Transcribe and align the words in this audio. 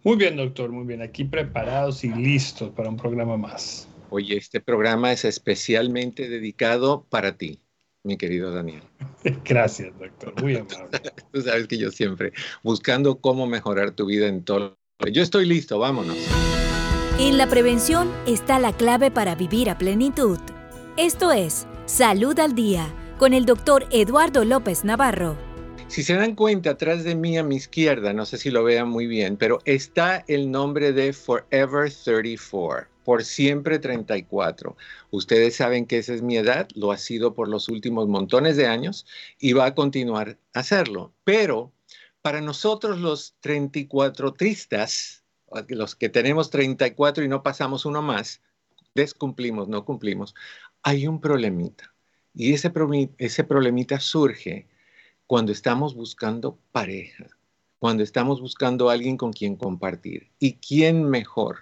Muy 0.05 0.17
bien, 0.17 0.37
doctor, 0.37 0.71
muy 0.71 0.87
bien. 0.87 1.01
Aquí 1.01 1.25
preparados 1.25 2.05
y 2.05 2.11
listos 2.11 2.71
para 2.71 2.91
un 2.91 2.97
programa 2.99 3.39
más. 3.39 3.89
Oye, 4.11 4.37
este 4.37 4.61
programa 4.61 5.11
es 5.11 5.25
especialmente 5.25 6.29
dedicado 6.29 7.07
para 7.09 7.39
ti, 7.39 7.59
mi 8.05 8.19
querido 8.19 8.53
Daniel. 8.53 8.83
Gracias, 9.45 9.99
doctor. 9.99 10.41
Muy 10.43 10.57
amable. 10.57 11.01
Tú 11.33 11.41
sabes 11.41 11.67
que 11.67 11.79
yo 11.79 11.91
siempre 11.91 12.33
buscando 12.63 13.19
cómo 13.19 13.47
mejorar 13.47 13.93
tu 13.93 14.05
vida 14.05 14.29
en 14.29 14.45
todo. 14.45 14.77
Yo 15.11 15.23
estoy 15.23 15.47
listo, 15.47 15.79
vámonos. 15.79 16.17
En 17.19 17.39
la 17.39 17.47
prevención 17.47 18.13
está 18.27 18.59
la 18.59 18.77
clave 18.77 19.11
para 19.11 19.35
vivir 19.35 19.71
a 19.71 19.79
plenitud. 19.79 20.39
Esto 20.99 21.33
es 21.33 21.67
Salud 21.87 22.39
al 22.39 22.55
Día 22.55 22.87
con 23.19 23.33
el 23.33 23.47
doctor 23.47 23.87
Eduardo 23.91 24.45
López 24.45 24.85
Navarro. 24.85 25.54
Si 25.95 26.03
se 26.03 26.15
dan 26.15 26.35
cuenta, 26.35 26.71
atrás 26.71 27.05
de 27.05 27.15
mí 27.15 27.39
a 27.39 27.45
mi 27.45 27.55
izquierda, 27.55 28.13
no 28.13 28.27
sé 28.27 28.37
si 28.37 28.51
lo 28.51 28.65
vean 28.65 28.89
muy 28.89 29.07
bien, 29.07 29.37
pero 29.37 29.61
está 29.65 30.25
el 30.27 30.51
nombre 30.51 30.93
de 30.93 31.13
Forever 31.13 31.89
34, 31.89 32.89
por 33.05 33.23
siempre 33.23 33.79
34. 33.79 34.77
Ustedes 35.13 35.55
saben 35.55 35.87
que 35.87 35.99
esa 35.99 36.13
es 36.13 36.21
mi 36.21 36.37
edad, 36.37 36.67
lo 36.75 36.91
ha 36.91 36.99
sido 36.99 37.33
por 37.33 37.47
los 37.47 37.69
últimos 37.69 38.09
montones 38.09 38.57
de 38.57 38.67
años 38.67 39.07
y 39.39 39.53
va 39.53 39.67
a 39.67 39.75
continuar 39.77 40.37
a 40.53 40.59
hacerlo. 40.59 41.15
Pero 41.23 41.73
para 42.23 42.41
nosotros 42.41 42.99
los 42.99 43.37
34 43.39 44.33
tristas, 44.33 45.23
los 45.69 45.95
que 45.95 46.09
tenemos 46.09 46.51
34 46.51 47.23
y 47.23 47.29
no 47.29 47.45
pasamos 47.45 47.85
uno 47.85 48.03
más, 48.03 48.43
descumplimos, 48.97 49.69
no 49.69 49.85
cumplimos, 49.85 50.35
hay 50.83 51.07
un 51.07 51.21
problemita. 51.21 51.95
Y 52.35 52.53
ese, 52.53 52.73
ese 53.19 53.45
problemita 53.45 54.01
surge 54.01 54.74
cuando 55.27 55.53
estamos 55.53 55.95
buscando 55.95 56.59
pareja, 56.73 57.27
cuando 57.79 58.03
estamos 58.03 58.41
buscando 58.41 58.91
alguien 58.91 59.17
con 59.17 59.33
quien 59.33 59.57
compartir. 59.57 60.31
¿Y 60.39 60.55
quién 60.55 61.05
mejor 61.05 61.59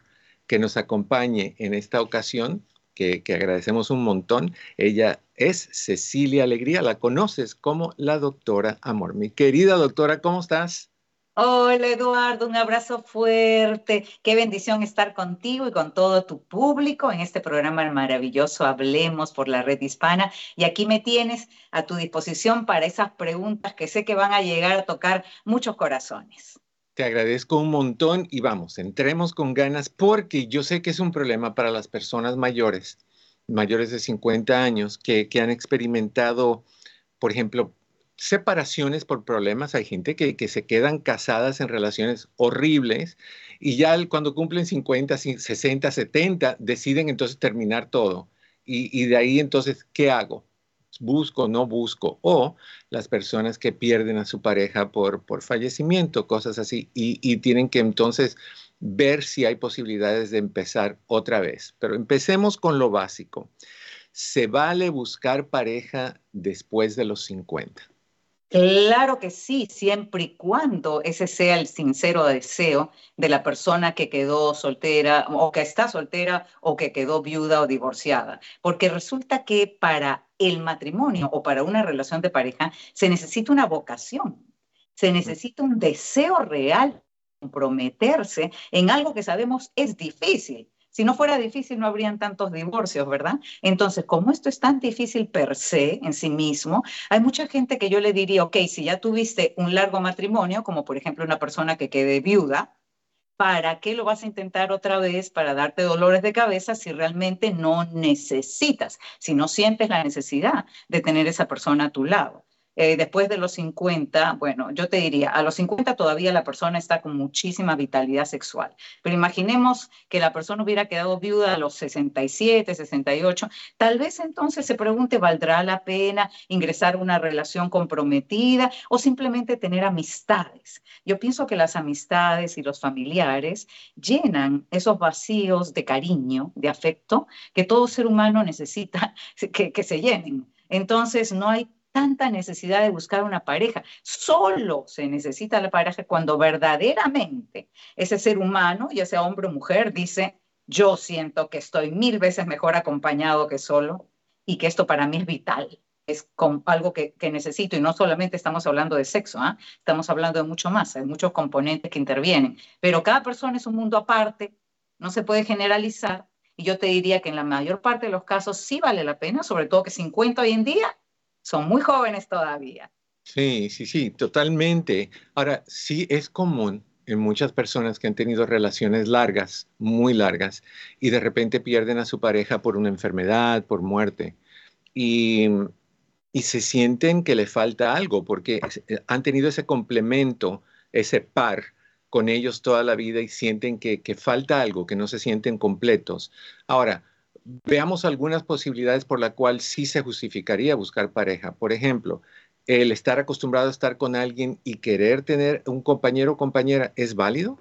que 0.47 0.59
nos 0.59 0.77
acompañe 0.77 1.55
en 1.59 1.75
esta 1.75 2.01
ocasión? 2.01 2.65
Que, 2.95 3.23
que, 3.23 3.35
agradecemos 3.35 3.91
un 3.91 4.05
montón. 4.05 4.55
Ella 4.77 5.21
es 5.35 5.69
Cecilia 5.73 6.45
Alegría, 6.45 6.83
la 6.83 6.99
conoces 6.99 7.55
como 7.55 7.95
la 7.97 8.19
doctora 8.19 8.79
Amor. 8.83 9.15
Mi 9.15 9.31
querida 9.31 9.77
doctora, 9.77 10.21
¿cómo 10.21 10.41
estás? 10.41 10.92
Hola 11.35 11.87
Eduardo, 11.87 12.47
un 12.47 12.57
abrazo 12.57 13.03
fuerte. 13.03 14.05
Qué 14.23 14.35
bendición 14.35 14.83
estar 14.83 15.15
contigo 15.15 15.67
y 15.67 15.73
con 15.73 15.95
todo 15.95 16.27
tu 16.27 16.43
público 16.45 17.11
en 17.11 17.21
este 17.21 17.41
programa 17.41 17.91
maravilloso 17.91 18.67
Hablemos 18.67 19.33
por 19.33 19.49
la 19.49 19.63
red 19.63 19.81
hispana. 19.81 20.31
Y 20.57 20.65
aquí 20.65 20.85
me 20.85 21.01
tienes 21.01 21.49
a 21.71 21.87
tu 21.87 21.95
disposición 21.95 22.67
para 22.67 22.85
esas 22.85 23.13
preguntas 23.13 23.73
que 23.73 23.89
sé 23.89 24.05
que 24.05 24.15
van 24.15 24.35
a 24.35 24.43
llegar 24.43 24.73
a 24.73 24.83
tocar 24.83 25.25
muchos 25.47 25.77
corazones. 25.77 26.61
Te 26.93 27.05
agradezco 27.05 27.57
un 27.57 27.71
montón 27.71 28.29
y 28.31 28.43
vamos, 28.43 28.77
entremos 28.77 29.33
con 29.33 29.55
ganas 29.55 29.89
porque 29.89 30.49
yo 30.49 30.63
sé 30.63 30.83
que 30.83 30.91
es 30.91 31.01
un 31.01 31.13
problema 31.13 31.55
para 31.55 31.71
las 31.71 31.89
personas 31.89 32.37
mayores, 32.37 32.99
mayores 33.49 33.91
de 33.91 34.01
50 34.01 34.63
años, 34.63 34.99
que, 34.99 35.31
que 35.31 35.41
han 35.41 35.49
experimentado, 35.49 36.63
por 37.19 37.33
ejemplo, 37.33 37.73
separaciones 38.23 39.05
por 39.05 39.25
problemas, 39.25 39.75
hay 39.75 39.85
gente 39.85 40.15
que, 40.15 40.47
se 40.47 40.65
quedan 40.65 41.01
casadas 41.01 41.61
en 41.61 41.67
relaciones 41.67 42.29
horribles 42.37 43.19
y 43.59 43.77
ya 43.77 43.97
cuando 44.07 44.37
cumplen 44.37 44.65
50, 44.65 45.19
60, 45.19 45.91
70, 45.91 46.57
deciden 46.61 47.09
entonces 47.09 47.39
terminar 47.39 47.91
todo. 47.91 48.29
Y, 48.65 49.07
de 49.07 49.17
ahí 49.17 49.41
entonces, 49.41 49.85
¿qué 49.93 50.13
hago? 50.13 50.45
¿Busco, 51.01 51.49
no 51.49 51.67
busco? 51.67 52.21
O 52.23 52.55
las 52.91 53.09
personas 53.09 53.59
que 53.59 53.73
pierden 53.73 54.19
a 54.19 54.25
su 54.25 54.41
pareja 54.41 54.93
por, 54.93 55.25
por 55.25 55.43
fallecimiento, 55.43 56.29
cosas 56.29 56.61
así, 56.61 56.91
y, 56.95 57.19
y 57.29 57.39
tienen 57.39 57.69
que 57.69 57.81
entonces 57.81 58.37
ver 58.79 59.25
si 59.25 59.47
hay 59.47 59.57
posibilidades 59.57 60.31
de 60.31 60.39
empezar 60.39 60.97
otra 61.09 61.41
vez. 61.41 61.75
Pero 61.81 61.97
empecemos 61.97 62.57
con 62.57 62.79
lo 62.79 62.89
básico. 62.89 63.51
¿Se 64.13 64.47
vale 64.47 64.91
buscar 64.91 65.49
pareja 65.49 66.21
después 66.33 66.95
de 66.95 67.05
los 67.05 67.25
50? 67.25 67.92
Claro 68.53 69.19
que 69.19 69.31
sí, 69.31 69.67
siempre 69.71 70.25
y 70.25 70.37
cuando 70.37 71.01
ese 71.05 71.27
sea 71.27 71.59
el 71.59 71.67
sincero 71.67 72.27
deseo 72.27 72.91
de 73.17 73.31
la 73.31 73.43
persona 73.43 73.95
que 73.95 74.11
quedó 74.11 74.53
soltera 74.53 75.27
o 75.31 75.51
que 75.51 75.63
está 75.63 75.89
soltera 75.89 76.47
o 76.61 76.77
que 76.77 76.93
quedó 76.93 77.23
viuda 77.23 77.63
o 77.63 77.67
divorciada. 77.67 78.41
Porque 78.61 78.91
resulta 78.91 79.47
que 79.47 79.67
para 79.67 80.29
el 80.37 80.61
matrimonio 80.61 81.31
o 81.33 81.43
para 81.43 81.63
una 81.63 81.83
relación 81.83 82.21
de 82.21 82.29
pareja 82.29 82.73
se 82.93 83.09
necesita 83.09 83.53
una 83.53 83.65
vocación, 83.65 84.47
se 84.95 85.13
necesita 85.13 85.63
un 85.63 85.79
deseo 85.79 86.41
real 86.41 87.03
comprometerse 87.41 88.53
en 88.71 88.91
algo 88.91 89.15
que 89.15 89.23
sabemos 89.23 89.73
es 89.77 89.97
difícil, 89.97 90.71
si 90.93 91.05
no 91.05 91.15
fuera 91.15 91.39
difícil, 91.39 91.79
no 91.81 91.87
habrían 91.89 92.19
tantos 92.19 92.53
divorcios, 92.53 93.09
¿verdad? 93.09 93.41
Entonces, 93.63 94.05
como 94.07 94.31
esto 94.31 94.49
es 94.49 94.61
tan 94.61 94.79
difícil 94.81 95.29
per 95.29 95.57
se, 95.57 95.99
en 96.03 96.13
sí 96.13 96.31
mismo, 96.31 96.85
hay 97.11 97.21
mucha 97.21 97.49
gente 97.49 97.79
que 97.79 97.91
yo 97.91 98.01
le 98.01 98.13
diría, 98.13 98.45
ok, 98.45 98.57
si 98.69 98.85
ya 98.85 99.01
tuviste 99.01 99.55
un 99.57 99.75
largo 99.75 100.01
matrimonio, 100.01 100.63
como 100.63 100.85
por 100.85 100.97
ejemplo 100.97 101.25
una 101.25 101.39
persona 101.41 101.77
que 101.77 101.91
quede 101.91 102.21
viuda, 102.21 102.77
¿para 103.37 103.81
qué 103.81 103.95
lo 103.95 104.05
vas 104.05 104.23
a 104.23 104.27
intentar 104.27 104.73
otra 104.73 104.99
vez 104.99 105.31
para 105.31 105.55
darte 105.55 105.83
dolores 105.83 106.23
de 106.23 106.33
cabeza 106.33 106.75
si 106.77 106.93
realmente 106.93 107.53
no 107.53 107.85
necesitas, 107.87 108.99
si 109.19 109.35
no 109.35 109.49
sientes 109.49 109.89
la 109.91 110.05
necesidad 110.05 110.67
de 110.89 111.01
tener 111.03 111.27
esa 111.29 111.49
persona 111.49 111.87
a 111.87 111.91
tu 111.91 112.05
lado? 112.05 112.47
Eh, 112.75 112.97
después 112.97 113.29
de 113.29 113.37
los 113.37 113.53
50, 113.53 114.33
bueno, 114.35 114.71
yo 114.71 114.89
te 114.89 114.97
diría, 114.97 115.31
a 115.31 115.43
los 115.43 115.57
50 115.57 115.95
todavía 115.95 116.33
la 116.33 116.43
persona 116.45 116.79
está 116.79 117.03
con 117.03 117.17
muchísima 117.17 117.77
vitalidad 117.77 118.25
sexual, 118.25 118.75
pero 119.03 119.15
imaginemos 119.15 119.91
que 120.09 120.21
la 120.21 120.33
persona 120.33 120.63
hubiera 120.63 120.87
quedado 120.87 121.19
viuda 121.19 121.55
a 121.55 121.59
los 121.59 121.75
67, 121.75 122.75
68, 122.75 123.49
tal 123.77 123.99
vez 123.99 124.21
entonces 124.21 124.65
se 124.65 124.75
pregunte, 124.75 125.19
¿valdrá 125.19 125.63
la 125.63 125.85
pena 125.85 126.31
ingresar 126.49 126.95
a 126.95 126.99
una 126.99 127.19
relación 127.19 127.69
comprometida 127.69 128.71
o 128.89 128.99
simplemente 128.99 129.59
tener 129.59 129.85
amistades? 129.85 130.83
Yo 131.05 131.19
pienso 131.19 131.47
que 131.47 131.57
las 131.57 131.77
amistades 131.77 132.57
y 132.57 132.63
los 132.63 132.81
familiares 132.81 133.69
llenan 133.97 134.67
esos 134.71 134.99
vacíos 134.99 135.75
de 135.75 135.85
cariño, 135.85 136.53
de 136.55 136.71
afecto, 136.71 137.27
que 137.53 137.65
todo 137.65 137.87
ser 137.87 138.07
humano 138.07 138.43
necesita 138.45 139.15
que, 139.53 139.73
que 139.73 139.83
se 139.83 140.01
llenen. 140.01 140.51
Entonces, 140.69 141.33
no 141.33 141.51
hay 141.51 141.69
tanta 141.93 142.31
necesidad 142.31 142.83
de 142.83 142.91
buscar 142.91 143.23
una 143.23 143.45
pareja. 143.45 143.85
Solo 144.03 144.85
se 144.87 145.07
necesita 145.07 145.61
la 145.61 145.71
pareja 145.71 146.05
cuando 146.05 146.39
verdaderamente 146.39 147.71
ese 147.97 148.19
ser 148.19 148.39
humano, 148.39 148.89
ya 148.93 149.07
sea 149.07 149.23
hombre 149.23 149.47
o 149.47 149.53
mujer, 149.53 149.93
dice, 149.93 150.41
yo 150.67 150.97
siento 150.97 151.51
que 151.51 151.59
estoy 151.59 151.91
mil 151.93 152.19
veces 152.19 152.47
mejor 152.47 152.77
acompañado 152.77 153.47
que 153.47 153.59
solo 153.59 154.09
y 154.47 154.57
que 154.59 154.67
esto 154.67 154.87
para 154.87 155.07
mí 155.07 155.19
es 155.19 155.27
vital. 155.27 155.81
Es 156.07 156.29
algo 156.67 156.93
que, 156.93 157.15
necesito 157.31 157.77
y 157.77 157.81
no 157.81 157.93
solamente 157.93 158.37
estamos 158.37 158.67
hablando 158.67 158.97
de 158.97 159.05
sexo, 159.05 159.39
¿ah? 159.39 159.57
estamos 159.79 160.11
hablando 160.11 160.43
de 160.43 160.49
mucho 160.49 160.69
más, 160.71 160.97
hay 160.97 161.05
muchos 161.05 161.31
componentes 161.33 161.91
que 161.91 161.99
intervienen, 162.01 162.59
pero 162.81 163.05
cada 163.05 163.23
persona 163.23 163.57
es 163.57 163.67
un 163.67 163.77
mundo 163.77 163.97
aparte, 163.97 164.57
no 164.99 165.11
se 165.11 165.23
puede 165.23 165.45
generalizar 165.45 166.29
Y 166.57 166.65
yo 166.65 166.79
te 166.79 166.87
diría 166.87 167.21
que 167.21 167.29
en 167.29 167.37
la 167.37 167.45
mayor 167.45 167.81
parte 167.83 168.07
de 168.07 168.13
los 168.13 168.25
casos 168.25 168.59
sí 168.59 168.81
vale 168.81 169.05
la 169.05 169.19
pena, 169.19 169.43
sobre 169.43 169.67
todo 169.67 169.85
que 169.85 169.91
50 169.91 170.43
hoy 170.43 170.51
en 170.53 170.65
día 170.65 170.99
son 171.43 171.69
muy 171.69 171.83
jóvenes 171.83 172.29
todavía. 172.29 172.91
Sí, 173.25 173.69
sí, 173.71 173.87
sí, 173.87 174.11
totalmente. 174.11 175.11
Ahora, 175.35 175.63
sí 175.67 176.07
es 176.11 176.29
común 176.29 176.85
en 177.07 177.19
muchas 177.19 177.53
personas 177.53 177.99
que 177.99 178.07
han 178.07 178.15
tenido 178.15 178.47
relaciones 178.47 179.09
largas, 179.09 179.69
muy 179.79 180.15
largas, 180.15 180.63
y 181.01 181.11
de 181.11 181.21
repente 181.21 181.61
pierden 181.61 181.99
a 181.99 182.05
su 182.05 182.21
pareja 182.21 182.63
por 182.63 182.77
una 182.77 182.89
enfermedad, 182.89 183.65
por 183.65 183.83
muerte, 183.83 184.37
y, 184.95 185.49
y 186.33 186.43
se 186.43 186.61
sienten 186.61 187.25
que 187.25 187.35
le 187.35 187.47
falta 187.47 187.95
algo, 187.95 188.25
porque 188.25 188.61
eh, 188.89 188.99
han 189.07 189.23
tenido 189.23 189.49
ese 189.49 189.67
complemento, 189.67 190.63
ese 190.93 191.21
par 191.21 191.65
con 192.09 192.29
ellos 192.29 192.63
toda 192.63 192.83
la 192.83 192.95
vida 192.95 193.21
y 193.21 193.29
sienten 193.29 193.79
que, 193.79 194.03
que 194.03 194.15
falta 194.15 194.61
algo, 194.61 194.87
que 194.87 194.97
no 194.97 195.09
se 195.09 195.19
sienten 195.19 195.59
completos. 195.59 196.31
Ahora, 196.67 197.05
veamos 197.45 198.05
algunas 198.05 198.43
posibilidades 198.43 199.05
por 199.05 199.21
la 199.21 199.35
cual 199.35 199.61
sí 199.61 199.87
se 199.87 200.03
justificaría 200.03 200.75
buscar 200.75 201.13
pareja. 201.13 201.53
Por 201.53 201.73
ejemplo, 201.73 202.23
el 202.67 202.93
estar 202.93 203.19
acostumbrado 203.19 203.69
a 203.69 203.71
estar 203.71 203.97
con 203.97 204.17
alguien 204.17 204.61
y 204.65 204.77
querer 204.77 205.23
tener 205.23 205.63
un 205.67 205.83
compañero 205.83 206.33
o 206.33 206.37
compañera 206.37 206.93
es 206.97 207.15
válido? 207.15 207.59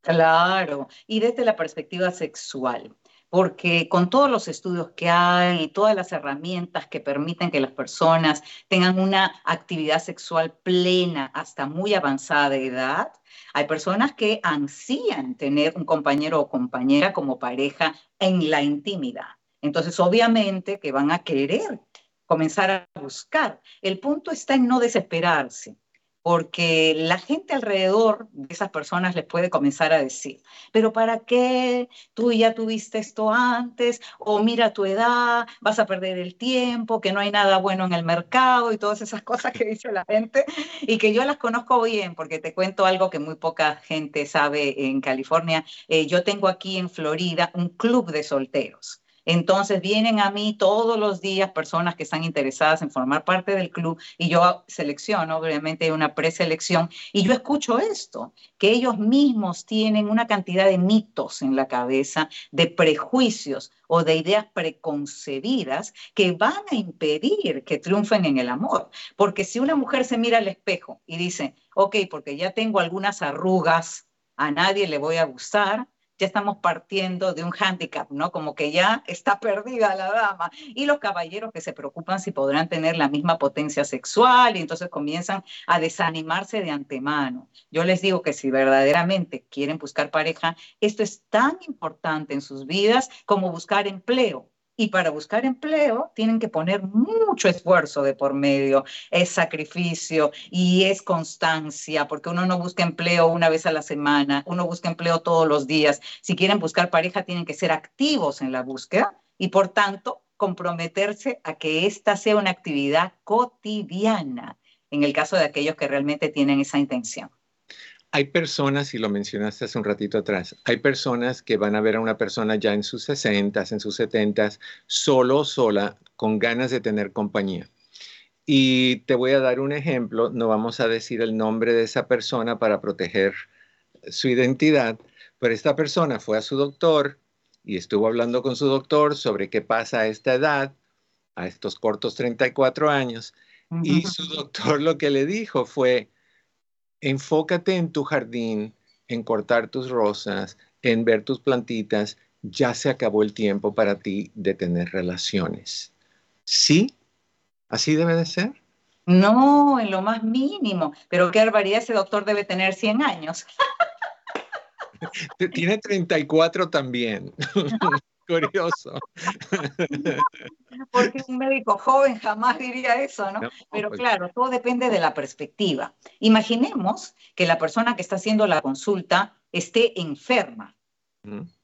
Claro, 0.00 0.88
y 1.06 1.20
desde 1.20 1.44
la 1.44 1.56
perspectiva 1.56 2.10
sexual, 2.10 2.94
porque 3.30 3.88
con 3.88 4.10
todos 4.10 4.30
los 4.30 4.48
estudios 4.48 4.92
que 4.96 5.10
hay 5.10 5.64
y 5.64 5.68
todas 5.68 5.94
las 5.94 6.12
herramientas 6.12 6.86
que 6.86 7.00
permiten 7.00 7.50
que 7.50 7.60
las 7.60 7.72
personas 7.72 8.42
tengan 8.68 8.98
una 8.98 9.40
actividad 9.44 10.02
sexual 10.02 10.56
plena 10.62 11.26
hasta 11.34 11.66
muy 11.66 11.94
avanzada 11.94 12.56
edad, 12.56 13.12
hay 13.52 13.66
personas 13.66 14.14
que 14.14 14.40
ansían 14.42 15.36
tener 15.36 15.74
un 15.76 15.84
compañero 15.84 16.40
o 16.40 16.48
compañera 16.48 17.12
como 17.12 17.38
pareja 17.38 17.94
en 18.18 18.50
la 18.50 18.62
intimidad. 18.62 19.36
Entonces, 19.60 19.98
obviamente 20.00 20.78
que 20.80 20.92
van 20.92 21.10
a 21.10 21.20
querer 21.20 21.80
comenzar 22.26 22.70
a 22.70 23.00
buscar. 23.00 23.60
El 23.80 23.98
punto 23.98 24.30
está 24.30 24.54
en 24.54 24.68
no 24.68 24.78
desesperarse, 24.78 25.76
porque 26.22 26.94
la 26.96 27.18
gente 27.18 27.54
alrededor 27.54 28.28
de 28.32 28.52
esas 28.52 28.70
personas 28.70 29.14
les 29.14 29.24
puede 29.24 29.50
comenzar 29.50 29.92
a 29.92 30.02
decir, 30.02 30.42
pero 30.72 30.92
¿para 30.92 31.20
qué? 31.20 31.88
Tú 32.14 32.32
ya 32.32 32.54
tuviste 32.54 32.98
esto 32.98 33.30
antes, 33.32 34.00
o 34.18 34.42
mira 34.42 34.72
tu 34.72 34.84
edad, 34.84 35.46
vas 35.60 35.78
a 35.78 35.86
perder 35.86 36.18
el 36.18 36.34
tiempo, 36.36 37.00
que 37.00 37.12
no 37.12 37.20
hay 37.20 37.30
nada 37.30 37.58
bueno 37.58 37.84
en 37.86 37.92
el 37.92 38.04
mercado 38.04 38.72
y 38.72 38.78
todas 38.78 39.00
esas 39.02 39.22
cosas 39.22 39.52
que 39.52 39.64
dice 39.64 39.92
la 39.92 40.04
gente, 40.06 40.44
y 40.82 40.98
que 40.98 41.12
yo 41.12 41.24
las 41.24 41.36
conozco 41.38 41.82
bien, 41.82 42.14
porque 42.14 42.38
te 42.38 42.54
cuento 42.54 42.86
algo 42.86 43.10
que 43.10 43.18
muy 43.18 43.36
poca 43.36 43.76
gente 43.76 44.26
sabe 44.26 44.86
en 44.86 45.00
California. 45.00 45.64
Eh, 45.88 46.06
yo 46.06 46.24
tengo 46.24 46.48
aquí 46.48 46.78
en 46.78 46.90
Florida 46.90 47.50
un 47.54 47.68
club 47.68 48.10
de 48.10 48.22
solteros. 48.22 49.02
Entonces 49.28 49.82
vienen 49.82 50.20
a 50.20 50.30
mí 50.30 50.56
todos 50.58 50.98
los 50.98 51.20
días 51.20 51.50
personas 51.50 51.96
que 51.96 52.04
están 52.04 52.24
interesadas 52.24 52.80
en 52.80 52.90
formar 52.90 53.26
parte 53.26 53.54
del 53.54 53.68
club 53.68 54.00
y 54.16 54.30
yo 54.30 54.64
selecciono, 54.68 55.36
obviamente 55.36 55.92
una 55.92 56.14
preselección, 56.14 56.88
y 57.12 57.24
yo 57.24 57.34
escucho 57.34 57.78
esto, 57.78 58.32
que 58.56 58.70
ellos 58.70 58.96
mismos 58.96 59.66
tienen 59.66 60.08
una 60.08 60.26
cantidad 60.26 60.64
de 60.64 60.78
mitos 60.78 61.42
en 61.42 61.56
la 61.56 61.68
cabeza, 61.68 62.30
de 62.52 62.68
prejuicios 62.68 63.70
o 63.86 64.02
de 64.02 64.16
ideas 64.16 64.46
preconcebidas 64.54 65.92
que 66.14 66.32
van 66.32 66.64
a 66.70 66.74
impedir 66.74 67.64
que 67.64 67.76
triunfen 67.76 68.24
en 68.24 68.38
el 68.38 68.48
amor. 68.48 68.88
Porque 69.14 69.44
si 69.44 69.58
una 69.58 69.76
mujer 69.76 70.06
se 70.06 70.16
mira 70.16 70.38
al 70.38 70.48
espejo 70.48 71.02
y 71.04 71.18
dice, 71.18 71.54
ok, 71.74 71.96
porque 72.10 72.38
ya 72.38 72.52
tengo 72.52 72.80
algunas 72.80 73.20
arrugas, 73.20 74.08
a 74.36 74.50
nadie 74.50 74.88
le 74.88 74.96
voy 74.96 75.16
a 75.16 75.24
gustar, 75.24 75.86
ya 76.18 76.26
estamos 76.26 76.58
partiendo 76.58 77.32
de 77.32 77.44
un 77.44 77.50
hándicap, 77.50 78.10
¿no? 78.10 78.32
Como 78.32 78.54
que 78.54 78.72
ya 78.72 79.04
está 79.06 79.40
perdida 79.40 79.94
la 79.94 80.10
dama. 80.10 80.50
Y 80.74 80.86
los 80.86 80.98
caballeros 80.98 81.52
que 81.52 81.60
se 81.60 81.72
preocupan 81.72 82.20
si 82.20 82.32
podrán 82.32 82.68
tener 82.68 82.96
la 82.96 83.08
misma 83.08 83.38
potencia 83.38 83.84
sexual 83.84 84.56
y 84.56 84.60
entonces 84.60 84.88
comienzan 84.88 85.44
a 85.66 85.80
desanimarse 85.80 86.60
de 86.60 86.70
antemano. 86.70 87.48
Yo 87.70 87.84
les 87.84 88.02
digo 88.02 88.22
que 88.22 88.32
si 88.32 88.50
verdaderamente 88.50 89.46
quieren 89.48 89.78
buscar 89.78 90.10
pareja, 90.10 90.56
esto 90.80 91.02
es 91.02 91.22
tan 91.28 91.58
importante 91.66 92.34
en 92.34 92.40
sus 92.40 92.66
vidas 92.66 93.10
como 93.24 93.52
buscar 93.52 93.86
empleo. 93.86 94.50
Y 94.80 94.90
para 94.90 95.10
buscar 95.10 95.44
empleo 95.44 96.12
tienen 96.14 96.38
que 96.38 96.48
poner 96.48 96.84
mucho 96.84 97.48
esfuerzo 97.48 98.02
de 98.02 98.14
por 98.14 98.32
medio, 98.32 98.84
es 99.10 99.28
sacrificio 99.28 100.30
y 100.52 100.84
es 100.84 101.02
constancia, 101.02 102.06
porque 102.06 102.28
uno 102.28 102.46
no 102.46 102.58
busca 102.60 102.84
empleo 102.84 103.26
una 103.26 103.48
vez 103.48 103.66
a 103.66 103.72
la 103.72 103.82
semana, 103.82 104.44
uno 104.46 104.66
busca 104.66 104.88
empleo 104.88 105.20
todos 105.20 105.48
los 105.48 105.66
días. 105.66 106.00
Si 106.22 106.36
quieren 106.36 106.60
buscar 106.60 106.90
pareja, 106.90 107.24
tienen 107.24 107.44
que 107.44 107.54
ser 107.54 107.72
activos 107.72 108.40
en 108.40 108.52
la 108.52 108.62
búsqueda 108.62 109.20
y 109.36 109.48
por 109.48 109.66
tanto 109.66 110.22
comprometerse 110.36 111.40
a 111.42 111.54
que 111.54 111.84
esta 111.86 112.16
sea 112.16 112.36
una 112.36 112.50
actividad 112.50 113.14
cotidiana, 113.24 114.58
en 114.90 115.02
el 115.02 115.12
caso 115.12 115.34
de 115.34 115.44
aquellos 115.44 115.74
que 115.74 115.88
realmente 115.88 116.28
tienen 116.28 116.60
esa 116.60 116.78
intención. 116.78 117.30
Hay 118.10 118.24
personas, 118.24 118.94
y 118.94 118.98
lo 118.98 119.10
mencionaste 119.10 119.66
hace 119.66 119.78
un 119.78 119.84
ratito 119.84 120.18
atrás, 120.18 120.56
hay 120.64 120.78
personas 120.78 121.42
que 121.42 121.58
van 121.58 121.76
a 121.76 121.80
ver 121.80 121.96
a 121.96 122.00
una 122.00 122.16
persona 122.16 122.56
ya 122.56 122.72
en 122.72 122.82
sus 122.82 123.04
60, 123.04 123.64
en 123.70 123.80
sus 123.80 123.96
70, 123.96 124.50
solo, 124.86 125.44
sola, 125.44 125.98
con 126.16 126.38
ganas 126.38 126.70
de 126.70 126.80
tener 126.80 127.12
compañía. 127.12 127.68
Y 128.46 129.00
te 129.00 129.14
voy 129.14 129.32
a 129.32 129.40
dar 129.40 129.60
un 129.60 129.72
ejemplo, 129.72 130.30
no 130.30 130.48
vamos 130.48 130.80
a 130.80 130.88
decir 130.88 131.20
el 131.20 131.36
nombre 131.36 131.74
de 131.74 131.82
esa 131.82 132.08
persona 132.08 132.58
para 132.58 132.80
proteger 132.80 133.34
su 134.08 134.28
identidad, 134.28 134.98
pero 135.38 135.52
esta 135.52 135.76
persona 135.76 136.18
fue 136.18 136.38
a 136.38 136.42
su 136.42 136.56
doctor 136.56 137.18
y 137.62 137.76
estuvo 137.76 138.06
hablando 138.06 138.42
con 138.42 138.56
su 138.56 138.66
doctor 138.66 139.16
sobre 139.16 139.50
qué 139.50 139.60
pasa 139.60 140.00
a 140.00 140.06
esta 140.06 140.32
edad, 140.32 140.74
a 141.34 141.46
estos 141.46 141.78
cortos 141.78 142.14
34 142.14 142.88
años, 142.88 143.34
y 143.82 144.02
su 144.02 144.26
doctor 144.28 144.80
lo 144.80 144.96
que 144.96 145.10
le 145.10 145.26
dijo 145.26 145.66
fue, 145.66 146.10
enfócate 147.00 147.76
en 147.76 147.92
tu 147.92 148.04
jardín, 148.04 148.74
en 149.08 149.22
cortar 149.22 149.68
tus 149.68 149.90
rosas, 149.90 150.58
en 150.82 151.04
ver 151.04 151.24
tus 151.24 151.40
plantitas, 151.40 152.18
ya 152.42 152.74
se 152.74 152.90
acabó 152.90 153.22
el 153.22 153.34
tiempo 153.34 153.74
para 153.74 153.98
ti 153.98 154.30
de 154.34 154.54
tener 154.54 154.90
relaciones. 154.90 155.92
¿Sí? 156.44 156.94
¿Así 157.68 157.94
debe 157.94 158.14
de 158.14 158.26
ser? 158.26 158.52
No, 159.06 159.80
en 159.80 159.90
lo 159.90 160.02
más 160.02 160.22
mínimo. 160.22 160.92
Pero 161.08 161.30
qué 161.30 161.40
barbaridad, 161.40 161.78
ese 161.78 161.94
doctor 161.94 162.24
debe 162.24 162.44
tener 162.44 162.74
100 162.74 163.02
años. 163.02 163.46
Tiene 165.52 165.78
34 165.78 166.68
también. 166.70 167.32
Curioso. 168.28 168.92
Porque 170.90 171.24
un 171.26 171.38
médico 171.38 171.78
joven 171.78 172.18
jamás 172.18 172.58
diría 172.58 173.02
eso, 173.02 173.30
¿no? 173.32 173.40
Pero 173.70 173.88
pues 173.88 174.00
claro, 174.00 174.28
todo 174.34 174.50
depende 174.50 174.90
de 174.90 175.00
la 175.00 175.14
perspectiva. 175.14 175.94
Imaginemos 176.20 177.14
que 177.34 177.46
la 177.46 177.56
persona 177.56 177.96
que 177.96 178.02
está 178.02 178.16
haciendo 178.16 178.46
la 178.46 178.60
consulta 178.60 179.40
esté 179.50 179.98
enferma, 179.98 180.76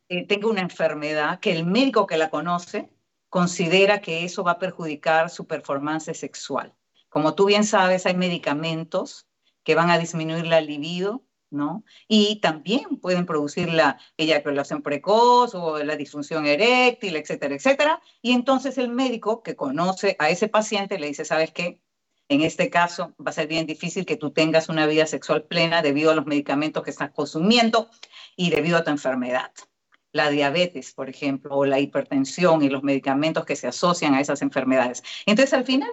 eh, 0.08 0.26
tenga 0.26 0.48
una 0.48 0.62
enfermedad 0.62 1.38
que 1.38 1.52
el 1.52 1.66
médico 1.66 2.06
que 2.06 2.16
la 2.16 2.30
conoce 2.30 2.90
considera 3.28 4.00
que 4.00 4.24
eso 4.24 4.42
va 4.42 4.52
a 4.52 4.58
perjudicar 4.58 5.28
su 5.28 5.46
performance 5.46 6.16
sexual. 6.16 6.74
Como 7.10 7.34
tú 7.34 7.44
bien 7.46 7.64
sabes, 7.64 8.06
hay 8.06 8.14
medicamentos 8.14 9.28
que 9.64 9.74
van 9.74 9.90
a 9.90 9.98
disminuir 9.98 10.46
la 10.46 10.60
libido, 10.60 11.24
¿no? 11.54 11.84
Y 12.08 12.40
también 12.40 12.98
pueden 13.00 13.26
producir 13.26 13.72
la 13.72 13.98
eyaculación 14.16 14.82
precoz 14.82 15.54
o 15.54 15.82
la 15.82 15.96
disfunción 15.96 16.46
eréctil, 16.46 17.16
etcétera, 17.16 17.54
etcétera. 17.54 18.02
Y 18.20 18.32
entonces 18.32 18.76
el 18.78 18.90
médico 18.90 19.42
que 19.42 19.56
conoce 19.56 20.16
a 20.18 20.30
ese 20.30 20.48
paciente 20.48 20.98
le 20.98 21.08
dice, 21.08 21.24
¿sabes 21.24 21.52
qué? 21.52 21.80
En 22.28 22.40
este 22.40 22.70
caso 22.70 23.14
va 23.20 23.30
a 23.30 23.32
ser 23.32 23.46
bien 23.46 23.66
difícil 23.66 24.06
que 24.06 24.16
tú 24.16 24.30
tengas 24.30 24.68
una 24.68 24.86
vida 24.86 25.06
sexual 25.06 25.44
plena 25.44 25.82
debido 25.82 26.10
a 26.10 26.14
los 26.14 26.26
medicamentos 26.26 26.82
que 26.82 26.90
estás 26.90 27.10
consumiendo 27.10 27.90
y 28.36 28.50
debido 28.50 28.78
a 28.78 28.84
tu 28.84 28.90
enfermedad. 28.90 29.52
La 30.12 30.30
diabetes, 30.30 30.94
por 30.94 31.10
ejemplo, 31.10 31.54
o 31.54 31.66
la 31.66 31.80
hipertensión 31.80 32.62
y 32.62 32.70
los 32.70 32.82
medicamentos 32.82 33.44
que 33.44 33.56
se 33.56 33.66
asocian 33.66 34.14
a 34.14 34.20
esas 34.20 34.42
enfermedades. 34.42 35.02
Entonces, 35.26 35.52
al 35.52 35.64
final, 35.64 35.90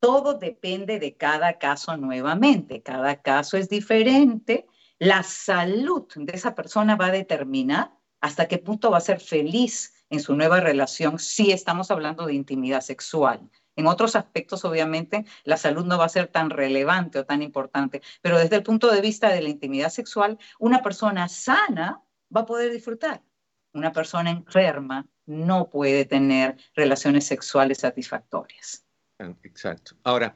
todo 0.00 0.34
depende 0.34 0.98
de 0.98 1.16
cada 1.16 1.58
caso 1.58 1.96
nuevamente. 1.96 2.82
Cada 2.82 3.22
caso 3.22 3.56
es 3.56 3.68
diferente 3.68 4.66
la 4.98 5.22
salud 5.22 6.06
de 6.14 6.32
esa 6.32 6.54
persona 6.54 6.96
va 6.96 7.06
a 7.06 7.12
determinar 7.12 7.92
hasta 8.20 8.48
qué 8.48 8.58
punto 8.58 8.90
va 8.90 8.98
a 8.98 9.02
ser 9.02 9.20
feliz 9.20 9.94
en 10.10 10.20
su 10.20 10.36
nueva 10.36 10.60
relación 10.60 11.18
si 11.18 11.52
estamos 11.52 11.90
hablando 11.90 12.26
de 12.26 12.34
intimidad 12.34 12.80
sexual. 12.80 13.50
En 13.76 13.86
otros 13.86 14.16
aspectos, 14.16 14.64
obviamente, 14.64 15.26
la 15.44 15.58
salud 15.58 15.84
no 15.84 15.98
va 15.98 16.06
a 16.06 16.08
ser 16.08 16.28
tan 16.28 16.48
relevante 16.48 17.18
o 17.18 17.26
tan 17.26 17.42
importante, 17.42 18.00
pero 18.22 18.38
desde 18.38 18.56
el 18.56 18.62
punto 18.62 18.90
de 18.90 19.02
vista 19.02 19.28
de 19.28 19.42
la 19.42 19.50
intimidad 19.50 19.90
sexual, 19.90 20.38
una 20.58 20.82
persona 20.82 21.28
sana 21.28 22.02
va 22.34 22.40
a 22.40 22.46
poder 22.46 22.72
disfrutar. 22.72 23.22
Una 23.74 23.92
persona 23.92 24.30
enferma 24.30 25.06
no 25.26 25.68
puede 25.68 26.06
tener 26.06 26.56
relaciones 26.74 27.26
sexuales 27.26 27.78
satisfactorias. 27.78 28.86
Exacto. 29.42 29.96
Ahora, 30.04 30.34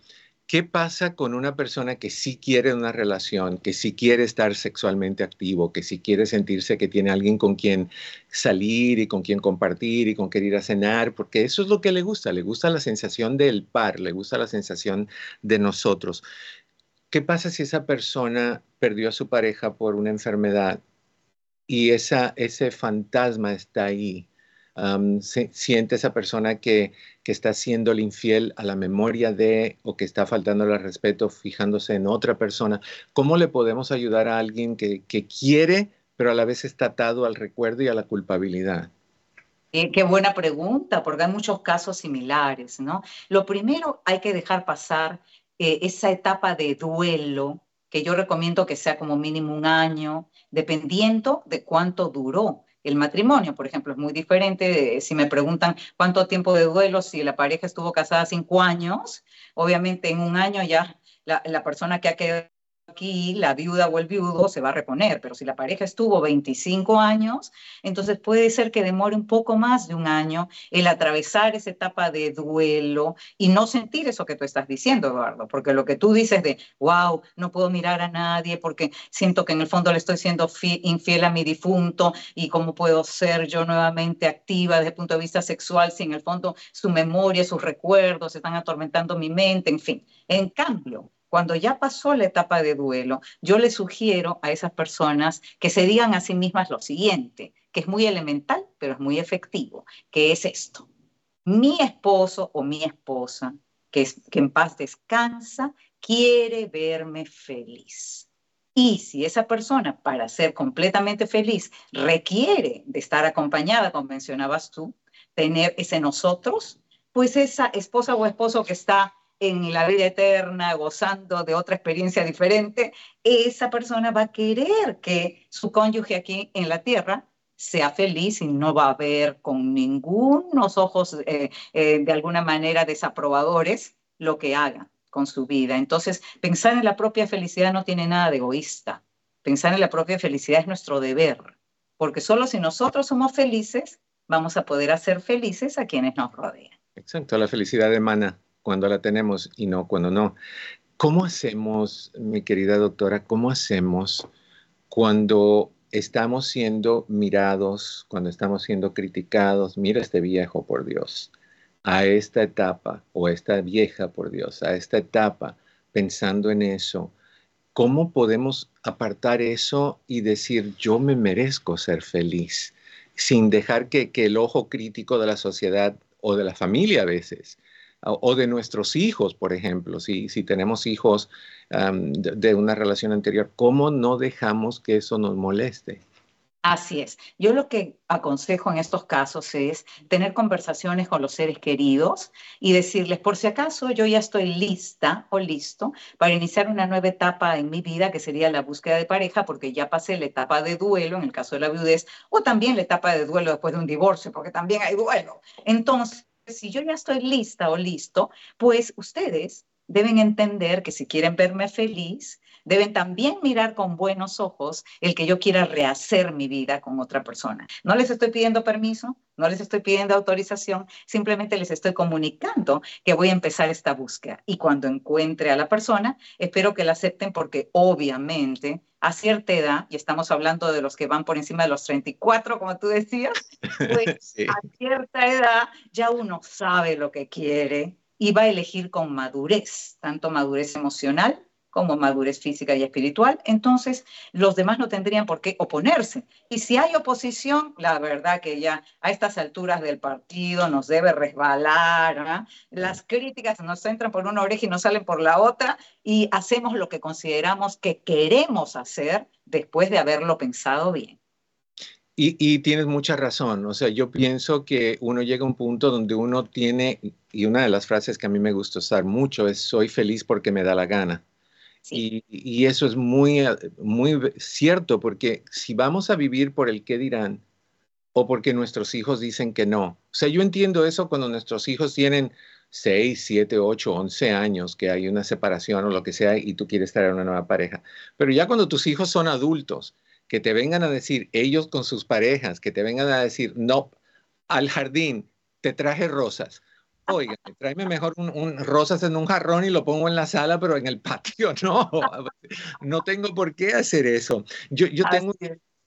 ¿Qué 0.51 0.65
pasa 0.65 1.15
con 1.15 1.35
una 1.35 1.55
persona 1.55 1.95
que 1.95 2.11
sí 2.11 2.37
quiere 2.37 2.75
una 2.75 2.91
relación, 2.91 3.59
que 3.59 3.73
sí 3.73 3.95
quiere 3.95 4.25
estar 4.25 4.57
sexualmente 4.57 5.23
activo, 5.23 5.73
que 5.73 5.85
sí 5.85 6.01
quiere 6.01 6.27
sentirse 6.27 6.77
que 6.77 6.89
tiene 6.89 7.13
alguien 7.13 7.39
con 7.39 7.55
quien 7.55 7.89
salir 8.29 8.99
y 8.99 9.07
con 9.07 9.23
quien 9.23 9.39
compartir 9.39 10.09
y 10.09 10.17
con 10.17 10.29
quien 10.29 10.47
ir 10.47 10.57
a 10.57 10.61
cenar? 10.63 11.15
Porque 11.15 11.45
eso 11.45 11.63
es 11.63 11.69
lo 11.69 11.81
que 11.81 11.93
le 11.93 12.03
gusta, 12.03 12.33
le 12.33 12.43
gusta 12.43 12.69
la 12.69 12.81
sensación 12.81 13.37
del 13.37 13.63
par, 13.63 14.01
le 14.01 14.11
gusta 14.11 14.39
la 14.39 14.49
sensación 14.49 15.09
de 15.43 15.61
nosotros. 15.61 16.25
¿Qué 17.11 17.23
pasa 17.23 17.51
si 17.51 17.63
esa 17.63 17.87
persona 17.87 18.61
perdió 18.81 19.11
a 19.11 19.13
su 19.13 19.29
pareja 19.29 19.77
por 19.77 19.95
una 19.95 20.11
enfermedad 20.11 20.81
y 21.69 21.91
ese 21.91 22.73
fantasma 22.73 23.53
está 23.53 23.85
ahí? 23.85 24.30
Siente 25.21 25.95
esa 25.95 26.13
persona 26.13 26.61
que, 26.61 26.93
que 27.23 27.33
está 27.33 27.53
siendo 27.53 27.93
el 27.93 28.01
infiel 28.01 28.53
a 28.57 28.65
la 28.65 28.77
memoria 28.77 29.33
de 29.33 29.79
o 29.83 29.97
que 29.97 30.05
está 30.05 30.27
faltando 30.27 30.65
el 30.65 30.81
respeto 30.81 31.29
fijándose 31.29 31.95
en 31.95 32.07
otra 32.07 32.39
persona. 32.39 32.81
¿Cómo 33.13 33.37
le 33.37 33.49
podemos 33.49 33.93
ayudar 33.93 34.29
a 34.29 34.39
alguien 34.39 34.77
que, 34.77 35.03
que 35.05 35.27
quiere, 35.27 35.91
pero 36.17 36.31
a 36.31 36.35
la 36.35 36.45
vez 36.45 36.65
está 36.65 36.87
atado 36.87 37.25
al 37.25 37.35
recuerdo 37.35 37.83
y 37.83 37.89
a 37.89 37.95
la 37.95 38.05
culpabilidad? 38.05 38.91
Eh, 39.73 39.93
qué 39.93 40.03
buena 40.03 40.35
pregunta, 40.35 41.03
porque 41.03 41.23
hay 41.23 41.31
muchos 41.31 41.61
casos 41.61 41.99
similares, 41.99 42.81
¿no? 42.81 43.03
Lo 43.29 43.47
primero, 43.47 44.03
hay 44.05 44.21
que 44.21 44.33
dejar 44.33 44.65
pasar 44.65 45.21
eh, 45.59 45.79
esa 45.83 46.11
etapa 46.11 46.57
de 46.57 46.75
duelo, 46.75 47.61
que 47.89 48.03
yo 48.03 48.15
recomiendo 48.15 48.67
que 48.67 48.77
sea 48.77 48.99
como 48.99 49.17
mínimo 49.17 49.55
un 49.55 49.67
año, 49.67 50.29
dependiendo 50.51 51.43
de 51.47 51.65
cuánto 51.65 52.09
duró 52.09 52.65
el 52.83 52.97
matrimonio, 52.97 53.55
por 53.55 53.67
ejemplo, 53.67 53.93
es 53.93 53.99
muy 53.99 54.13
diferente. 54.13 55.01
si 55.01 55.15
me 55.15 55.27
preguntan 55.27 55.77
cuánto 55.97 56.27
tiempo 56.27 56.55
de 56.55 56.65
duelo, 56.65 57.03
si 57.03 57.23
la 57.23 57.37
pareja 57.37 57.67
estuvo 57.67 57.93
casada 57.93 58.27
cinco 58.27 58.63
años, 58.63 59.25
obviamente 59.55 60.11
en 60.11 60.21
un 60.21 60.37
año 60.37 60.63
ya 60.63 60.99
la, 61.25 61.43
la 61.45 61.63
persona 61.63 62.01
que 62.01 62.09
ha 62.09 62.17
quedado 62.17 62.49
aquí 62.91 63.35
la 63.35 63.55
viuda 63.55 63.89
o 63.89 63.99
el 63.99 64.07
viudo 64.07 64.49
se 64.49 64.61
va 64.61 64.71
a 64.71 64.73
reponer, 64.73 65.21
pero 65.21 65.35
si 65.35 65.45
la 65.45 65.57
pareja 65.57 65.85
estuvo 65.85 66.21
25 66.21 67.01
años, 67.01 67.53
entonces 67.83 68.19
puede 68.19 68.51
ser 68.51 68.71
que 68.71 68.83
demore 68.83 69.17
un 69.17 69.27
poco 69.27 69.57
más 69.57 69.89
de 69.89 69.95
un 69.95 70.07
año 70.07 70.49
el 70.71 70.87
atravesar 70.87 71.57
esa 71.57 71.71
etapa 71.71 72.11
de 72.11 72.33
duelo 72.33 73.17
y 73.39 73.49
no 73.49 73.67
sentir 73.67 74.09
eso 74.09 74.27
que 74.27 74.37
tú 74.37 74.45
estás 74.45 74.69
diciendo, 74.69 75.09
Eduardo, 75.09 75.49
porque 75.49 75.73
lo 75.73 75.85
que 75.85 75.97
tú 75.97 76.13
dices 76.13 76.43
de, 76.43 76.59
wow, 76.79 77.23
no 77.37 77.51
puedo 77.51 77.71
mirar 77.71 78.01
a 78.03 78.09
nadie 78.09 78.59
porque 78.59 78.91
siento 79.11 79.45
que 79.45 79.53
en 79.53 79.61
el 79.61 79.67
fondo 79.67 79.93
le 79.93 79.99
estoy 79.99 80.17
siendo 80.17 80.51
infiel 80.83 81.25
a 81.25 81.31
mi 81.31 81.45
difunto 81.45 82.13
y 82.35 82.49
cómo 82.49 82.75
puedo 82.75 83.05
ser 83.05 83.47
yo 83.47 83.65
nuevamente 83.65 84.27
activa 84.27 84.77
desde 84.77 84.89
el 84.89 84.95
punto 84.95 85.15
de 85.15 85.21
vista 85.21 85.43
sexual 85.43 85.93
si 85.93 86.05
en 86.05 86.13
el 86.13 86.23
fondo 86.23 86.57
su 86.73 86.91
memoria, 86.91 87.45
sus 87.45 87.63
recuerdos 87.63 88.37
están 88.37 88.55
atormentando 88.55 89.19
mi 89.19 89.31
mente, 89.31 89.71
en 89.71 89.79
fin. 89.79 90.07
En 90.29 90.51
cambio, 90.51 91.11
cuando 91.31 91.55
ya 91.55 91.79
pasó 91.79 92.15
la 92.15 92.25
etapa 92.25 92.63
de 92.63 92.75
duelo, 92.75 93.21
yo 93.41 93.59
le 93.59 93.71
sugiero 93.71 94.41
a 94.43 94.51
esas 94.51 94.73
personas 94.73 95.41
que 95.59 95.71
se 95.71 95.87
digan 95.87 96.13
a 96.13 96.21
sí 96.21 96.35
mismas 96.35 96.69
lo 96.69 96.81
siguiente, 96.81 97.55
que 97.73 97.81
es 97.81 97.87
muy 97.87 98.05
elemental, 98.05 98.67
pero 98.79 98.95
es 98.95 99.01
muy 99.01 99.19
efectivo, 99.19 99.87
que 100.11 100.33
es 100.33 100.45
esto. 100.45 100.89
Mi 101.45 101.79
esposo 101.81 102.51
o 102.53 102.63
mi 102.65 102.83
esposa, 102.83 103.55
que, 103.91 104.03
es, 104.03 104.21
que 104.31 104.41
en 104.41 104.51
paz 104.51 104.77
descansa, 104.77 105.73
quiere 106.01 106.67
verme 106.67 107.25
feliz. 107.25 108.29
Y 108.75 108.99
si 108.99 109.25
esa 109.25 109.47
persona, 109.47 110.01
para 110.03 110.29
ser 110.29 110.53
completamente 110.53 111.29
feliz, 111.29 111.71
requiere 111.93 112.83
de 112.87 112.99
estar 112.99 113.25
acompañada, 113.25 113.93
como 113.93 114.09
mencionabas 114.09 114.71
tú, 114.73 114.95
tener 115.35 115.75
ese 115.79 116.01
nosotros, 116.01 116.81
pues 117.13 117.37
esa 117.37 117.67
esposa 117.67 118.17
o 118.17 118.27
esposo 118.27 118.65
que 118.65 118.73
está 118.73 119.15
en 119.41 119.73
la 119.73 119.89
vida 119.89 120.05
eterna, 120.05 120.75
gozando 120.75 121.43
de 121.45 121.55
otra 121.55 121.75
experiencia 121.75 122.25
diferente, 122.25 122.93
esa 123.25 123.71
persona 123.71 124.11
va 124.11 124.23
a 124.23 124.33
querer 124.33 125.01
que 125.01 125.47
su 125.49 125.73
cónyuge 125.73 126.15
aquí 126.15 126.51
en 126.53 126.69
la 126.69 126.83
tierra 126.83 127.27
sea 127.57 127.91
feliz 127.91 128.43
y 128.43 128.49
no 128.49 128.75
va 128.75 128.91
a 128.91 128.95
ver 128.95 129.41
con 129.41 129.75
ningunos 129.75 130.79
ojos 130.79 131.17
eh, 131.27 131.51
eh, 131.73 131.99
de 132.05 132.13
alguna 132.13 132.43
manera 132.43 132.85
desaprobadores 132.85 133.97
lo 134.19 134.39
que 134.39 134.55
haga 134.55 134.91
con 135.09 135.27
su 135.27 135.47
vida. 135.47 135.77
Entonces, 135.77 136.23
pensar 136.41 136.75
en 136.75 136.85
la 136.85 136.97
propia 136.97 137.27
felicidad 137.27 137.73
no 137.73 137.85
tiene 137.85 138.07
nada 138.07 138.31
de 138.31 138.37
egoísta. 138.37 139.03
Pensar 139.43 139.73
en 139.73 139.81
la 139.81 139.91
propia 139.91 140.19
felicidad 140.19 140.61
es 140.61 140.67
nuestro 140.67 141.01
deber, 141.01 141.59
porque 141.97 142.21
solo 142.21 142.47
si 142.47 142.61
nosotros 142.61 143.07
somos 143.07 143.33
felices, 143.33 144.01
vamos 144.29 144.59
a 144.59 144.67
poder 144.67 144.91
hacer 144.91 145.23
felices 145.23 145.79
a 145.79 145.87
quienes 145.87 146.15
nos 146.17 146.33
rodean. 146.33 146.79
Exacto, 146.95 147.39
la 147.39 147.49
felicidad 147.49 147.93
emana 147.95 148.39
cuando 148.63 148.89
la 148.89 149.01
tenemos 149.01 149.51
y 149.57 149.67
no 149.67 149.87
cuando 149.87 150.11
no. 150.11 150.35
¿Cómo 150.97 151.25
hacemos, 151.25 152.13
mi 152.19 152.43
querida 152.43 152.77
doctora, 152.77 153.25
cómo 153.25 153.51
hacemos 153.51 154.29
cuando 154.89 155.73
estamos 155.93 156.49
siendo 156.49 157.07
mirados, 157.09 158.05
cuando 158.09 158.29
estamos 158.29 158.65
siendo 158.65 158.93
criticados? 158.93 159.79
Mira 159.79 160.01
este 160.01 160.21
viejo, 160.21 160.67
por 160.67 160.85
Dios, 160.85 161.33
a 161.85 162.05
esta 162.05 162.43
etapa, 162.43 163.03
o 163.13 163.29
esta 163.29 163.61
vieja, 163.63 164.09
por 164.09 164.31
Dios, 164.31 164.63
a 164.63 164.77
esta 164.77 164.99
etapa, 164.99 165.57
pensando 165.93 166.51
en 166.51 166.61
eso. 166.61 167.11
¿Cómo 167.73 168.13
podemos 168.13 168.71
apartar 168.83 169.41
eso 169.41 170.01
y 170.07 170.21
decir, 170.21 170.75
yo 170.77 170.99
me 170.99 171.17
merezco 171.17 171.79
ser 171.79 172.03
feliz, 172.03 172.75
sin 173.15 173.49
dejar 173.49 173.89
que, 173.89 174.11
que 174.11 174.27
el 174.27 174.37
ojo 174.37 174.69
crítico 174.69 175.19
de 175.19 175.29
la 175.29 175.39
sociedad 175.39 175.97
o 176.21 176.37
de 176.37 176.45
la 176.45 176.55
familia 176.55 177.03
a 177.03 177.07
veces 177.07 177.57
o 178.03 178.35
de 178.35 178.47
nuestros 178.47 178.97
hijos, 178.97 179.35
por 179.35 179.53
ejemplo, 179.53 180.01
si, 180.01 180.29
si 180.29 180.43
tenemos 180.43 180.87
hijos 180.87 181.29
de, 181.71 182.55
una 182.55 182.75
relación 182.75 183.13
anterior, 183.13 183.53
¿cómo 183.57 183.91
no 183.91 184.17
dejamos 184.17 184.81
que 184.81 184.97
eso 184.97 185.19
nos 185.19 185.37
moleste? 185.37 186.01
Así 186.63 187.01
es. 187.01 187.17
Yo 187.39 187.55
lo 187.55 187.69
que 187.69 187.97
aconsejo 188.07 188.71
en 188.71 188.77
estos 188.77 189.07
casos 189.07 189.55
es 189.55 189.87
tener 190.09 190.35
conversaciones 190.35 191.09
con 191.09 191.23
los 191.23 191.33
seres 191.33 191.59
queridos 191.59 192.33
y 192.59 192.75
decirles, 192.75 193.19
por 193.19 193.37
si 193.39 193.47
acaso 193.47 193.91
yo 193.91 194.05
ya 194.05 194.19
estoy 194.19 194.55
lista 194.55 195.27
o 195.31 195.39
listo 195.39 195.95
para 196.19 196.35
iniciar 196.35 196.69
una 196.69 196.87
nueva 196.87 197.09
etapa 197.09 197.57
en 197.57 197.71
mi 197.71 197.81
vida, 197.81 198.11
que 198.11 198.19
sería 198.19 198.51
la 198.51 198.61
búsqueda 198.61 198.97
de 198.97 199.07
pareja, 199.07 199.47
porque 199.47 199.73
ya 199.73 199.89
pasé 199.89 200.19
la 200.19 200.27
etapa 200.27 200.61
de 200.61 200.77
duelo 200.77 201.17
en 201.17 201.23
el 201.23 201.33
caso 201.33 201.57
de 201.57 201.61
la 201.61 201.71
viudez, 201.71 202.07
o 202.29 202.43
también 202.43 202.77
la 202.77 202.83
etapa 202.83 203.15
de 203.15 203.25
duelo 203.25 203.53
después 203.53 203.73
de 203.73 203.81
un 203.81 203.87
divorcio, 203.87 204.31
porque 204.31 204.51
también 204.51 204.83
hay 204.83 204.97
duelo. 204.97 205.41
Entonces, 205.65 206.27
si 206.47 206.71
yo 206.71 206.83
ya 206.83 206.93
estoy 206.93 207.21
lista 207.21 207.71
o 207.71 207.77
listo, 207.77 208.31
pues 208.57 208.93
ustedes 208.97 209.67
deben 209.87 210.19
entender 210.19 210.83
que 210.83 210.93
si 210.93 211.07
quieren 211.07 211.37
verme 211.37 211.69
feliz, 211.69 212.41
deben 212.71 212.93
también 212.93 213.39
mirar 213.43 213.75
con 213.75 213.97
buenos 213.97 214.39
ojos 214.39 214.85
el 215.01 215.17
que 215.17 215.27
yo 215.27 215.41
quiera 215.41 215.65
rehacer 215.65 216.33
mi 216.33 216.47
vida 216.47 216.81
con 216.81 217.01
otra 217.01 217.25
persona. 217.25 217.67
No 217.83 217.97
les 217.97 218.11
estoy 218.11 218.31
pidiendo 218.31 218.63
permiso, 218.63 219.17
no 219.37 219.49
les 219.49 219.61
estoy 219.61 219.81
pidiendo 219.81 220.15
autorización, 220.15 220.87
simplemente 221.05 221.59
les 221.59 221.73
estoy 221.73 221.95
comunicando 221.95 222.81
que 223.05 223.15
voy 223.15 223.31
a 223.31 223.33
empezar 223.33 223.71
esta 223.71 223.93
búsqueda. 223.93 224.45
Y 224.47 224.57
cuando 224.57 224.87
encuentre 224.87 225.51
a 225.51 225.57
la 225.57 225.69
persona, 225.69 226.17
espero 226.39 226.73
que 226.73 226.85
la 226.85 226.93
acepten 226.93 227.33
porque 227.33 227.71
obviamente 227.73 228.85
a 229.01 229.13
cierta 229.13 229.53
edad, 229.53 229.87
y 229.91 229.97
estamos 229.97 230.31
hablando 230.31 230.73
de 230.73 230.81
los 230.81 230.95
que 230.95 231.09
van 231.09 231.25
por 231.25 231.39
encima 231.39 231.65
de 231.65 231.71
los 231.71 231.83
34, 231.83 232.61
como 232.61 232.79
tú 232.79 232.87
decías, 232.87 233.33
pues 233.79 234.37
a 234.47 234.77
cierta 234.79 235.27
edad 235.27 235.69
ya 235.91 236.11
uno 236.11 236.39
sabe 236.45 236.97
lo 236.97 237.11
que 237.11 237.29
quiere 237.29 237.97
y 238.17 238.31
va 238.31 238.43
a 238.43 238.49
elegir 238.49 238.91
con 238.91 239.13
madurez, 239.13 239.97
tanto 240.01 240.31
madurez 240.31 240.77
emocional 240.77 241.45
como 241.71 241.97
madurez 241.97 242.41
física 242.41 242.75
y 242.75 242.83
espiritual, 242.83 243.41
entonces 243.45 244.05
los 244.33 244.57
demás 244.57 244.79
no 244.79 244.89
tendrían 244.89 245.27
por 245.27 245.41
qué 245.41 245.57
oponerse. 245.59 246.25
Y 246.49 246.59
si 246.59 246.77
hay 246.77 246.95
oposición, 246.95 247.75
la 247.79 247.99
verdad 247.99 248.41
que 248.41 248.61
ya 248.61 248.83
a 249.01 249.11
estas 249.11 249.39
alturas 249.39 249.81
del 249.81 249.99
partido 249.99 250.69
nos 250.69 250.87
debe 250.87 251.13
resbalar, 251.13 252.19
¿ah? 252.19 252.47
las 252.71 253.03
críticas 253.03 253.61
nos 253.61 253.85
entran 253.87 254.11
por 254.11 254.27
una 254.27 254.43
oreja 254.43 254.67
y 254.67 254.69
nos 254.69 254.83
salen 254.83 255.05
por 255.05 255.21
la 255.21 255.41
otra 255.41 255.79
y 256.03 256.29
hacemos 256.33 256.75
lo 256.75 256.89
que 256.89 257.01
consideramos 257.01 257.77
que 257.77 257.99
queremos 257.99 258.77
hacer 258.77 259.29
después 259.45 259.91
de 259.91 259.99
haberlo 259.99 260.39
pensado 260.39 260.93
bien. 260.93 261.19
Y, 262.17 262.37
y, 262.39 262.59
tienes 262.59 262.85
mucha 262.85 263.17
razón. 263.17 263.65
O 263.65 263.73
sea, 263.73 263.89
yo 263.89 264.11
pienso 264.11 264.67
que 264.67 264.99
uno 265.01 265.23
llega 265.23 265.43
a 265.43 265.47
un 265.47 265.55
punto 265.55 265.91
donde 265.91 266.15
uno 266.15 266.45
tiene, 266.45 267.01
y 267.33 267.47
una 267.47 267.63
de 267.63 267.71
las 267.71 267.87
frases 267.87 268.19
que 268.19 268.27
a 268.27 268.29
mí 268.29 268.39
me 268.39 268.53
gusta 268.53 268.81
usar 268.81 269.05
mucho 269.05 269.49
es, 269.49 269.61
soy 269.63 269.89
feliz 269.89 270.23
porque 270.23 270.53
me 270.53 270.63
da 270.63 270.75
la 270.75 270.85
gana. 270.85 271.25
Y, 271.89 272.67
eso 272.67 272.87
es 272.87 272.97
muy, 272.97 273.41
eh, 273.41 273.57
muy 273.79 274.33
cierto, 274.37 275.01
porque 275.01 275.45
si 275.51 275.75
vamos 275.75 276.11
a 276.11 276.17
vivir 276.17 276.55
por 276.55 276.69
el 276.69 276.85
qué 276.85 276.99
dirán 276.99 277.43
o 278.13 278.27
porque 278.27 278.53
nuestros 278.53 278.95
hijos 278.95 279.21
dicen 279.21 279.55
que 279.55 279.67
no, 279.67 279.85
o 279.85 279.99
sea, 280.13 280.29
yo 280.29 280.43
entiendo 280.43 280.85
eso 280.85 281.09
cuando 281.09 281.29
nuestros 281.29 281.69
hijos 281.69 281.95
tienen 281.95 282.33
6, 282.71 283.25
7, 283.25 283.59
8, 283.59 283.93
11 283.93 284.31
años, 284.33 284.77
que 284.77 284.91
hay 284.91 285.09
una 285.09 285.25
separación 285.25 285.85
o 285.85 285.91
lo 285.91 286.03
que 286.03 286.13
sea 286.13 286.37
y 286.37 286.55
tú 286.55 286.67
quieres 286.67 286.93
traer 286.93 287.13
una 287.13 287.25
nueva 287.25 287.47
pareja. 287.47 287.83
Pero 288.17 288.33
ya 288.33 288.47
cuando 288.47 288.69
tus 288.69 288.87
hijos 288.87 289.11
son 289.11 289.29
adultos, 289.29 289.95
que 290.29 290.41
te 290.41 290.53
vengan 290.53 290.83
a 290.85 290.91
decir, 290.91 291.29
ellos 291.33 291.69
con 291.69 291.85
sus 291.85 292.05
parejas, 292.05 292.61
que 292.61 292.71
te 292.73 292.83
vengan 292.83 293.09
a 293.09 293.21
decir, 293.21 293.55
no, 293.57 293.91
al 294.49 294.69
jardín, 294.69 295.31
te 295.61 295.73
traje 295.73 296.09
rosas 296.09 296.63
oiga, 297.13 297.37
tráeme 297.59 297.87
mejor 297.87 298.15
un, 298.17 298.59
rosas 298.59 299.03
en 299.03 299.17
un 299.17 299.27
jarrón 299.27 299.65
y 299.65 299.71
lo 299.71 299.85
pongo 299.85 300.09
en 300.09 300.17
la 300.17 300.27
sala, 300.27 300.59
pero 300.59 300.77
en 300.77 300.87
el 300.87 301.01
patio 301.01 301.55
no. 301.63 301.91
No 302.81 303.01
tengo 303.03 303.35
por 303.35 303.55
qué 303.55 303.75
hacer 303.75 304.07
eso. 304.07 304.45
Yo, 304.71 304.87
yo 304.87 305.05
tengo 305.11 305.33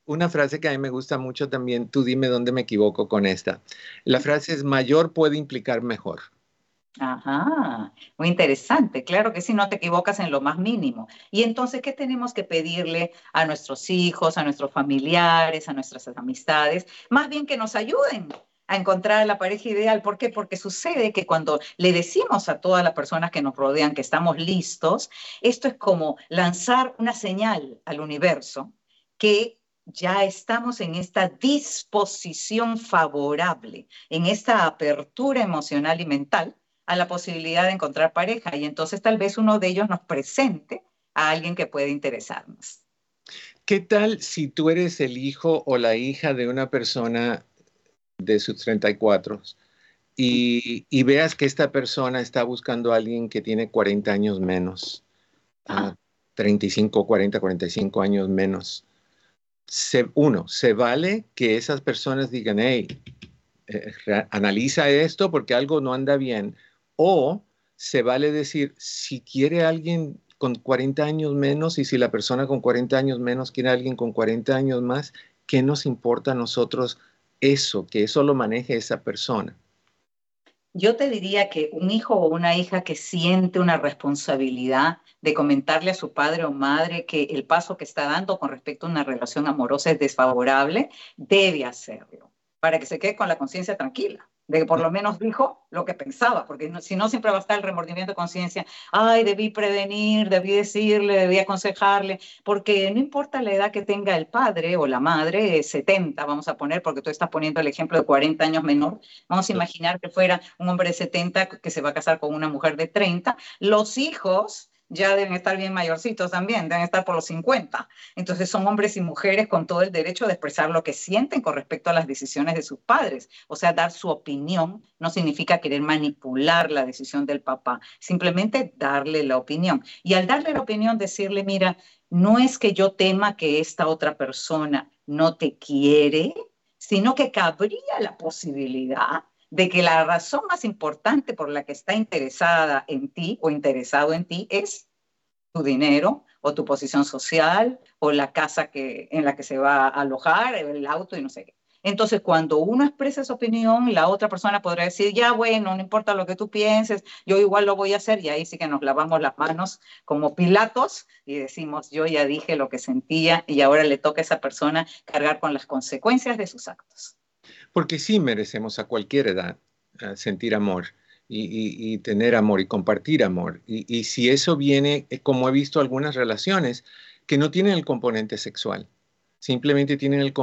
una 0.05 0.29
frase 0.29 0.59
que 0.59 0.67
a 0.67 0.71
mí 0.71 0.77
me 0.77 0.89
gusta 0.89 1.17
mucho 1.17 1.49
también, 1.49 1.89
tú 1.89 2.03
dime 2.03 2.27
dónde 2.27 2.51
me 2.51 2.61
equivoco 2.61 3.07
con 3.07 3.25
esta. 3.25 3.61
La 4.03 4.19
frase 4.19 4.53
es 4.53 4.63
mayor 4.63 5.13
puede 5.13 5.37
implicar 5.37 5.81
mejor. 5.81 6.21
Ajá, 6.99 7.91
muy 8.17 8.27
interesante. 8.27 9.03
Claro 9.03 9.33
que 9.33 9.41
sí, 9.41 9.53
no 9.53 9.67
te 9.67 9.77
equivocas 9.77 10.19
en 10.19 10.29
lo 10.29 10.41
más 10.41 10.59
mínimo. 10.59 11.07
Y 11.31 11.41
entonces, 11.41 11.81
¿qué 11.81 11.91
tenemos 11.91 12.33
que 12.33 12.43
pedirle 12.43 13.13
a 13.33 13.45
nuestros 13.45 13.89
hijos, 13.89 14.37
a 14.37 14.43
nuestros 14.43 14.71
familiares, 14.71 15.67
a 15.67 15.73
nuestras 15.73 16.07
amistades? 16.09 16.85
Más 17.09 17.29
bien 17.29 17.47
que 17.47 17.57
nos 17.57 17.75
ayuden 17.75 18.29
a 18.73 18.77
encontrar 18.77 19.25
la 19.27 19.37
pareja 19.37 19.69
ideal. 19.69 20.01
¿Por 20.01 20.17
qué? 20.17 20.29
Porque 20.29 20.57
sucede 20.57 21.13
que 21.13 21.25
cuando 21.25 21.59
le 21.77 21.91
decimos 21.91 22.49
a 22.49 22.59
todas 22.59 22.83
las 22.83 22.93
personas 22.93 23.31
que 23.31 23.41
nos 23.41 23.55
rodean 23.55 23.93
que 23.93 24.01
estamos 24.01 24.37
listos, 24.37 25.09
esto 25.41 25.67
es 25.67 25.75
como 25.75 26.17
lanzar 26.29 26.95
una 26.97 27.13
señal 27.13 27.79
al 27.85 28.01
universo 28.01 28.73
que 29.17 29.59
ya 29.85 30.23
estamos 30.23 30.81
en 30.81 30.95
esta 30.95 31.29
disposición 31.29 32.77
favorable, 32.77 33.87
en 34.09 34.25
esta 34.25 34.65
apertura 34.65 35.43
emocional 35.43 36.01
y 36.01 36.05
mental 36.05 36.55
a 36.85 36.95
la 36.95 37.07
posibilidad 37.07 37.63
de 37.63 37.71
encontrar 37.71 38.11
pareja. 38.11 38.55
Y 38.55 38.65
entonces 38.65 39.01
tal 39.01 39.17
vez 39.17 39.37
uno 39.37 39.59
de 39.59 39.67
ellos 39.67 39.89
nos 39.89 39.99
presente 40.01 40.83
a 41.13 41.29
alguien 41.29 41.55
que 41.55 41.67
puede 41.67 41.89
interesarnos. 41.89 42.79
¿Qué 43.65 43.79
tal 43.79 44.21
si 44.21 44.47
tú 44.47 44.69
eres 44.69 44.99
el 44.99 45.17
hijo 45.17 45.63
o 45.65 45.77
la 45.77 45.95
hija 45.95 46.33
de 46.33 46.47
una 46.47 46.69
persona 46.69 47.45
de 48.25 48.39
sus 48.39 48.57
34 48.57 49.41
y, 50.15 50.85
y 50.89 51.03
veas 51.03 51.35
que 51.35 51.45
esta 51.45 51.71
persona 51.71 52.21
está 52.21 52.43
buscando 52.43 52.93
a 52.93 52.97
alguien 52.97 53.29
que 53.29 53.41
tiene 53.41 53.71
40 53.71 54.11
años 54.11 54.39
menos, 54.39 55.03
35, 56.35 57.07
40, 57.07 57.39
45 57.39 58.01
años 58.01 58.29
menos? 58.29 58.85
uno, 60.13 60.47
se 60.47 60.73
vale 60.73 61.25
que 61.35 61.57
esas 61.57 61.81
personas 61.81 62.29
digan, 62.29 62.59
hey, 62.59 62.87
eh, 63.67 63.91
analiza 64.29 64.89
esto 64.89 65.31
porque 65.31 65.55
algo 65.55 65.81
no 65.81 65.93
anda 65.93 66.17
bien. 66.17 66.55
O 66.95 67.43
se 67.75 68.01
vale 68.03 68.31
decir, 68.31 68.75
si 68.77 69.21
quiere 69.21 69.63
alguien 69.63 70.19
con 70.37 70.55
40 70.55 71.03
años 71.03 71.33
menos 71.33 71.79
y 71.79 71.85
si 71.85 71.97
la 71.97 72.11
persona 72.11 72.47
con 72.47 72.61
40 72.61 72.97
años 72.97 73.19
menos 73.19 73.51
quiere 73.51 73.69
alguien 73.69 73.95
con 73.95 74.11
40 74.13 74.55
años 74.55 74.81
más, 74.81 75.13
¿qué 75.47 75.63
nos 75.63 75.85
importa 75.85 76.31
a 76.31 76.35
nosotros 76.35 76.99
eso, 77.51 77.85
que 77.87 78.03
eso 78.03 78.23
lo 78.23 78.33
maneje 78.33 78.75
esa 78.75 79.03
persona? 79.03 79.57
Yo 80.73 80.95
te 80.95 81.09
diría 81.09 81.49
que 81.49 81.69
un 81.71 81.91
hijo 81.91 82.15
o 82.15 82.29
una 82.29 82.55
hija 82.55 82.81
que 82.81 82.95
siente 82.95 83.59
una 83.59 83.77
responsabilidad 83.77 84.97
de 85.21 85.33
comentarle 85.35 85.91
a 85.91 85.95
su 85.95 86.13
padre 86.13 86.45
o 86.45 86.51
madre 86.51 87.05
que 87.05 87.23
el 87.23 87.45
paso 87.45 87.77
que 87.77 87.83
está 87.83 88.05
dando 88.05 88.39
con 88.39 88.49
respecto 88.49 88.87
a 88.87 88.89
una 88.89 89.03
relación 89.03 89.47
amorosa 89.47 89.91
es 89.91 89.99
desfavorable, 89.99 90.89
debe 91.15 91.65
hacerlo 91.65 92.31
para 92.59 92.79
que 92.79 92.87
se 92.87 92.97
quede 92.97 93.15
con 93.15 93.27
la 93.27 93.37
conciencia 93.37 93.77
tranquila 93.77 94.29
de 94.47 94.59
que 94.59 94.65
por 94.65 94.79
lo 94.79 94.91
menos 94.91 95.19
dijo 95.19 95.65
lo 95.69 95.85
que 95.85 95.93
pensaba, 95.93 96.45
porque 96.45 96.71
si 96.81 96.95
no 96.95 97.09
siempre 97.09 97.31
va 97.31 97.37
a 97.37 97.39
estar 97.41 97.57
el 97.57 97.63
remordimiento 97.63 98.11
de 98.11 98.15
conciencia, 98.15 98.65
ay, 98.91 99.23
debí 99.23 99.49
prevenir, 99.49 100.29
debí 100.29 100.51
decirle, 100.51 101.17
debí 101.17 101.39
aconsejarle, 101.39 102.19
porque 102.43 102.91
no 102.91 102.99
importa 102.99 103.41
la 103.41 103.53
edad 103.53 103.71
que 103.71 103.81
tenga 103.81 104.15
el 104.15 104.27
padre 104.27 104.77
o 104.77 104.85
la 104.87 104.99
madre, 104.99 105.63
70 105.63 106.25
vamos 106.25 106.47
a 106.47 106.57
poner, 106.57 106.81
porque 106.81 107.01
tú 107.01 107.09
estás 107.09 107.29
poniendo 107.29 107.61
el 107.61 107.67
ejemplo 107.67 107.97
de 107.97 108.05
40 108.05 108.43
años 108.43 108.63
menor, 108.63 108.99
vamos 109.27 109.49
a 109.49 109.53
imaginar 109.53 109.99
que 109.99 110.09
fuera 110.09 110.41
un 110.59 110.69
hombre 110.69 110.89
de 110.89 110.93
70 110.93 111.47
que 111.47 111.69
se 111.69 111.81
va 111.81 111.89
a 111.89 111.93
casar 111.93 112.19
con 112.19 112.33
una 112.33 112.49
mujer 112.49 112.75
de 112.75 112.87
30, 112.87 113.37
los 113.59 113.97
hijos 113.97 114.69
ya 114.93 115.15
deben 115.15 115.33
estar 115.33 115.57
bien 115.57 115.73
mayorcitos 115.73 116.31
también, 116.31 116.69
deben 116.69 116.83
estar 116.83 117.03
por 117.03 117.15
los 117.15 117.25
50. 117.25 117.89
Entonces 118.15 118.49
son 118.49 118.67
hombres 118.67 118.95
y 118.97 119.01
mujeres 119.01 119.47
con 119.47 119.67
todo 119.67 119.81
el 119.81 119.91
derecho 119.91 120.25
de 120.25 120.33
expresar 120.33 120.69
lo 120.69 120.83
que 120.83 120.93
sienten 120.93 121.41
con 121.41 121.55
respecto 121.55 121.89
a 121.89 121.93
las 121.93 122.07
decisiones 122.07 122.55
de 122.55 122.61
sus 122.61 122.79
padres. 122.79 123.29
O 123.47 123.55
sea, 123.55 123.73
dar 123.73 123.91
su 123.91 124.09
opinión 124.09 124.83
no 124.99 125.09
significa 125.09 125.59
querer 125.59 125.81
manipular 125.81 126.71
la 126.71 126.85
decisión 126.85 127.25
del 127.25 127.41
papá, 127.41 127.79
simplemente 127.99 128.73
darle 128.77 129.23
la 129.23 129.37
opinión. 129.37 129.83
Y 130.03 130.13
al 130.13 130.27
darle 130.27 130.53
la 130.53 130.61
opinión, 130.61 130.97
decirle, 130.97 131.43
mira, 131.43 131.77
no 132.09 132.37
es 132.39 132.59
que 132.59 132.73
yo 132.73 132.93
tema 132.93 133.35
que 133.35 133.59
esta 133.59 133.87
otra 133.87 134.17
persona 134.17 134.91
no 135.05 135.35
te 135.35 135.57
quiere, 135.57 136.33
sino 136.77 137.15
que 137.15 137.31
cabría 137.31 137.99
la 137.99 138.17
posibilidad 138.17 139.23
de 139.53 139.69
que 139.69 139.83
la 139.83 140.03
razón 140.03 140.41
más 140.49 140.65
importante 140.65 141.35
por 141.35 141.47
la 141.47 141.63
que 141.63 141.73
está 141.73 141.93
interesada 141.93 142.85
en 142.87 143.07
ti 143.07 143.37
o 143.39 143.51
interesado 143.51 144.11
en 144.11 144.25
ti 144.25 144.47
es 144.49 144.89
tu 145.53 145.61
dinero 145.61 146.25
o 146.41 146.55
tu 146.55 146.65
posición 146.65 147.05
social 147.05 147.79
o 147.99 148.11
la 148.11 148.33
casa 148.33 148.71
que, 148.71 149.07
en 149.11 149.25
la 149.25 149.35
que 149.35 149.43
se 149.43 149.59
va 149.59 149.87
a 149.87 149.89
alojar, 149.89 150.55
el 150.55 150.87
auto 150.87 151.15
y 151.15 151.21
no 151.21 151.29
sé 151.29 151.45
qué. 151.45 151.55
Entonces, 151.83 152.21
cuando 152.21 152.57
uno 152.57 152.83
expresa 152.83 153.21
esa 153.21 153.35
opinión, 153.35 153.93
la 153.93 154.07
otra 154.07 154.27
persona 154.27 154.63
podrá 154.63 154.85
decir, 154.85 155.13
ya 155.13 155.33
bueno, 155.33 155.75
no 155.75 155.81
importa 155.81 156.15
lo 156.15 156.25
que 156.25 156.35
tú 156.35 156.49
pienses, 156.49 157.03
yo 157.27 157.37
igual 157.37 157.67
lo 157.67 157.75
voy 157.75 157.93
a 157.93 157.97
hacer 157.97 158.25
y 158.25 158.29
ahí 158.29 158.47
sí 158.47 158.57
que 158.57 158.67
nos 158.67 158.81
lavamos 158.81 159.21
las 159.21 159.37
manos 159.37 159.81
como 160.03 160.33
Pilatos 160.33 161.05
y 161.25 161.35
decimos, 161.35 161.91
yo 161.91 162.07
ya 162.07 162.25
dije 162.25 162.55
lo 162.55 162.69
que 162.69 162.79
sentía 162.79 163.43
y 163.45 163.61
ahora 163.61 163.83
le 163.83 163.99
toca 163.99 164.21
a 164.21 164.23
esa 164.23 164.41
persona 164.41 164.87
cargar 165.05 165.39
con 165.39 165.53
las 165.53 165.67
consecuencias 165.67 166.39
de 166.39 166.47
sus 166.47 166.67
actos. 166.67 167.17
Porque 167.73 167.99
sí 167.99 168.19
merecemos 168.19 168.79
a 168.79 168.85
cualquier 168.85 169.27
edad 169.27 169.57
eh, 169.99 170.15
sentir 170.15 170.55
amor 170.55 170.85
y, 171.27 171.97
tener 171.99 172.35
amor 172.35 172.61
y 172.61 172.67
compartir 172.67 173.23
amor. 173.23 173.61
Y, 173.65 174.03
si 174.03 174.29
eso 174.29 174.55
viene, 174.55 175.07
eh, 175.09 175.19
como 175.19 175.49
he 175.49 175.51
visto 175.51 175.79
algunas 175.79 176.15
relaciones, 176.15 176.83
que 177.25 177.37
no 177.37 177.51
tienen 177.51 177.73
el 177.73 177.85
componente 177.85 178.37
sexual, 178.37 178.87
simplemente 179.39 179.97
tienen 179.97 180.21
el, 180.21 180.33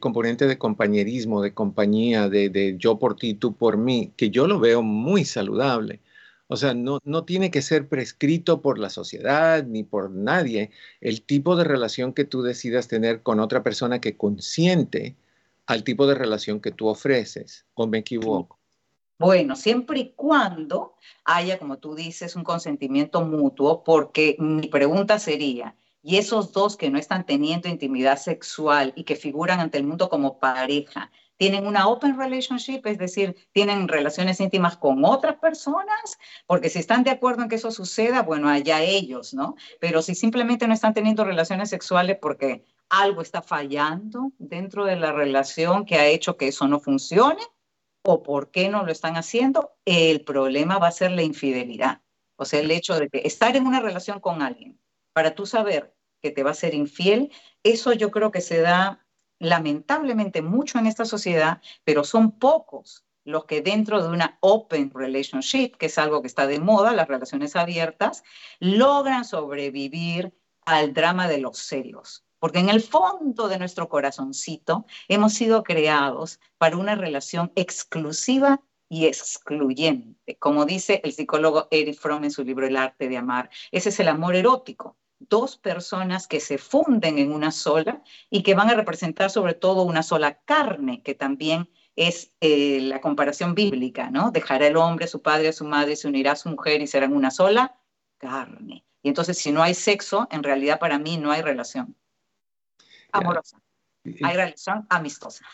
componente 0.00 0.46
de 0.46 0.58
compañerismo, 0.58 1.42
de 1.42 1.54
compañía, 1.54 2.28
de, 2.28 2.76
yo 2.78 2.98
por 2.98 3.16
ti, 3.16 3.34
tú 3.34 3.56
por 3.56 3.76
mí, 3.78 4.12
que 4.16 4.30
yo 4.30 4.46
lo 4.46 4.60
veo 4.60 4.82
muy 4.82 5.24
saludable. 5.24 6.00
O 6.48 6.56
sea, 6.56 6.74
no, 6.74 6.98
no 7.04 7.24
tiene 7.24 7.50
que 7.50 7.62
ser 7.62 7.88
prescrito 7.88 8.60
por 8.60 8.78
la 8.78 8.90
sociedad 8.90 9.64
ni 9.64 9.84
por 9.84 10.10
nadie 10.10 10.70
el 11.00 11.22
tipo 11.22 11.56
de 11.56 11.64
relación 11.64 12.12
que 12.12 12.24
tú 12.24 12.42
decidas 12.42 12.88
tener 12.88 13.22
con 13.22 13.38
otra 13.40 13.62
persona 13.62 14.00
que 14.00 14.16
consiente 14.16 15.14
al 15.66 15.84
tipo 15.84 16.06
de 16.06 16.14
relación 16.14 16.60
que 16.60 16.72
tú 16.72 16.88
ofreces, 16.88 17.66
¿o 17.74 17.86
me 17.86 17.98
equivoco? 17.98 18.58
Bueno, 19.18 19.54
siempre 19.54 20.00
y 20.00 20.12
cuando 20.16 20.94
haya, 21.24 21.58
como 21.58 21.78
tú 21.78 21.94
dices, 21.94 22.36
un 22.36 22.44
consentimiento 22.44 23.22
mutuo, 23.22 23.84
porque 23.84 24.36
mi 24.38 24.66
pregunta 24.68 25.18
sería, 25.18 25.76
¿y 26.02 26.16
esos 26.16 26.52
dos 26.52 26.76
que 26.78 26.88
no 26.88 26.98
están 26.98 27.26
teniendo 27.26 27.68
intimidad 27.68 28.16
sexual 28.16 28.94
y 28.96 29.04
que 29.04 29.16
figuran 29.16 29.60
ante 29.60 29.76
el 29.76 29.84
mundo 29.84 30.08
como 30.08 30.38
pareja, 30.38 31.10
tienen 31.36 31.66
una 31.66 31.88
open 31.88 32.18
relationship, 32.18 32.82
es 32.84 32.98
decir, 32.98 33.34
tienen 33.52 33.88
relaciones 33.88 34.40
íntimas 34.40 34.76
con 34.76 35.02
otras 35.06 35.36
personas, 35.36 36.18
porque 36.46 36.68
si 36.68 36.78
están 36.78 37.02
de 37.02 37.10
acuerdo 37.10 37.42
en 37.42 37.48
que 37.48 37.56
eso 37.56 37.70
suceda, 37.70 38.22
bueno, 38.22 38.48
allá 38.48 38.82
ellos, 38.82 39.32
¿no? 39.32 39.56
Pero 39.80 40.02
si 40.02 40.14
simplemente 40.14 40.66
no 40.66 40.74
están 40.74 40.92
teniendo 40.92 41.24
relaciones 41.24 41.70
sexuales 41.70 42.18
porque 42.20 42.66
algo 42.90 43.22
está 43.22 43.40
fallando 43.40 44.32
dentro 44.38 44.84
de 44.84 44.96
la 44.96 45.12
relación 45.12 45.86
que 45.86 45.96
ha 45.96 46.06
hecho 46.06 46.36
que 46.36 46.48
eso 46.48 46.68
no 46.68 46.80
funcione 46.80 47.42
o 48.02 48.22
por 48.22 48.50
qué 48.50 48.68
no 48.68 48.84
lo 48.84 48.92
están 48.92 49.16
haciendo, 49.16 49.72
el 49.84 50.22
problema 50.24 50.78
va 50.78 50.88
a 50.88 50.92
ser 50.92 51.12
la 51.12 51.22
infidelidad. 51.22 52.02
O 52.36 52.44
sea, 52.44 52.60
el 52.60 52.70
hecho 52.70 52.98
de 52.98 53.08
que 53.08 53.22
estar 53.24 53.56
en 53.56 53.66
una 53.66 53.80
relación 53.80 54.20
con 54.20 54.42
alguien 54.42 54.78
para 55.12 55.34
tú 55.34 55.46
saber 55.46 55.94
que 56.22 56.30
te 56.30 56.42
va 56.42 56.50
a 56.50 56.54
ser 56.54 56.74
infiel, 56.74 57.30
eso 57.62 57.92
yo 57.92 58.10
creo 58.10 58.30
que 58.30 58.40
se 58.40 58.60
da 58.60 59.06
lamentablemente 59.38 60.42
mucho 60.42 60.78
en 60.78 60.86
esta 60.86 61.04
sociedad, 61.04 61.60
pero 61.84 62.04
son 62.04 62.38
pocos 62.38 63.04
los 63.24 63.44
que 63.44 63.60
dentro 63.62 64.02
de 64.02 64.08
una 64.08 64.38
open 64.40 64.90
relationship, 64.94 65.76
que 65.76 65.86
es 65.86 65.98
algo 65.98 66.22
que 66.22 66.28
está 66.28 66.46
de 66.46 66.58
moda, 66.58 66.92
las 66.92 67.08
relaciones 67.08 67.54
abiertas, 67.54 68.24
logran 68.58 69.24
sobrevivir 69.24 70.34
al 70.64 70.94
drama 70.94 71.28
de 71.28 71.38
los 71.38 71.58
celos 71.58 72.24
porque 72.40 72.58
en 72.58 72.70
el 72.70 72.80
fondo 72.80 73.48
de 73.48 73.58
nuestro 73.58 73.88
corazoncito 73.88 74.86
hemos 75.06 75.34
sido 75.34 75.62
creados 75.62 76.40
para 76.58 76.76
una 76.76 76.96
relación 76.96 77.52
exclusiva 77.54 78.60
y 78.88 79.06
excluyente. 79.06 80.36
Como 80.38 80.64
dice 80.64 81.00
el 81.04 81.12
psicólogo 81.12 81.68
Eric 81.70 81.96
Fromm 81.96 82.24
en 82.24 82.32
su 82.32 82.42
libro 82.42 82.66
El 82.66 82.76
arte 82.76 83.08
de 83.08 83.18
amar, 83.18 83.50
ese 83.70 83.90
es 83.90 84.00
el 84.00 84.08
amor 84.08 84.34
erótico. 84.34 84.96
Dos 85.20 85.58
personas 85.58 86.26
que 86.26 86.40
se 86.40 86.56
funden 86.56 87.18
en 87.18 87.30
una 87.30 87.52
sola 87.52 88.02
y 88.30 88.42
que 88.42 88.54
van 88.54 88.70
a 88.70 88.74
representar 88.74 89.30
sobre 89.30 89.54
todo 89.54 89.82
una 89.82 90.02
sola 90.02 90.40
carne, 90.44 91.02
que 91.02 91.14
también 91.14 91.70
es 91.94 92.32
eh, 92.40 92.80
la 92.80 93.02
comparación 93.02 93.54
bíblica, 93.54 94.10
¿no? 94.10 94.30
Dejará 94.30 94.66
el 94.66 94.78
hombre, 94.78 95.06
su 95.06 95.20
padre, 95.20 95.48
a 95.48 95.52
su 95.52 95.66
madre, 95.66 95.96
se 95.96 96.08
unirá 96.08 96.32
a 96.32 96.36
su 96.36 96.48
mujer 96.48 96.80
y 96.80 96.86
serán 96.86 97.14
una 97.14 97.30
sola 97.30 97.76
carne. 98.16 98.86
Y 99.02 99.08
entonces, 99.08 99.36
si 99.36 99.52
no 99.52 99.62
hay 99.62 99.74
sexo, 99.74 100.26
en 100.30 100.42
realidad 100.42 100.78
para 100.78 100.98
mí 100.98 101.18
no 101.18 101.30
hay 101.30 101.42
relación 101.42 101.96
amorosa. 103.12 103.60
Hay 104.04 104.36
relación 104.36 104.86
amistosa. 104.88 105.44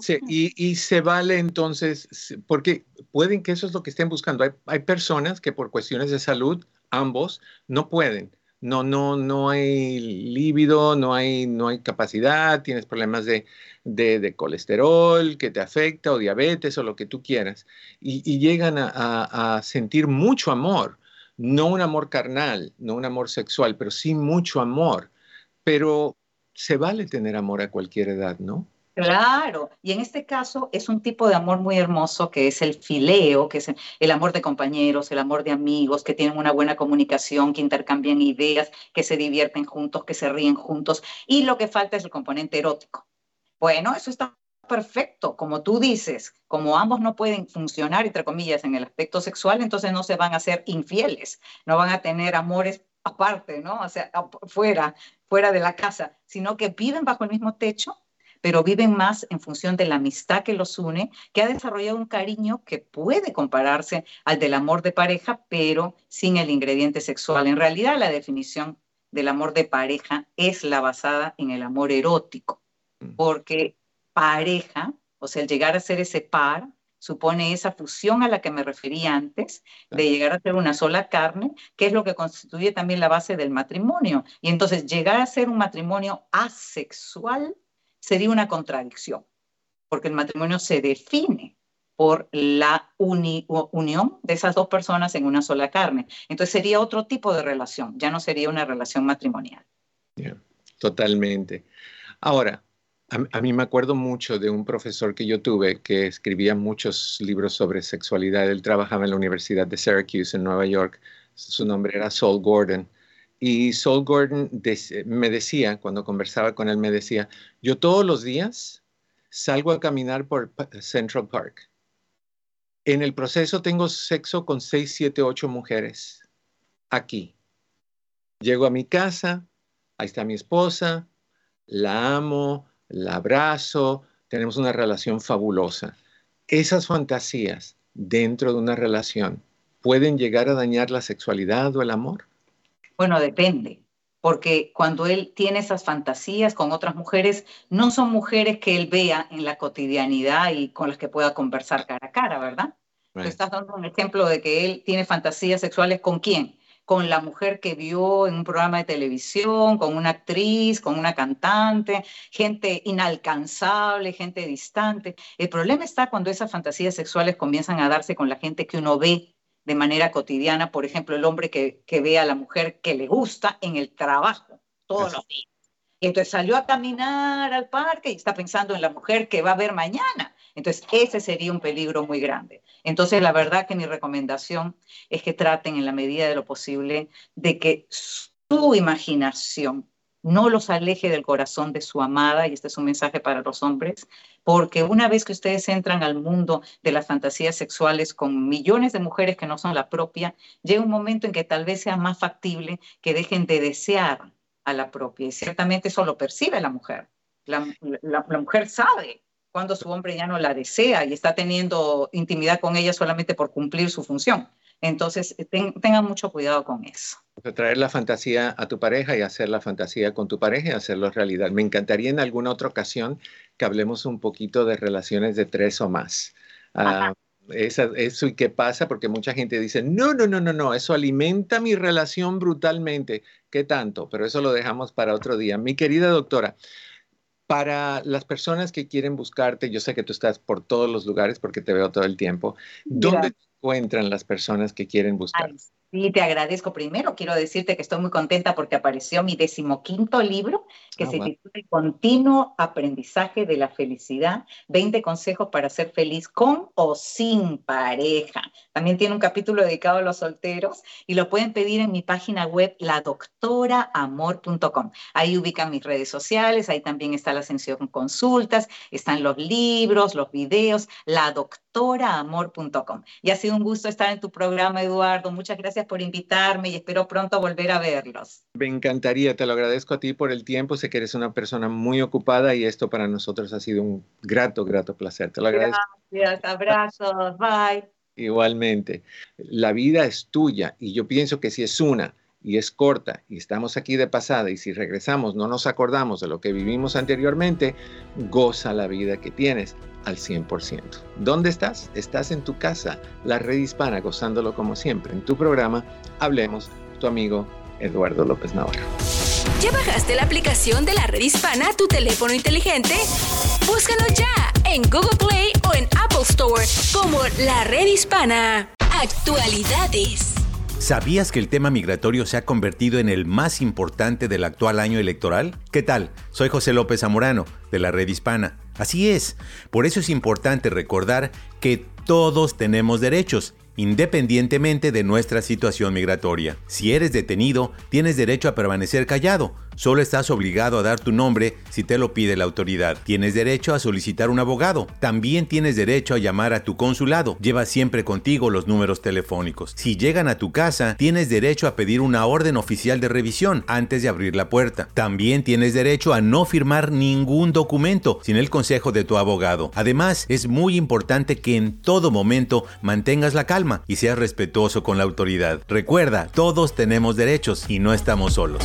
Sí, 0.00 0.18
y, 0.28 0.74
se 0.76 1.00
vale 1.00 1.38
entonces, 1.38 2.08
porque 2.46 2.84
pueden 3.12 3.42
que 3.42 3.52
eso 3.52 3.66
es 3.66 3.72
lo 3.72 3.82
que 3.82 3.90
estén 3.90 4.08
buscando. 4.08 4.44
Hay, 4.44 4.50
hay 4.66 4.80
personas 4.80 5.40
que 5.40 5.52
por 5.52 5.70
cuestiones 5.70 6.10
de 6.10 6.18
salud, 6.18 6.66
ambos, 6.90 7.40
no 7.68 7.88
pueden 7.88 8.36
no, 8.60 8.82
no, 8.82 9.16
no 9.16 9.50
hay 9.50 10.00
líbido, 10.00 10.96
no 10.96 11.14
hay, 11.14 11.46
no 11.46 11.68
hay 11.68 11.80
capacidad, 11.80 12.62
tienes 12.62 12.86
problemas 12.86 13.24
de, 13.24 13.44
colesterol 14.36 15.36
que 15.38 15.50
te 15.50 15.60
afecta 15.60 16.12
o 16.12 16.18
diabetes 16.18 16.78
o 16.78 16.82
lo 16.82 16.96
que 16.96 17.06
tú 17.06 17.22
quieras, 17.22 17.66
y, 18.00 18.38
llegan 18.38 18.76
a, 18.78 19.60
sentir 19.62 20.06
mucho 20.08 20.50
amor, 20.50 20.98
no 21.36 21.66
un 21.66 21.80
amor 21.80 22.08
carnal, 22.08 22.72
no 22.78 22.94
un 22.94 23.04
amor 23.04 23.28
sexual, 23.28 23.76
pero 23.76 23.90
sí 23.90 24.14
mucho 24.14 24.60
amor. 24.60 25.10
Pero 25.66 26.16
se 26.54 26.76
vale 26.76 27.06
tener 27.06 27.34
amor 27.34 27.60
a 27.60 27.72
cualquier 27.72 28.10
edad, 28.10 28.38
¿no? 28.38 28.68
Claro, 28.94 29.68
y 29.82 29.90
en 29.90 30.00
este 30.00 30.24
caso 30.24 30.70
es 30.72 30.88
un 30.88 31.02
tipo 31.02 31.28
de 31.28 31.34
amor 31.34 31.58
muy 31.58 31.76
hermoso 31.76 32.30
que 32.30 32.46
es 32.46 32.62
el 32.62 32.74
fileo, 32.74 33.48
que 33.48 33.58
es 33.58 33.72
el 33.98 34.10
amor 34.12 34.32
de 34.32 34.40
compañeros, 34.40 35.10
el 35.10 35.18
amor 35.18 35.42
de 35.42 35.50
amigos, 35.50 36.04
que 36.04 36.14
tienen 36.14 36.38
una 36.38 36.52
buena 36.52 36.76
comunicación, 36.76 37.52
que 37.52 37.62
intercambian 37.62 38.22
ideas, 38.22 38.70
que 38.94 39.02
se 39.02 39.16
divierten 39.16 39.64
juntos, 39.64 40.04
que 40.04 40.14
se 40.14 40.28
ríen 40.28 40.54
juntos, 40.54 41.02
y 41.26 41.42
lo 41.42 41.58
que 41.58 41.66
falta 41.66 41.96
es 41.96 42.04
el 42.04 42.10
componente 42.10 42.60
erótico. 42.60 43.08
Bueno, 43.58 43.92
eso 43.94 44.08
está 44.08 44.38
perfecto, 44.68 45.36
como 45.36 45.62
tú 45.62 45.80
dices, 45.80 46.32
como 46.46 46.78
ambos 46.78 47.00
no 47.00 47.16
pueden 47.16 47.48
funcionar, 47.48 48.06
entre 48.06 48.24
comillas, 48.24 48.62
en 48.62 48.76
el 48.76 48.84
aspecto 48.84 49.20
sexual, 49.20 49.62
entonces 49.62 49.92
no 49.92 50.04
se 50.04 50.16
van 50.16 50.32
a 50.32 50.40
ser 50.40 50.62
infieles, 50.66 51.40
no 51.66 51.76
van 51.76 51.90
a 51.90 52.02
tener 52.02 52.36
amores 52.36 52.82
aparte, 53.06 53.60
¿no? 53.60 53.80
O 53.82 53.88
sea, 53.88 54.10
fuera, 54.48 54.94
fuera 55.28 55.52
de 55.52 55.60
la 55.60 55.76
casa, 55.76 56.18
sino 56.26 56.56
que 56.56 56.70
viven 56.70 57.04
bajo 57.04 57.24
el 57.24 57.30
mismo 57.30 57.54
techo 57.54 57.96
pero 58.40 58.62
viven 58.62 58.96
más 58.96 59.26
en 59.30 59.40
función 59.40 59.76
de 59.76 59.86
la 59.86 59.96
amistad 59.96 60.44
que 60.44 60.52
los 60.52 60.78
une, 60.78 61.10
que 61.32 61.42
ha 61.42 61.48
desarrollado 61.48 61.96
un 61.96 62.06
cariño 62.06 62.62
que 62.64 62.78
puede 62.78 63.32
compararse 63.32 64.04
al 64.24 64.38
del 64.38 64.54
amor 64.54 64.82
de 64.82 64.92
pareja, 64.92 65.44
pero 65.48 65.96
sin 66.08 66.36
el 66.36 66.50
ingrediente 66.50 67.00
sexual. 67.00 67.48
En 67.48 67.56
realidad, 67.56 67.98
la 67.98 68.10
definición 68.10 68.78
del 69.10 69.26
amor 69.28 69.52
de 69.52 69.64
pareja 69.64 70.28
es 70.36 70.62
la 70.62 70.80
basada 70.80 71.34
en 71.38 71.50
el 71.50 71.62
amor 71.62 71.90
erótico, 71.90 72.62
mm. 73.00 73.16
porque 73.16 73.76
pareja, 74.12 74.92
o 75.18 75.26
sea, 75.26 75.42
el 75.42 75.48
llegar 75.48 75.76
a 75.76 75.80
ser 75.80 76.00
ese 76.00 76.20
par, 76.20 76.68
supone 76.98 77.52
esa 77.52 77.72
fusión 77.72 78.22
a 78.22 78.28
la 78.28 78.40
que 78.40 78.50
me 78.50 78.62
refería 78.62 79.14
antes, 79.14 79.62
de 79.90 80.08
llegar 80.10 80.32
a 80.32 80.40
ser 80.40 80.54
una 80.54 80.74
sola 80.74 81.08
carne, 81.08 81.54
que 81.76 81.86
es 81.86 81.92
lo 81.92 82.04
que 82.04 82.14
constituye 82.14 82.72
también 82.72 83.00
la 83.00 83.08
base 83.08 83.36
del 83.36 83.50
matrimonio. 83.50 84.24
Y 84.40 84.48
entonces 84.48 84.86
llegar 84.86 85.20
a 85.20 85.26
ser 85.26 85.48
un 85.48 85.58
matrimonio 85.58 86.26
asexual 86.32 87.56
sería 88.00 88.30
una 88.30 88.48
contradicción, 88.48 89.26
porque 89.88 90.08
el 90.08 90.14
matrimonio 90.14 90.58
se 90.58 90.80
define 90.80 91.56
por 91.96 92.28
la 92.30 92.92
unión 92.98 94.18
de 94.22 94.34
esas 94.34 94.54
dos 94.54 94.68
personas 94.68 95.14
en 95.14 95.24
una 95.24 95.40
sola 95.40 95.70
carne. 95.70 96.06
Entonces 96.28 96.52
sería 96.52 96.78
otro 96.78 97.06
tipo 97.06 97.32
de 97.32 97.42
relación, 97.42 97.98
ya 97.98 98.10
no 98.10 98.20
sería 98.20 98.50
una 98.50 98.64
relación 98.64 99.06
matrimonial. 99.06 99.64
totalmente. 100.78 101.64
Ahora, 102.20 102.62
a, 103.10 103.40
mí 103.40 103.52
me 103.52 103.62
acuerdo 103.62 103.94
mucho 103.94 104.38
de 104.38 104.50
un 104.50 104.64
profesor 104.64 105.14
que 105.14 105.26
yo 105.26 105.40
tuve 105.40 105.80
que 105.80 106.06
escribía 106.06 106.54
muchos 106.54 107.18
libros 107.20 107.54
sobre 107.54 107.82
sexualidad. 107.82 108.50
Él 108.50 108.62
trabajaba 108.62 109.04
en 109.04 109.10
la 109.10 109.16
Universidad 109.16 109.66
de 109.66 109.76
Syracuse 109.76 110.36
en 110.36 110.44
Nueva 110.44 110.66
York. 110.66 111.00
Su 111.34 111.64
nombre 111.64 111.96
era 111.96 112.10
Saul 112.10 112.42
Gordon. 112.42 112.88
Y 113.38 113.72
Saul 113.74 114.04
Gordon 114.04 114.50
me 115.04 115.30
decía, 115.30 115.78
cuando 115.78 116.04
conversaba 116.04 116.54
con 116.54 116.68
él, 116.68 116.78
me 116.78 116.90
decía, 116.90 117.28
yo 117.62 117.78
todos 117.78 118.04
los 118.04 118.22
días 118.22 118.82
salgo 119.30 119.70
a 119.70 119.80
caminar 119.80 120.26
por 120.26 120.52
Central 120.80 121.28
Park. 121.28 121.70
En 122.84 123.02
el 123.02 123.14
proceso 123.14 123.62
tengo 123.62 123.88
sexo 123.88 124.46
con 124.46 124.60
seis, 124.60 124.94
siete, 124.94 125.22
ocho 125.22 125.48
mujeres 125.48 126.22
aquí. 126.90 127.36
Llego 128.40 128.66
a 128.66 128.70
mi 128.70 128.84
casa, 128.84 129.46
ahí 129.98 130.06
está 130.06 130.24
mi 130.24 130.34
esposa, 130.34 131.08
la 131.66 132.16
amo, 132.16 132.68
la 132.88 133.16
abrazo, 133.16 134.02
tenemos 134.28 134.56
una 134.56 134.72
relación 134.72 135.20
fabulosa. 135.20 135.96
Esas 136.48 136.86
fantasías 136.86 137.76
dentro 137.94 138.52
de 138.52 138.58
una 138.58 138.76
relación 138.76 139.42
pueden 139.80 140.18
llegar 140.18 140.48
a 140.48 140.54
dañar 140.54 140.90
la 140.90 141.00
sexualidad 141.00 141.74
o 141.76 141.82
el 141.82 141.90
amor. 141.90 142.26
Bueno, 142.96 143.20
depende, 143.20 143.80
porque 144.20 144.72
cuando 144.74 145.06
él 145.06 145.32
tiene 145.34 145.60
esas 145.60 145.84
fantasías 145.84 146.54
con 146.54 146.72
otras 146.72 146.94
mujeres, 146.94 147.44
no 147.70 147.90
son 147.90 148.10
mujeres 148.10 148.58
que 148.58 148.76
él 148.76 148.88
vea 148.88 149.28
en 149.30 149.44
la 149.44 149.56
cotidianidad 149.56 150.50
y 150.52 150.70
con 150.70 150.88
las 150.88 150.98
que 150.98 151.08
pueda 151.08 151.34
conversar 151.34 151.86
cara 151.86 152.08
a 152.08 152.12
cara, 152.12 152.38
¿verdad? 152.38 152.74
Tú 153.12 153.20
estás 153.20 153.50
dando 153.50 153.74
un 153.74 153.84
ejemplo 153.84 154.26
de 154.26 154.42
que 154.42 154.66
él 154.66 154.82
tiene 154.84 155.04
fantasías 155.04 155.60
sexuales 155.60 156.00
con 156.00 156.18
quién? 156.18 156.58
Con 156.86 157.10
la 157.10 157.20
mujer 157.20 157.60
que 157.60 157.74
vio 157.74 158.26
en 158.26 158.34
un 158.36 158.44
programa 158.44 158.78
de 158.78 158.84
televisión, 158.84 159.76
con 159.76 159.94
una 159.94 160.08
actriz, 160.10 160.80
con 160.80 160.98
una 160.98 161.14
cantante, 161.14 162.04
gente 162.30 162.80
inalcanzable, 162.86 164.14
gente 164.14 164.46
distante. 164.46 165.14
El 165.36 165.50
problema 165.50 165.84
está 165.84 166.08
cuando 166.08 166.30
esas 166.30 166.50
fantasías 166.50 166.94
sexuales 166.94 167.36
comienzan 167.36 167.80
a 167.80 167.90
darse 167.90 168.14
con 168.14 168.30
la 168.30 168.36
gente 168.36 168.66
que 168.66 168.78
uno 168.78 168.98
ve 168.98 169.36
de 169.66 169.74
manera 169.74 170.12
cotidiana, 170.12 170.70
por 170.70 170.86
ejemplo, 170.86 171.16
el 171.16 171.24
hombre 171.24 171.50
que, 171.50 171.82
ve 172.00 172.18
a 172.20 172.24
la 172.24 172.36
mujer 172.36 172.80
que 172.80 172.94
le 172.94 173.08
gusta 173.08 173.58
en 173.60 173.76
el 173.76 173.94
trabajo 173.94 174.60
todos 174.86 175.12
los 175.12 175.26
días. 175.26 175.48
Y 175.98 176.06
entonces 176.06 176.30
salió 176.30 176.56
a 176.56 176.66
caminar 176.66 177.52
al 177.52 177.68
parque 177.68 178.12
y 178.12 178.14
está 178.14 178.32
pensando 178.32 178.76
en 178.76 178.80
la 178.80 178.90
mujer 178.90 179.28
que 179.28 179.42
va 179.42 179.52
a 179.52 179.56
ver 179.56 179.72
mañana. 179.72 180.35
Entonces, 180.56 180.84
ese 180.90 181.20
sería 181.20 181.52
un 181.52 181.60
peligro 181.60 182.06
muy 182.06 182.18
grande. 182.18 182.62
Entonces, 182.82 183.22
la 183.22 183.30
verdad 183.30 183.68
que 183.68 183.76
mi 183.76 183.86
recomendación 183.86 184.74
es 185.10 185.22
que 185.22 185.34
traten 185.34 185.76
en 185.76 185.84
la 185.84 185.92
medida 185.92 186.28
de 186.28 186.34
lo 186.34 186.44
posible 186.44 187.08
de 187.36 187.58
que 187.60 187.86
su 187.90 188.74
imaginación 188.74 189.88
no 190.22 190.48
los 190.48 190.70
aleje 190.70 191.08
del 191.08 191.24
corazón 191.24 191.72
de 191.72 191.80
su 191.80 192.02
amada, 192.02 192.48
y 192.48 192.52
este 192.52 192.66
es 192.66 192.76
un 192.76 192.84
mensaje 192.84 193.20
para 193.20 193.42
los 193.42 193.62
hombres, 193.62 194.08
porque 194.42 194.82
una 194.82 195.08
vez 195.08 195.24
que 195.24 195.32
ustedes 195.32 195.68
entran 195.68 196.02
al 196.02 196.16
mundo 196.16 196.62
de 196.82 196.90
las 196.90 197.06
fantasías 197.06 197.54
sexuales 197.54 198.12
con 198.12 198.48
millones 198.48 198.92
de 198.92 198.98
mujeres 198.98 199.36
que 199.36 199.46
no 199.46 199.56
son 199.56 199.72
la 199.72 199.88
propia, 199.88 200.34
llega 200.64 200.82
un 200.82 200.90
momento 200.90 201.28
en 201.28 201.32
que 201.32 201.44
tal 201.44 201.64
vez 201.64 201.82
sea 201.82 201.96
más 201.96 202.18
factible 202.18 202.80
que 203.02 203.14
dejen 203.14 203.46
de 203.46 203.60
desear 203.60 204.32
a 204.64 204.72
la 204.72 204.90
propia, 204.90 205.28
y 205.28 205.32
ciertamente 205.32 205.88
eso 205.88 206.04
lo 206.04 206.18
percibe 206.18 206.60
la 206.60 206.70
mujer. 206.70 207.08
La, 207.44 207.64
mujer 208.40 208.68
sabe 208.68 209.22
cuando 209.56 209.74
su 209.74 209.88
hombre 209.88 210.14
ya 210.14 210.26
no 210.26 210.38
la 210.38 210.52
desea 210.52 211.06
y 211.06 211.14
está 211.14 211.34
teniendo 211.34 212.10
intimidad 212.12 212.60
con 212.60 212.76
ella 212.76 212.92
solamente 212.92 213.34
por 213.34 213.52
cumplir 213.52 213.88
su 213.88 214.04
función. 214.04 214.50
Entonces, 214.82 215.34
tengan 215.80 216.04
mucho 216.04 216.30
cuidado 216.30 216.62
con 216.62 216.84
eso. 216.84 217.16
Traer 217.54 217.78
la 217.78 217.88
fantasía 217.88 218.54
a 218.58 218.68
tu 218.68 218.78
pareja 218.78 219.16
y 219.16 219.22
hacer 219.22 219.48
la 219.48 219.62
fantasía 219.62 220.12
con 220.12 220.28
tu 220.28 220.38
pareja 220.38 220.68
y 220.68 220.72
hacerlo 220.72 221.10
realidad. 221.10 221.52
Me 221.52 221.62
encantaría 221.62 222.10
en 222.10 222.20
alguna 222.20 222.50
otra 222.50 222.68
ocasión 222.68 223.18
que 223.56 223.64
hablemos 223.64 224.04
un 224.04 224.20
poquito 224.20 224.66
de 224.66 224.76
relaciones 224.76 225.36
de 225.36 225.46
tres 225.46 225.80
o 225.80 225.88
más. 225.88 226.34
Ah, 226.74 227.14
eso 227.48 228.26
y 228.26 228.34
qué 228.34 228.50
pasa, 228.50 228.88
porque 228.88 229.08
mucha 229.08 229.32
gente 229.32 229.58
dice, 229.58 229.82
no, 229.82 230.12
no, 230.12 230.26
no, 230.26 230.38
no, 230.38 230.52
no, 230.52 230.74
eso 230.74 230.92
alimenta 230.92 231.60
mi 231.60 231.76
relación 231.76 232.38
brutalmente. 232.38 233.22
¿Qué 233.48 233.64
tanto? 233.64 234.10
Pero 234.10 234.26
eso 234.26 234.42
lo 234.42 234.52
dejamos 234.52 234.92
para 234.92 235.14
otro 235.14 235.38
día. 235.38 235.56
Mi 235.56 235.76
querida 235.76 236.08
doctora, 236.08 236.56
para 237.46 238.02
las 238.04 238.24
personas 238.24 238.72
que 238.72 238.88
quieren 238.88 239.16
buscarte, 239.16 239.70
yo 239.70 239.80
sé 239.80 239.94
que 239.94 240.02
tú 240.02 240.12
estás 240.12 240.38
por 240.38 240.64
todos 240.64 240.90
los 240.90 241.06
lugares 241.06 241.38
porque 241.38 241.60
te 241.60 241.72
veo 241.72 241.92
todo 241.92 242.04
el 242.04 242.16
tiempo. 242.16 242.56
¿Dónde 242.84 243.32
encuentran 243.58 244.10
las 244.10 244.24
personas 244.24 244.72
que 244.72 244.86
quieren 244.86 245.16
buscar? 245.16 245.52
Sí, 245.92 246.10
te 246.10 246.20
agradezco. 246.20 246.72
Primero 246.72 247.14
quiero 247.14 247.32
decirte 247.34 247.76
que 247.76 247.82
estoy 247.82 248.00
muy 248.00 248.10
contenta 248.10 248.56
porque 248.56 248.74
apareció 248.74 249.22
mi 249.22 249.36
decimoquinto 249.36 250.20
libro 250.20 250.66
que 250.96 251.04
ah, 251.04 251.10
se 251.10 251.20
titula 251.20 251.52
El 251.54 251.68
continuo 251.68 252.56
aprendizaje 252.58 253.46
de 253.46 253.56
la 253.56 253.68
felicidad, 253.68 254.46
20 254.66 255.00
consejos 255.00 255.50
para 255.52 255.68
ser 255.68 255.92
feliz 255.92 256.26
con 256.26 256.70
o 256.74 256.96
sin 256.96 257.58
pareja. 257.58 258.42
También 258.72 258.98
tiene 258.98 259.14
un 259.14 259.20
capítulo 259.20 259.62
dedicado 259.62 259.98
a 259.98 260.02
los 260.02 260.16
solteros 260.16 260.82
y 261.06 261.14
lo 261.14 261.30
pueden 261.30 261.52
pedir 261.52 261.80
en 261.80 261.92
mi 261.92 262.02
página 262.02 262.46
web 262.46 262.74
ladoctoraamor.com. 262.80 264.90
Ahí 265.14 265.38
ubican 265.38 265.70
mis 265.70 265.84
redes 265.84 266.08
sociales, 266.08 266.68
ahí 266.68 266.80
también 266.80 267.14
está 267.14 267.32
la 267.32 267.38
ascensión 267.40 267.86
consultas, 267.86 268.66
están 268.90 269.22
los 269.22 269.36
libros, 269.36 270.16
los 270.16 270.32
videos, 270.32 270.88
ladoctoraamor.com. 271.04 273.04
Y 273.22 273.30
ha 273.30 273.36
sido 273.36 273.54
un 273.54 273.62
gusto 273.62 273.88
estar 273.88 274.10
en 274.10 274.18
tu 274.18 274.32
programa, 274.32 274.82
Eduardo. 274.82 275.30
Muchas 275.30 275.58
gracias 275.58 275.75
por 275.84 276.00
invitarme 276.00 276.70
y 276.70 276.76
espero 276.76 277.06
pronto 277.06 277.40
volver 277.40 277.70
a 277.70 277.78
verlos. 277.78 278.42
Me 278.54 278.66
encantaría, 278.66 279.36
te 279.36 279.46
lo 279.46 279.52
agradezco 279.52 279.94
a 279.94 280.00
ti 280.00 280.12
por 280.12 280.32
el 280.32 280.44
tiempo. 280.44 280.76
Sé 280.76 280.88
que 280.88 280.98
eres 280.98 281.14
una 281.14 281.32
persona 281.32 281.68
muy 281.68 282.00
ocupada 282.00 282.54
y 282.54 282.64
esto 282.64 282.88
para 282.88 283.08
nosotros 283.08 283.52
ha 283.52 283.60
sido 283.60 283.82
un 283.82 284.04
grato, 284.22 284.64
grato 284.64 284.96
placer. 284.96 285.30
Te 285.30 285.40
lo 285.40 285.48
agradezco. 285.48 285.80
Gracias, 286.10 286.44
abrazos, 286.44 287.38
bye. 287.38 287.88
Igualmente. 288.16 289.02
La 289.36 289.72
vida 289.72 290.04
es 290.04 290.28
tuya 290.30 290.74
y 290.80 290.94
yo 290.94 291.06
pienso 291.06 291.40
que 291.40 291.50
si 291.50 291.62
es 291.62 291.80
una 291.80 292.14
y 292.46 292.58
es 292.58 292.70
corta 292.70 293.24
y 293.28 293.36
estamos 293.36 293.76
aquí 293.76 293.96
de 293.96 294.06
pasada 294.06 294.50
y 294.50 294.56
si 294.56 294.72
regresamos 294.72 295.34
no 295.34 295.48
nos 295.48 295.66
acordamos 295.66 296.20
de 296.20 296.28
lo 296.28 296.40
que 296.40 296.52
vivimos 296.52 296.94
anteriormente, 296.94 297.74
goza 298.30 298.72
la 298.72 298.86
vida 298.86 299.16
que 299.16 299.32
tienes 299.32 299.74
al 300.04 300.16
100%. 300.16 300.80
¿Dónde 301.16 301.50
estás? 301.50 301.90
Estás 301.94 302.30
en 302.30 302.42
tu 302.42 302.56
casa, 302.56 303.00
la 303.24 303.40
red 303.40 303.56
hispana, 303.56 304.00
gozándolo 304.00 304.54
como 304.54 304.76
siempre. 304.76 305.12
En 305.12 305.24
tu 305.24 305.36
programa, 305.36 305.84
hablemos, 306.20 306.70
tu 307.00 307.08
amigo 307.08 307.48
Eduardo 307.80 308.24
López 308.24 308.54
Navarro. 308.54 308.80
¿Ya 309.60 309.72
bajaste 309.72 310.14
la 310.14 310.22
aplicación 310.22 310.84
de 310.84 310.94
la 310.94 311.08
red 311.08 311.20
hispana 311.20 311.70
a 311.70 311.76
tu 311.76 311.88
teléfono 311.88 312.32
inteligente? 312.32 312.94
Búscalo 313.66 314.06
ya 314.14 314.52
en 314.70 314.82
Google 314.82 315.16
Play 315.18 315.50
o 315.68 315.74
en 315.74 315.88
Apple 316.00 316.22
Store 316.22 316.64
como 316.92 317.18
la 317.44 317.64
red 317.64 317.86
hispana. 317.86 318.70
Actualidades. 319.02 320.45
¿Sabías 320.78 321.32
que 321.32 321.38
el 321.38 321.48
tema 321.48 321.70
migratorio 321.70 322.26
se 322.26 322.36
ha 322.36 322.44
convertido 322.44 322.98
en 322.98 323.08
el 323.08 323.24
más 323.24 323.62
importante 323.62 324.28
del 324.28 324.44
actual 324.44 324.78
año 324.78 324.98
electoral? 324.98 325.58
¿Qué 325.72 325.82
tal? 325.82 326.10
Soy 326.30 326.50
José 326.50 326.74
López 326.74 327.00
Zamorano, 327.00 327.46
de 327.72 327.78
la 327.78 327.90
Red 327.90 328.08
Hispana. 328.08 328.58
Así 328.76 329.08
es, 329.08 329.36
por 329.70 329.86
eso 329.86 330.00
es 330.00 330.10
importante 330.10 330.68
recordar 330.68 331.32
que 331.60 331.86
todos 332.04 332.56
tenemos 332.56 333.00
derechos 333.00 333.54
independientemente 333.76 334.92
de 334.92 335.02
nuestra 335.04 335.42
situación 335.42 335.94
migratoria. 335.94 336.56
Si 336.66 336.92
eres 336.92 337.12
detenido, 337.12 337.72
tienes 337.88 338.16
derecho 338.16 338.48
a 338.48 338.54
permanecer 338.54 339.06
callado. 339.06 339.54
Solo 339.76 340.00
estás 340.00 340.30
obligado 340.30 340.78
a 340.78 340.82
dar 340.82 340.98
tu 340.98 341.12
nombre 341.12 341.58
si 341.68 341.84
te 341.84 341.98
lo 341.98 342.14
pide 342.14 342.34
la 342.34 342.44
autoridad. 342.44 342.96
Tienes 343.04 343.34
derecho 343.34 343.74
a 343.74 343.78
solicitar 343.78 344.30
un 344.30 344.38
abogado. 344.38 344.86
También 345.00 345.46
tienes 345.46 345.76
derecho 345.76 346.14
a 346.14 346.18
llamar 346.18 346.54
a 346.54 346.64
tu 346.64 346.78
consulado. 346.78 347.36
Lleva 347.40 347.66
siempre 347.66 348.02
contigo 348.02 348.48
los 348.48 348.66
números 348.66 349.02
telefónicos. 349.02 349.74
Si 349.76 349.96
llegan 349.98 350.28
a 350.28 350.38
tu 350.38 350.50
casa, 350.50 350.96
tienes 350.96 351.28
derecho 351.28 351.66
a 351.66 351.76
pedir 351.76 352.00
una 352.00 352.24
orden 352.24 352.56
oficial 352.56 353.00
de 353.00 353.08
revisión 353.08 353.64
antes 353.66 354.02
de 354.02 354.08
abrir 354.08 354.34
la 354.34 354.48
puerta. 354.48 354.88
También 354.94 355.44
tienes 355.44 355.74
derecho 355.74 356.14
a 356.14 356.22
no 356.22 356.46
firmar 356.46 356.90
ningún 356.90 357.52
documento 357.52 358.20
sin 358.22 358.36
el 358.36 358.48
consejo 358.48 358.92
de 358.92 359.04
tu 359.04 359.18
abogado. 359.18 359.70
Además, 359.74 360.24
es 360.30 360.48
muy 360.48 360.76
importante 360.76 361.36
que 361.36 361.56
en 361.56 361.82
todo 361.82 362.10
momento 362.10 362.64
mantengas 362.80 363.34
la 363.34 363.44
calma 363.44 363.82
y 363.86 363.96
seas 363.96 364.18
respetuoso 364.18 364.82
con 364.82 364.96
la 364.96 365.04
autoridad. 365.04 365.60
Recuerda, 365.68 366.28
todos 366.32 366.74
tenemos 366.74 367.16
derechos 367.16 367.66
y 367.68 367.78
no 367.78 367.92
estamos 367.92 368.34
solos. 368.34 368.64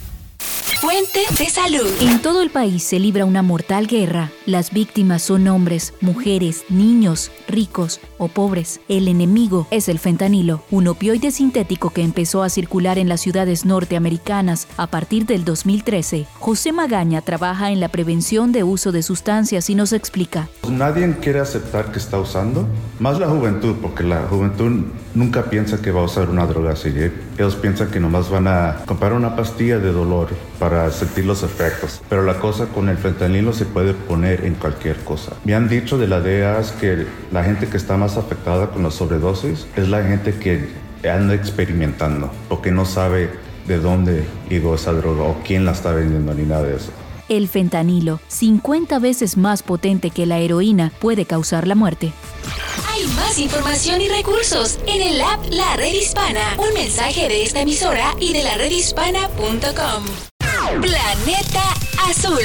Fuente 0.81 1.19
de 1.37 1.45
salud. 1.47 1.87
En 1.99 2.23
todo 2.23 2.41
el 2.41 2.49
país 2.49 2.81
se 2.81 2.97
libra 2.97 3.23
una 3.23 3.43
mortal 3.43 3.85
guerra. 3.85 4.31
Las 4.47 4.73
víctimas 4.73 5.21
son 5.21 5.47
hombres, 5.47 5.93
mujeres, 6.01 6.65
niños, 6.69 7.29
ricos 7.47 7.99
o 8.17 8.29
pobres. 8.29 8.79
El 8.89 9.07
enemigo 9.07 9.67
es 9.69 9.89
el 9.89 9.99
fentanilo, 9.99 10.63
un 10.71 10.87
opioide 10.87 11.29
sintético 11.29 11.91
que 11.91 12.01
empezó 12.01 12.41
a 12.41 12.49
circular 12.49 12.97
en 12.97 13.09
las 13.09 13.21
ciudades 13.21 13.63
norteamericanas 13.63 14.67
a 14.75 14.87
partir 14.87 15.27
del 15.27 15.45
2013. 15.45 16.25
José 16.39 16.71
Magaña 16.71 17.21
trabaja 17.21 17.69
en 17.69 17.79
la 17.79 17.89
prevención 17.89 18.51
de 18.51 18.63
uso 18.63 18.91
de 18.91 19.03
sustancias 19.03 19.69
y 19.69 19.75
nos 19.75 19.93
explica. 19.93 20.49
Nadie 20.67 21.15
quiere 21.21 21.41
aceptar 21.41 21.91
que 21.91 21.99
está 21.99 22.17
usando, 22.17 22.67
más 22.99 23.19
la 23.19 23.27
juventud, 23.27 23.75
porque 23.79 24.01
la 24.03 24.23
juventud 24.23 24.85
nunca 25.13 25.43
piensa 25.43 25.79
que 25.79 25.91
va 25.91 26.01
a 26.01 26.05
usar 26.05 26.31
una 26.31 26.47
droga 26.47 26.71
así. 26.71 26.89
Ellos 27.37 27.55
piensan 27.55 27.91
que 27.91 27.99
nomás 27.99 28.31
van 28.31 28.47
a 28.47 28.77
comprar 28.87 29.13
una 29.13 29.35
pastilla 29.35 29.77
de 29.77 29.91
dolor 29.91 30.29
para 30.57 30.70
sentir 30.91 31.25
los 31.25 31.43
efectos. 31.43 32.01
Pero 32.09 32.23
la 32.23 32.39
cosa 32.39 32.67
con 32.67 32.89
el 32.89 32.97
fentanilo 32.97 33.53
se 33.53 33.65
puede 33.65 33.93
poner 33.93 34.45
en 34.45 34.55
cualquier 34.55 34.97
cosa. 35.03 35.33
Me 35.43 35.55
han 35.55 35.67
dicho 35.67 35.97
de 35.97 36.07
la 36.07 36.21
DEA 36.21 36.61
que 36.79 37.05
la 37.31 37.43
gente 37.43 37.67
que 37.67 37.77
está 37.77 37.97
más 37.97 38.17
afectada 38.17 38.67
con 38.67 38.83
la 38.83 38.91
sobredosis 38.91 39.67
es 39.75 39.89
la 39.89 40.03
gente 40.03 40.33
que 40.33 40.69
anda 41.09 41.33
experimentando 41.33 42.31
o 42.49 42.61
que 42.61 42.71
no 42.71 42.85
sabe 42.85 43.29
de 43.67 43.79
dónde 43.79 44.23
llegó 44.49 44.75
esa 44.75 44.93
droga 44.93 45.23
o 45.23 45.41
quién 45.45 45.65
la 45.65 45.71
está 45.71 45.91
vendiendo 45.91 46.33
ni 46.33 46.43
nada 46.43 46.63
de 46.63 46.75
eso. 46.75 46.91
El 47.29 47.47
fentanilo, 47.47 48.19
50 48.27 48.99
veces 48.99 49.37
más 49.37 49.63
potente 49.63 50.09
que 50.09 50.25
la 50.25 50.39
heroína, 50.39 50.91
puede 50.99 51.25
causar 51.25 51.65
la 51.65 51.75
muerte. 51.75 52.11
Hay 52.89 53.05
más 53.15 53.39
información 53.39 54.01
y 54.01 54.09
recursos 54.09 54.79
en 54.85 55.01
el 55.01 55.21
app 55.21 55.39
La 55.49 55.77
Red 55.77 55.93
Hispana. 55.93 56.57
Un 56.57 56.73
mensaje 56.73 57.29
de 57.29 57.43
esta 57.43 57.61
emisora 57.61 58.13
y 58.19 58.33
de 58.33 58.43
la 58.43 58.55
redhispana.com. 58.55 60.30
Planeta 60.67 61.63
Azul. 62.07 62.39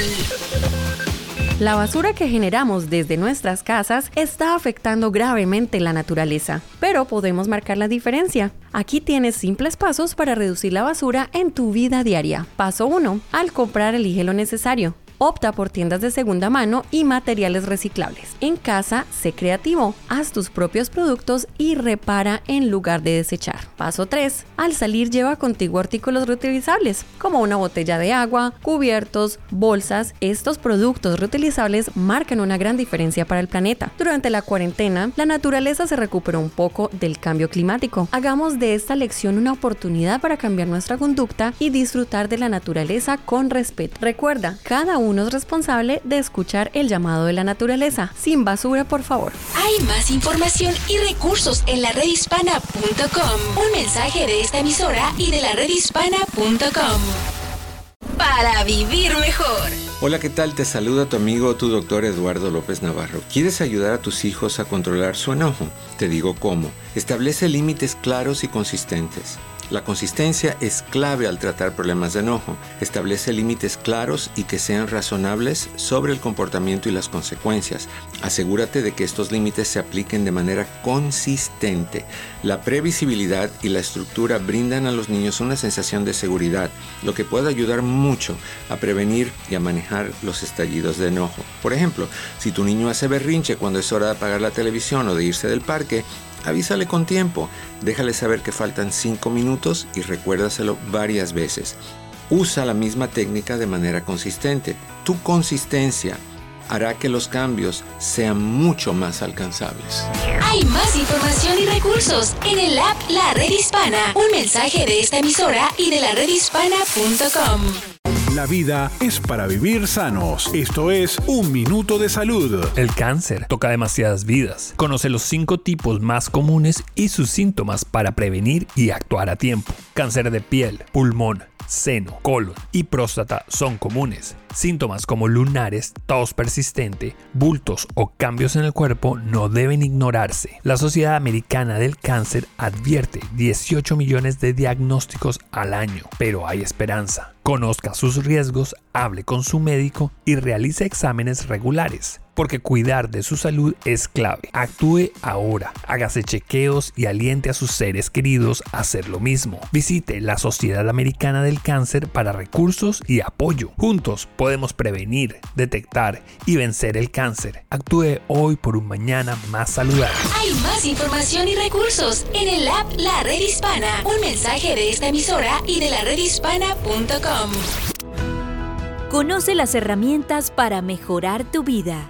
La 1.59 1.75
basura 1.75 2.13
que 2.13 2.27
generamos 2.27 2.89
desde 2.89 3.15
nuestras 3.15 3.63
casas 3.63 4.11
está 4.15 4.55
afectando 4.55 5.11
gravemente 5.11 5.79
la 5.79 5.93
naturaleza, 5.93 6.61
pero 6.79 7.05
podemos 7.05 7.47
marcar 7.47 7.77
la 7.77 7.87
diferencia. 7.87 8.51
Aquí 8.73 9.01
tienes 9.01 9.35
simples 9.35 9.77
pasos 9.77 10.15
para 10.15 10.35
reducir 10.35 10.73
la 10.73 10.83
basura 10.83 11.29
en 11.31 11.51
tu 11.51 11.71
vida 11.71 12.03
diaria. 12.03 12.47
Paso 12.57 12.87
1. 12.87 13.19
Al 13.31 13.51
comprar 13.53 13.95
elige 13.95 14.23
lo 14.23 14.33
necesario. 14.33 14.95
Opta 15.19 15.51
por 15.51 15.71
tiendas 15.71 16.01
de 16.01 16.11
segunda 16.11 16.51
mano 16.51 16.83
y 16.91 17.03
materiales 17.03 17.65
reciclables. 17.65 18.35
En 18.39 18.55
casa, 18.55 19.07
sé 19.11 19.33
creativo, 19.33 19.95
haz 20.09 20.31
tus 20.31 20.51
propios 20.51 20.91
productos 20.91 21.47
y 21.57 21.73
repara 21.73 22.43
en 22.47 22.69
lugar 22.69 23.01
de 23.01 23.13
desechar. 23.13 23.61
Paso 23.77 24.05
3. 24.05 24.45
Al 24.57 24.73
salir 24.73 25.09
lleva 25.09 25.35
contigo 25.35 25.79
artículos 25.79 26.27
reutilizables, 26.27 27.03
como 27.17 27.39
una 27.39 27.55
botella 27.55 27.97
de 27.97 28.13
agua, 28.13 28.53
cubiertos, 28.61 29.39
bolsas. 29.49 30.13
Estos 30.21 30.59
productos 30.59 31.19
reutilizables 31.19 31.95
marcan 31.95 32.39
una 32.39 32.59
gran 32.59 32.77
diferencia 32.77 33.25
para 33.25 33.41
el 33.41 33.47
planeta. 33.47 33.91
Durante 33.97 34.29
la 34.29 34.43
cuarentena, 34.43 35.09
la 35.15 35.25
naturaleza 35.25 35.87
se 35.87 35.95
recuperó 35.95 36.39
un 36.39 36.51
poco 36.51 36.91
del 36.93 37.17
cambio 37.17 37.49
climático. 37.49 38.07
Hagamos 38.11 38.59
de 38.59 38.75
esta 38.75 38.95
lección 38.95 39.39
una 39.39 39.53
oportunidad 39.53 40.21
para 40.21 40.37
cambiar 40.37 40.67
nuestra 40.67 40.99
conducta 40.99 41.55
y 41.57 41.71
disfrutar 41.71 42.29
de 42.29 42.37
la 42.37 42.49
naturaleza 42.49 43.17
con 43.17 43.49
respeto. 43.49 43.97
Recuerda, 43.99 44.59
cada 44.61 44.99
uno 44.99 45.06
es 45.15 45.31
responsable 45.31 46.01
de 46.03 46.17
escuchar 46.17 46.69
el 46.73 46.89
llamado 46.89 47.25
de 47.25 47.33
la 47.33 47.43
naturaleza. 47.43 48.11
Sin 48.19 48.43
basura, 48.43 48.83
por 48.83 49.03
favor. 49.03 49.31
Hay 49.55 49.85
más 49.85 50.11
información 50.11 50.73
y 50.89 50.97
recursos 50.97 51.63
en 51.67 51.81
la 51.81 51.91
redhispana.com. 51.93 53.63
Un 53.65 53.71
mensaje 53.71 54.27
de 54.27 54.41
esta 54.41 54.59
emisora 54.59 55.13
y 55.17 55.31
de 55.31 55.41
la 55.41 55.53
redhispana.com. 55.53 57.01
Para 58.17 58.63
vivir 58.63 59.15
mejor. 59.17 59.69
Hola, 60.01 60.19
¿qué 60.19 60.29
tal? 60.29 60.53
Te 60.53 60.65
saluda 60.65 61.07
tu 61.07 61.15
amigo, 61.15 61.55
tu 61.55 61.69
doctor 61.69 62.05
Eduardo 62.05 62.51
López 62.51 62.83
Navarro. 62.83 63.21
¿Quieres 63.31 63.61
ayudar 63.61 63.93
a 63.93 64.01
tus 64.01 64.25
hijos 64.25 64.59
a 64.59 64.65
controlar 64.65 65.15
su 65.15 65.33
enojo? 65.33 65.67
Te 65.97 66.07
digo 66.07 66.35
cómo. 66.35 66.69
Establece 66.95 67.47
límites 67.47 67.95
claros 67.95 68.43
y 68.43 68.47
consistentes. 68.47 69.39
La 69.69 69.83
consistencia 69.83 70.55
es 70.61 70.81
clave 70.81 71.27
al 71.27 71.39
tratar 71.39 71.75
problemas 71.75 72.13
de 72.13 72.21
enojo. 72.21 72.55
Establece 72.79 73.33
límites 73.33 73.75
claros 73.75 74.31
y 74.37 74.43
que 74.43 74.59
sean 74.59 74.87
razonables 74.87 75.69
sobre 75.75 76.13
el 76.13 76.21
comportamiento 76.21 76.87
y 76.87 76.93
las 76.93 77.09
consecuencias. 77.09 77.89
Asegúrate 78.21 78.81
de 78.81 78.93
que 78.93 79.03
estos 79.03 79.29
límites 79.29 79.67
se 79.67 79.79
apliquen 79.79 80.23
de 80.23 80.31
manera 80.31 80.65
consistente. 80.83 82.05
La 82.43 82.61
previsibilidad 82.61 83.49
y 83.61 83.67
la 83.67 83.79
estructura 83.79 84.37
brindan 84.37 84.87
a 84.87 84.93
los 84.93 85.09
niños 85.09 85.41
una 85.41 85.57
sensación 85.57 86.05
de 86.05 86.13
seguridad, 86.13 86.69
lo 87.03 87.13
que 87.13 87.25
puede 87.25 87.49
ayudar 87.49 87.81
mucho 87.81 88.37
a 88.69 88.77
prevenir 88.77 89.33
y 89.49 89.55
a 89.55 89.59
manejar 89.59 90.11
los 90.23 90.43
estallidos 90.43 90.97
de 90.97 91.09
enojo. 91.09 91.43
Por 91.61 91.73
ejemplo, 91.73 92.07
si 92.39 92.53
tu 92.53 92.63
niño 92.63 92.87
hace 92.87 93.09
berrinche 93.09 93.57
cuando 93.57 93.79
es 93.79 93.91
hora 93.91 94.05
de 94.05 94.11
apagar 94.13 94.39
la 94.39 94.51
televisión 94.51 95.09
o 95.09 95.15
de 95.15 95.25
irse 95.25 95.49
del 95.49 95.59
parque, 95.59 96.05
Avísale 96.47 96.87
con 96.87 97.05
tiempo, 97.05 97.49
déjale 97.81 98.13
saber 98.13 98.41
que 98.41 98.53
faltan 98.53 98.93
5 98.93 99.29
minutos 99.29 99.85
y 99.95 100.01
recuérdaselo 100.01 100.77
varias 100.91 101.33
veces. 101.33 101.75
Usa 102.29 102.63
la 102.63 102.73
misma 102.73 103.09
técnica 103.09 103.57
de 103.57 103.67
manera 103.67 104.05
consistente. 104.05 104.77
Tu 105.03 105.21
consistencia 105.23 106.17
hará 106.69 106.93
que 106.93 107.09
los 107.09 107.27
cambios 107.27 107.83
sean 107.99 108.41
mucho 108.41 108.93
más 108.93 109.21
alcanzables. 109.21 110.05
Hay 110.41 110.63
más 110.65 110.95
información 110.95 111.59
y 111.59 111.65
recursos 111.65 112.33
en 112.45 112.59
el 112.59 112.79
app 112.79 112.97
La 113.09 113.33
Red 113.33 113.51
Hispana. 113.51 114.13
Un 114.15 114.31
mensaje 114.31 114.85
de 114.85 115.01
esta 115.01 115.19
emisora 115.19 115.69
y 115.77 115.89
de 115.89 115.99
la 115.99 116.13
redhispana.com. 116.13 117.96
La 118.37 118.45
vida 118.45 118.91
es 118.99 119.19
para 119.19 119.47
vivir 119.47 119.87
sanos. 119.87 120.51
Esto 120.53 120.91
es 120.91 121.17
Un 121.25 121.51
Minuto 121.51 121.97
de 121.97 122.07
Salud. 122.07 122.63
El 122.75 122.93
cáncer 122.93 123.47
toca 123.47 123.69
demasiadas 123.69 124.25
vidas. 124.25 124.75
Conoce 124.77 125.09
los 125.09 125.23
cinco 125.23 125.59
tipos 125.59 126.01
más 126.01 126.29
comunes 126.29 126.83
y 126.93 127.09
sus 127.09 127.31
síntomas 127.31 127.83
para 127.83 128.11
prevenir 128.11 128.67
y 128.75 128.91
actuar 128.91 129.31
a 129.31 129.37
tiempo. 129.37 129.73
Cáncer 129.95 130.29
de 130.29 130.39
piel, 130.39 130.83
pulmón, 130.91 131.45
seno, 131.65 132.19
colon 132.21 132.53
y 132.71 132.83
próstata 132.83 133.43
son 133.47 133.79
comunes. 133.79 134.35
Síntomas 134.53 135.07
como 135.07 135.27
lunares, 135.27 135.93
tos 136.05 136.35
persistente, 136.35 137.15
bultos 137.33 137.87
o 137.95 138.13
cambios 138.17 138.55
en 138.55 138.65
el 138.65 138.73
cuerpo 138.73 139.17
no 139.17 139.49
deben 139.49 139.81
ignorarse. 139.81 140.59
La 140.61 140.77
Sociedad 140.77 141.15
Americana 141.15 141.79
del 141.79 141.97
Cáncer 141.97 142.47
advierte 142.59 143.19
18 143.33 143.95
millones 143.95 144.39
de 144.39 144.53
diagnósticos 144.53 145.39
al 145.51 145.73
año, 145.73 146.03
pero 146.19 146.47
hay 146.47 146.61
esperanza. 146.61 147.33
Conozca 147.47 147.93
sus 147.93 148.25
riesgos, 148.25 148.75
hable 148.91 149.23
con 149.23 149.41
su 149.41 149.61
médico 149.61 150.11
y 150.25 150.35
realice 150.35 150.83
exámenes 150.83 151.47
regulares 151.47 152.19
porque 152.37 152.59
cuidar 152.59 153.09
de 153.09 153.23
su 153.23 153.35
salud 153.35 153.73
es 153.83 154.07
clave. 154.07 154.49
Actúe 154.53 155.09
ahora, 155.23 155.73
hágase 155.87 156.23
chequeos 156.23 156.93
y 156.95 157.07
aliente 157.07 157.49
a 157.49 157.53
sus 157.55 157.71
seres 157.71 158.11
queridos 158.11 158.61
a 158.71 158.81
hacer 158.81 159.09
lo 159.09 159.19
mismo. 159.19 159.59
Visite 159.71 160.21
la 160.21 160.37
Sociedad 160.37 160.87
Americana 160.87 161.41
del 161.41 161.59
Cáncer 161.63 162.07
para 162.07 162.33
recursos 162.33 163.01
y 163.07 163.21
apoyo. 163.21 163.71
Juntos 163.77 164.29
podemos 164.37 164.73
prevenir, 164.73 165.39
detectar 165.55 166.21
y 166.45 166.57
vencer 166.57 166.95
el 166.95 167.09
cáncer. 167.09 167.65
Actúe 167.71 168.19
hoy 168.27 168.55
por 168.55 168.77
un 168.77 168.87
mañana 168.87 169.35
más 169.49 169.71
saludable. 169.71 170.15
Hay 170.35 170.53
más 170.61 170.85
información 170.85 171.47
y 171.47 171.55
recursos 171.55 172.27
en 172.35 172.49
el 172.49 172.67
app 172.67 172.91
La 172.97 173.23
Red 173.23 173.41
Hispana. 173.41 174.03
Un 174.05 174.21
mensaje 174.21 174.75
de 174.75 174.91
esta 174.91 175.07
emisora 175.07 175.63
y 175.65 175.79
de 175.79 175.89
la 175.89 176.01
redhispana.com. 176.01 177.36
Conoce 179.11 179.55
las 179.55 179.75
herramientas 179.75 180.51
para 180.51 180.81
mejorar 180.81 181.43
tu 181.43 181.63
vida. 181.63 182.09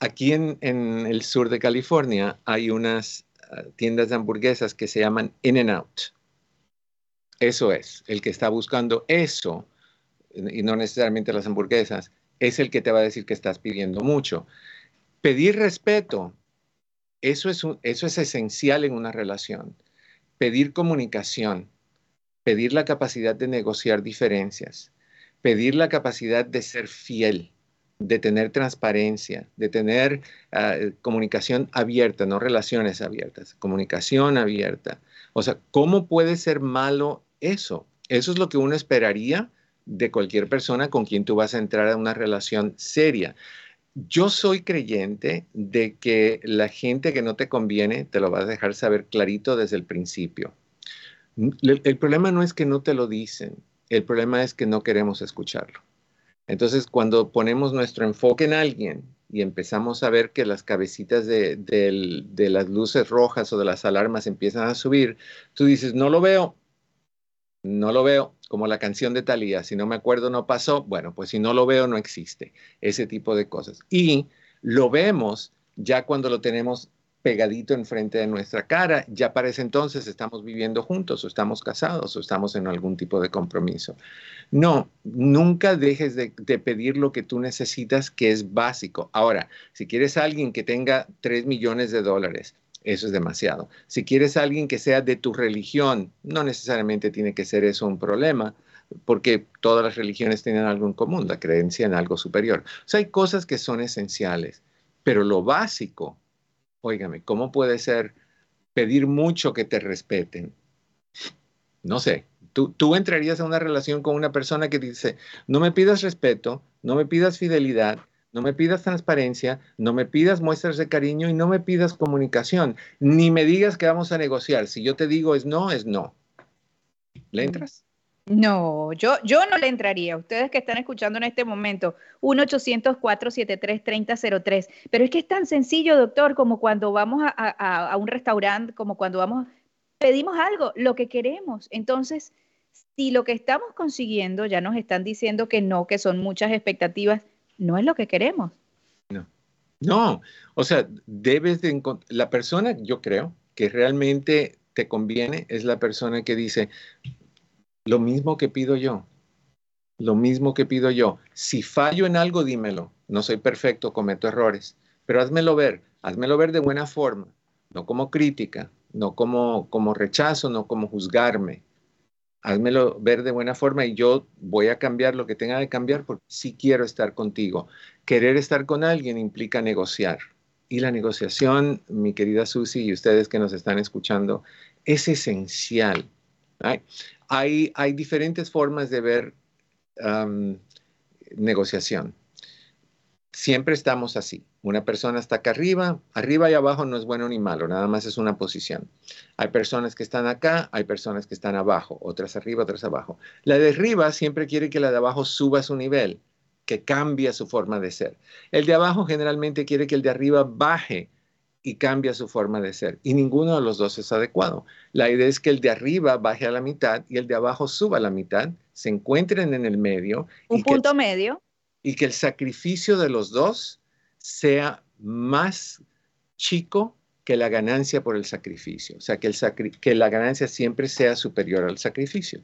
aquí 0.00 0.32
en, 0.32 0.58
el 1.06 1.22
sur 1.22 1.50
de 1.50 1.58
California 1.58 2.40
hay 2.46 2.70
unas 2.70 3.26
ah, 3.50 3.64
tiendas 3.76 4.08
de 4.08 4.14
hamburguesas 4.14 4.74
que 4.74 4.88
se 4.88 5.00
llaman 5.00 5.34
In 5.42 5.58
and 5.58 5.70
Out. 5.70 6.00
Eso 7.38 7.70
es, 7.72 8.02
el 8.06 8.22
que 8.22 8.30
está 8.30 8.48
buscando 8.48 9.04
eso, 9.08 9.68
y 10.32 10.62
no 10.62 10.74
necesariamente 10.74 11.34
las 11.34 11.46
hamburguesas, 11.46 12.10
es 12.40 12.58
el 12.58 12.70
que 12.70 12.80
te 12.80 12.92
va 12.92 13.00
a 13.00 13.02
decir 13.02 13.26
que 13.26 13.34
estás 13.34 13.58
pidiendo 13.58 14.00
mucho. 14.00 14.46
Pedir 15.20 15.56
respeto, 15.56 16.34
eso 17.20 17.50
es, 17.50 17.62
eso 17.82 18.06
es 18.06 18.18
esencial 18.18 18.84
en 18.84 18.94
una 18.94 19.12
relación. 19.12 19.76
Pedir 20.38 20.72
comunicación, 20.72 21.68
pedir 22.42 22.72
la 22.72 22.86
capacidad 22.86 23.34
de 23.34 23.48
negociar 23.48 24.02
diferencias, 24.02 24.92
pedir 25.42 25.74
la 25.74 25.90
capacidad 25.90 26.46
de 26.46 26.62
ser 26.62 26.88
fiel 26.88 27.53
de 27.98 28.18
tener 28.18 28.50
transparencia, 28.50 29.48
de 29.56 29.68
tener 29.68 30.20
ah, 30.52 30.76
comunicación 31.00 31.68
abierta, 31.72 32.26
no 32.26 32.38
relaciones 32.38 33.00
abiertas, 33.00 33.54
comunicación 33.54 34.36
abierta. 34.36 35.00
O 35.32 35.42
sea, 35.42 35.58
¿cómo 35.70 36.06
puede 36.06 36.36
ser 36.36 36.60
malo 36.60 37.24
eso? 37.40 37.86
Eso 38.08 38.32
es 38.32 38.38
lo 38.38 38.48
que 38.48 38.58
uno 38.58 38.74
esperaría 38.74 39.50
de 39.86 40.10
cualquier 40.10 40.48
persona 40.48 40.88
con 40.88 41.04
quien 41.04 41.24
tú 41.24 41.34
vas 41.34 41.54
a 41.54 41.58
entrar 41.58 41.88
a 41.88 41.96
una 41.96 42.14
relación 42.14 42.74
seria. 42.76 43.34
Yo 43.94 44.28
soy 44.28 44.62
creyente 44.62 45.46
de 45.52 45.96
que 45.96 46.40
la 46.42 46.68
gente 46.68 47.12
que 47.12 47.22
no 47.22 47.36
te 47.36 47.48
conviene 47.48 48.04
te 48.04 48.20
lo 48.20 48.30
vas 48.30 48.44
a 48.44 48.48
dejar 48.48 48.74
saber 48.74 49.06
clarito 49.06 49.56
desde 49.56 49.76
el 49.76 49.84
principio. 49.84 50.52
El, 51.62 51.98
problema 51.98 52.32
no 52.32 52.42
es 52.42 52.54
que 52.54 52.66
no 52.66 52.82
te 52.82 52.94
lo 52.94 53.06
dicen, 53.06 53.56
el 53.88 54.04
problema 54.04 54.42
es 54.42 54.54
que 54.54 54.66
no 54.66 54.82
queremos 54.82 55.20
escucharlo. 55.22 55.80
Entonces, 56.46 56.86
cuando 56.86 57.32
ponemos 57.32 57.72
nuestro 57.72 58.04
enfoque 58.04 58.44
en 58.44 58.52
alguien 58.52 59.04
y 59.30 59.40
empezamos 59.42 60.02
a 60.02 60.10
ver 60.10 60.32
que 60.32 60.44
las 60.44 60.62
cabecitas 60.62 61.26
de, 61.26 61.58
las 62.36 62.68
luces 62.68 63.08
rojas 63.08 63.52
o 63.52 63.58
de 63.58 63.64
las 63.64 63.84
alarmas 63.84 64.26
empiezan 64.26 64.68
a 64.68 64.74
subir, 64.74 65.16
tú 65.54 65.64
dices, 65.64 65.94
no 65.94 66.10
lo 66.10 66.20
veo, 66.20 66.56
no 67.62 67.92
lo 67.92 68.04
veo, 68.04 68.34
como 68.48 68.66
la 68.66 68.78
canción 68.78 69.14
de 69.14 69.22
Thalía, 69.22 69.64
si 69.64 69.74
no 69.74 69.86
me 69.86 69.94
acuerdo 69.94 70.28
no 70.28 70.46
pasó, 70.46 70.84
bueno, 70.84 71.14
pues 71.14 71.30
si 71.30 71.38
no 71.38 71.54
lo 71.54 71.64
veo 71.64 71.86
no 71.86 71.96
existe, 71.96 72.52
ese 72.82 73.06
tipo 73.06 73.34
de 73.34 73.48
cosas. 73.48 73.80
Y 73.88 74.26
lo 74.60 74.90
vemos 74.90 75.52
ya 75.76 76.04
cuando 76.04 76.28
lo 76.28 76.40
tenemos 76.40 76.90
pegadito 77.24 77.72
enfrente 77.72 78.18
de 78.18 78.26
nuestra 78.26 78.66
cara, 78.66 79.06
ya 79.08 79.32
para 79.32 79.48
entonces 79.48 80.06
estamos 80.06 80.44
viviendo 80.44 80.82
juntos 80.82 81.24
o 81.24 81.26
estamos 81.26 81.62
casados 81.62 82.14
o 82.16 82.20
estamos 82.20 82.54
en 82.54 82.66
algún 82.66 82.98
tipo 82.98 83.18
de 83.18 83.30
compromiso. 83.30 83.96
No, 84.50 84.90
nunca 85.04 85.74
dejes 85.74 86.16
de, 86.16 86.58
pedir 86.58 86.98
lo 86.98 87.12
que 87.12 87.22
tú 87.22 87.40
necesitas, 87.40 88.10
que 88.10 88.30
es 88.30 88.52
básico. 88.52 89.08
Ahora, 89.14 89.48
si 89.72 89.86
quieres 89.86 90.18
a 90.18 90.24
alguien 90.24 90.52
que 90.52 90.64
tenga 90.64 91.06
3 91.22 91.46
millones 91.46 91.92
de 91.92 92.02
dólares, 92.02 92.56
eso 92.82 93.06
es 93.06 93.12
demasiado. 93.12 93.70
Si 93.86 94.04
quieres 94.04 94.36
a 94.36 94.42
alguien 94.42 94.68
que 94.68 94.78
sea 94.78 95.00
de 95.00 95.16
tu 95.16 95.32
religión, 95.32 96.12
no 96.24 96.44
necesariamente 96.44 97.10
tiene 97.10 97.32
que 97.32 97.46
ser 97.46 97.64
eso 97.64 97.86
un 97.86 97.98
problema, 97.98 98.54
porque 99.06 99.46
todas 99.62 99.82
las 99.82 99.94
religiones 99.94 100.42
tienen 100.42 100.64
algo 100.64 100.86
en 100.86 100.92
común, 100.92 101.26
la 101.26 101.40
creencia 101.40 101.86
en 101.86 101.94
algo 101.94 102.18
superior. 102.18 102.64
O 102.66 102.82
sea, 102.84 102.98
hay 102.98 103.06
cosas 103.06 103.46
que 103.46 103.56
son 103.56 103.80
esenciales, 103.80 104.62
pero 105.02 105.24
lo 105.24 105.42
básico 105.42 106.18
Óigame, 106.86 107.22
¿cómo 107.22 107.50
puede 107.50 107.78
ser 107.78 108.14
pedir 108.74 109.06
mucho 109.06 109.54
que 109.54 109.64
te 109.64 109.80
respeten? 109.80 110.52
No 111.82 111.98
sé, 111.98 112.26
tú, 112.52 112.74
tú 112.76 112.94
entrarías 112.94 113.40
a 113.40 113.46
una 113.46 113.58
relación 113.58 114.02
con 114.02 114.16
una 114.16 114.32
persona 114.32 114.68
que 114.68 114.78
dice, 114.78 115.16
no 115.46 115.60
me 115.60 115.72
pidas 115.72 116.02
respeto, 116.02 116.62
no 116.82 116.94
me 116.94 117.06
pidas 117.06 117.38
fidelidad, 117.38 118.00
no 118.32 118.42
me 118.42 118.52
pidas 118.52 118.82
transparencia, 118.82 119.60
no 119.78 119.94
me 119.94 120.04
pidas 120.04 120.42
muestras 120.42 120.76
de 120.76 120.90
cariño 120.90 121.30
y 121.30 121.32
no 121.32 121.48
me 121.48 121.58
pidas 121.58 121.94
comunicación, 121.94 122.76
ni 123.00 123.30
me 123.30 123.46
digas 123.46 123.78
que 123.78 123.86
vamos 123.86 124.12
a 124.12 124.18
negociar. 124.18 124.66
Si 124.66 124.82
yo 124.82 124.94
te 124.94 125.06
digo 125.06 125.34
es 125.34 125.46
no, 125.46 125.70
es 125.70 125.86
no. 125.86 126.14
¿Le 127.30 127.44
entras? 127.44 127.86
No, 128.26 128.94
yo, 128.94 129.18
yo 129.22 129.40
no 129.50 129.58
le 129.58 129.68
entraría. 129.68 130.16
Ustedes 130.16 130.50
que 130.50 130.56
están 130.56 130.78
escuchando 130.78 131.18
en 131.18 131.24
este 131.24 131.44
momento, 131.44 131.94
1-800-473-3003. 132.22 134.66
Pero 134.90 135.04
es 135.04 135.10
que 135.10 135.18
es 135.18 135.28
tan 135.28 135.44
sencillo, 135.44 135.98
doctor, 135.98 136.34
como 136.34 136.58
cuando 136.58 136.90
vamos 136.92 137.22
a, 137.24 137.94
un 137.98 138.06
restaurante, 138.06 138.72
como 138.72 138.96
cuando 138.96 139.18
vamos, 139.18 139.46
pedimos 139.98 140.38
algo, 140.38 140.72
lo 140.74 140.94
que 140.94 141.06
queremos. 141.08 141.68
Entonces, 141.70 142.32
si 142.96 143.10
lo 143.10 143.24
que 143.24 143.32
estamos 143.32 143.74
consiguiendo, 143.74 144.46
ya 144.46 144.62
nos 144.62 144.74
están 144.76 145.04
diciendo 145.04 145.46
que 145.46 145.60
no, 145.60 145.86
que 145.86 145.98
son 145.98 146.16
muchas 146.18 146.50
expectativas, 146.50 147.20
no 147.58 147.76
es 147.76 147.84
lo 147.84 147.94
que 147.94 148.06
queremos. 148.06 148.52
No, 149.10 149.26
no, 149.80 150.22
o 150.54 150.64
sea, 150.64 150.88
debes 151.06 151.60
de 151.60 151.68
encontrar, 151.68 152.10
la 152.10 152.30
persona, 152.30 152.74
yo 152.80 153.02
creo, 153.02 153.34
que 153.54 153.68
realmente 153.68 154.56
te 154.72 154.88
conviene 154.88 155.44
es 155.48 155.64
la 155.64 155.78
persona 155.78 156.22
que 156.22 156.34
dice, 156.34 156.70
lo 157.84 157.98
mismo 157.98 158.36
que 158.36 158.48
pido 158.48 158.76
yo. 158.76 159.06
Lo 159.98 160.14
mismo 160.14 160.54
que 160.54 160.66
pido 160.66 160.90
yo. 160.90 161.18
Si 161.34 161.62
fallo 161.62 162.06
en 162.06 162.16
algo, 162.16 162.42
dímelo. 162.42 162.92
No 163.08 163.22
soy 163.22 163.36
perfecto, 163.36 163.92
cometo 163.92 164.26
errores. 164.26 164.76
Pero 165.06 165.20
házmelo 165.20 165.54
ver. 165.54 165.82
Házmelo 166.02 166.36
ver 166.36 166.52
de 166.52 166.60
buena 166.60 166.86
forma. 166.86 167.28
No 167.70 167.86
como 167.86 168.10
crítica, 168.10 168.70
no 168.92 169.14
como, 169.14 169.68
como 169.68 169.94
rechazo, 169.94 170.48
no 170.48 170.66
como 170.66 170.88
juzgarme. 170.88 171.62
Házmelo 172.42 172.98
ver 173.00 173.22
de 173.22 173.30
buena 173.30 173.54
forma 173.54 173.84
y 173.84 173.94
yo 173.94 174.26
voy 174.36 174.68
a 174.68 174.78
cambiar 174.78 175.14
lo 175.14 175.26
que 175.26 175.34
tenga 175.34 175.58
que 175.60 175.68
cambiar 175.68 176.04
porque 176.04 176.24
sí 176.26 176.56
quiero 176.58 176.84
estar 176.84 177.14
contigo. 177.14 177.68
Querer 178.04 178.36
estar 178.36 178.66
con 178.66 178.84
alguien 178.84 179.18
implica 179.18 179.62
negociar. 179.62 180.18
Y 180.68 180.80
la 180.80 180.90
negociación, 180.90 181.82
mi 181.88 182.14
querida 182.14 182.46
Susi 182.46 182.84
y 182.84 182.92
ustedes 182.92 183.28
que 183.28 183.38
nos 183.38 183.52
están 183.52 183.78
escuchando, 183.78 184.42
es 184.84 185.08
esencial. 185.08 186.10
Hay, 187.28 187.92
diferentes 187.92 188.50
formas 188.50 188.90
de 188.90 189.00
ver 189.00 189.34
negociación. 191.36 192.14
Siempre 193.32 193.74
estamos 193.74 194.16
así. 194.16 194.44
Una 194.62 194.84
persona 194.84 195.18
está 195.18 195.36
acá 195.36 195.50
arriba, 195.50 196.00
arriba 196.14 196.50
y 196.50 196.54
abajo 196.54 196.86
no 196.86 196.96
es 196.96 197.04
bueno 197.04 197.28
ni 197.28 197.38
malo, 197.38 197.68
nada 197.68 197.86
más 197.86 198.06
es 198.06 198.16
una 198.16 198.38
posición. 198.38 198.88
Hay 199.36 199.48
personas 199.48 199.94
que 199.94 200.02
están 200.02 200.26
acá, 200.26 200.70
hay 200.72 200.84
personas 200.84 201.26
que 201.26 201.34
están 201.34 201.54
abajo, 201.54 201.98
otras 202.00 202.36
arriba, 202.36 202.62
otras 202.62 202.82
abajo. 202.84 203.18
La 203.42 203.58
de 203.58 203.70
arriba 203.70 204.10
siempre 204.12 204.46
quiere 204.46 204.70
que 204.70 204.80
la 204.80 204.90
de 204.90 204.96
abajo 204.96 205.24
suba 205.26 205.62
su 205.62 205.76
nivel, 205.76 206.20
que 206.64 206.82
cambie 206.82 207.32
su 207.34 207.46
forma 207.46 207.78
de 207.78 207.90
ser. 207.90 208.16
El 208.52 208.64
de 208.64 208.72
abajo 208.72 209.04
generalmente 209.04 209.66
quiere 209.66 209.86
que 209.86 209.96
el 209.96 210.02
de 210.02 210.10
arriba 210.10 210.44
baje 210.44 211.10
y 211.66 211.76
cambia 211.76 212.12
su 212.12 212.28
forma 212.28 212.60
de 212.60 212.74
ser. 212.74 213.00
Y 213.02 213.14
ninguno 213.14 213.56
de 213.56 213.62
los 213.62 213.78
dos 213.78 213.98
es 213.98 214.12
adecuado. 214.12 214.66
La 214.92 215.10
idea 215.10 215.26
es 215.26 215.40
que 215.40 215.48
el 215.48 215.60
de 215.60 215.70
arriba 215.70 216.18
baje 216.18 216.46
a 216.46 216.50
la 216.50 216.60
mitad 216.60 217.04
y 217.08 217.16
el 217.16 217.26
de 217.26 217.34
abajo 217.34 217.66
suba 217.66 217.96
a 217.96 218.00
la 218.00 218.10
mitad, 218.10 218.50
se 218.74 218.90
encuentren 218.90 219.54
en 219.54 219.64
el 219.64 219.78
medio. 219.78 220.28
Un 220.48 220.62
punto 220.62 220.94
medio. 220.94 221.42
Y 221.82 221.96
que 221.96 222.04
el 222.04 222.12
sacrificio 222.12 222.98
de 222.98 223.08
los 223.08 223.30
dos 223.30 223.80
sea 224.18 224.82
más 224.98 225.82
chico 226.36 226.98
que 227.24 227.38
la 227.38 227.48
ganancia 227.48 228.04
por 228.04 228.16
el 228.16 228.26
sacrificio. 228.26 228.98
O 228.98 229.00
sea, 229.00 229.18
que, 229.18 229.28
el 229.28 229.80
que 229.80 229.94
la 229.94 230.10
ganancia 230.10 230.46
siempre 230.48 230.86
sea 230.86 231.16
superior 231.16 231.64
al 231.64 231.78
sacrificio. 231.78 232.42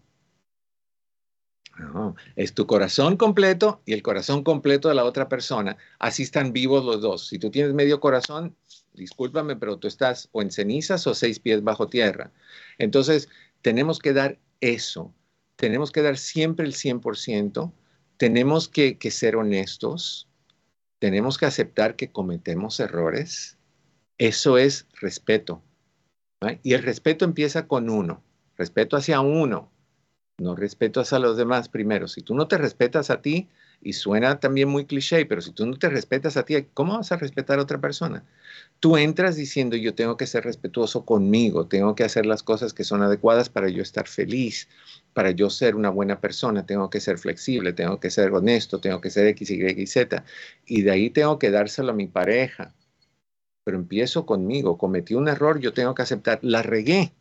Es 2.36 2.54
tu 2.54 2.66
corazón 2.68 3.18
completo 3.18 3.82
y 3.86 3.94
el 3.94 4.02
corazón 4.02 4.44
completo 4.44 4.88
de 4.88 4.96
la 4.96 5.04
otra 5.04 5.28
persona. 5.28 5.78
Así 6.00 6.24
están 6.24 6.54
vivos 6.54 6.86
los 6.86 7.02
dos. 7.02 7.28
Si 7.28 7.38
tú 7.38 7.52
tienes 7.52 7.74
medio 7.74 8.00
corazón, 8.00 8.56
discúlpame, 8.94 9.58
pero 9.58 9.78
tú 9.78 9.88
estás 9.88 10.30
o 10.32 10.42
en 10.42 10.52
cenizas 10.52 11.06
o 11.06 11.14
seis 11.14 11.40
pies 11.40 11.64
bajo 11.64 11.88
tierra. 11.88 12.32
Entonces, 12.78 13.28
tenemos 13.62 14.00
que 14.00 14.14
dar 14.14 14.40
eso. 14.62 15.14
Tenemos 15.58 15.92
que 15.92 16.02
dar 16.02 16.18
siempre 16.18 16.66
el 16.66 16.74
100%. 16.74 17.74
Tenemos 18.18 18.70
que, 18.70 18.98
ser 19.12 19.36
honestos. 19.36 20.30
Tenemos 21.00 21.38
que 21.38 21.46
aceptar 21.46 21.96
que 21.98 22.12
cometemos 22.12 22.80
errores. 22.80 23.58
Eso 24.18 24.58
es 24.58 24.88
respeto. 25.02 25.62
Y 26.64 26.74
el 26.74 26.84
respeto 26.84 27.26
empieza 27.26 27.68
con 27.68 27.90
uno, 27.90 28.24
respeto 28.58 28.98
hacia 28.98 29.22
uno. 29.22 29.72
No 30.38 30.56
respetas 30.56 31.14
a 31.14 31.20
los 31.20 31.38
demás 31.38 31.70
primero. 31.70 32.08
Si 32.08 32.22
tú 32.22 32.36
no 32.36 32.48
te 32.48 32.58
respetas 32.58 33.10
a 33.10 33.22
ti, 33.22 33.48
y 33.82 33.94
suena 33.94 34.40
también 34.40 34.68
muy 34.68 34.86
cliché, 34.86 35.26
pero 35.26 35.42
si 35.42 35.52
tú 35.52 35.66
no 35.66 35.78
te 35.78 35.90
respetas 35.90 36.38
a 36.38 36.44
ti, 36.44 36.56
¿cómo 36.74 36.98
vas 36.98 37.12
a 37.12 37.18
respetar 37.18 37.60
a 37.60 37.62
otra 37.62 37.80
persona? 37.80 38.24
Tú 38.80 38.98
entras 38.98 39.36
diciendo 39.36 39.76
yo 39.76 39.94
tengo 39.94 40.18
que 40.18 40.28
ser 40.28 40.44
respetuoso 40.44 41.06
conmigo, 41.06 41.68
tengo 41.68 41.96
que 41.96 42.04
hacer 42.04 42.26
las 42.26 42.44
cosas 42.44 42.74
que 42.74 42.84
son 42.84 43.02
adecuadas 43.04 43.50
para 43.50 43.70
yo 43.70 43.82
estar 43.82 44.08
feliz, 44.08 44.68
para 45.14 45.32
yo 45.32 45.50
ser 45.50 45.76
una 45.76 45.90
buena 45.90 46.20
persona, 46.20 46.66
tengo 46.66 46.90
que 46.90 47.00
ser 47.00 47.18
flexible, 47.18 47.74
tengo 47.74 48.00
que 48.00 48.10
ser 48.10 48.32
honesto, 48.32 48.80
tengo 48.80 49.02
que 49.02 49.12
ser 49.12 49.28
X, 49.28 49.52
y 49.52 49.88
Z. 49.88 50.24
Y 50.66 50.82
de 50.82 50.92
ahí 50.92 51.10
tengo 51.10 51.40
que 51.40 51.52
dárselo 51.52 51.92
a 51.92 51.96
mi 51.96 52.08
pareja. 52.08 52.74
Pero 53.66 53.78
empiezo 53.78 54.26
conmigo, 54.26 54.78
cometí 54.78 55.16
un 55.16 55.28
error, 55.28 55.60
yo 55.60 55.74
tengo 55.74 55.94
que 55.94 56.04
aceptar, 56.04 56.40
la 56.42 56.62
regué 56.62 57.12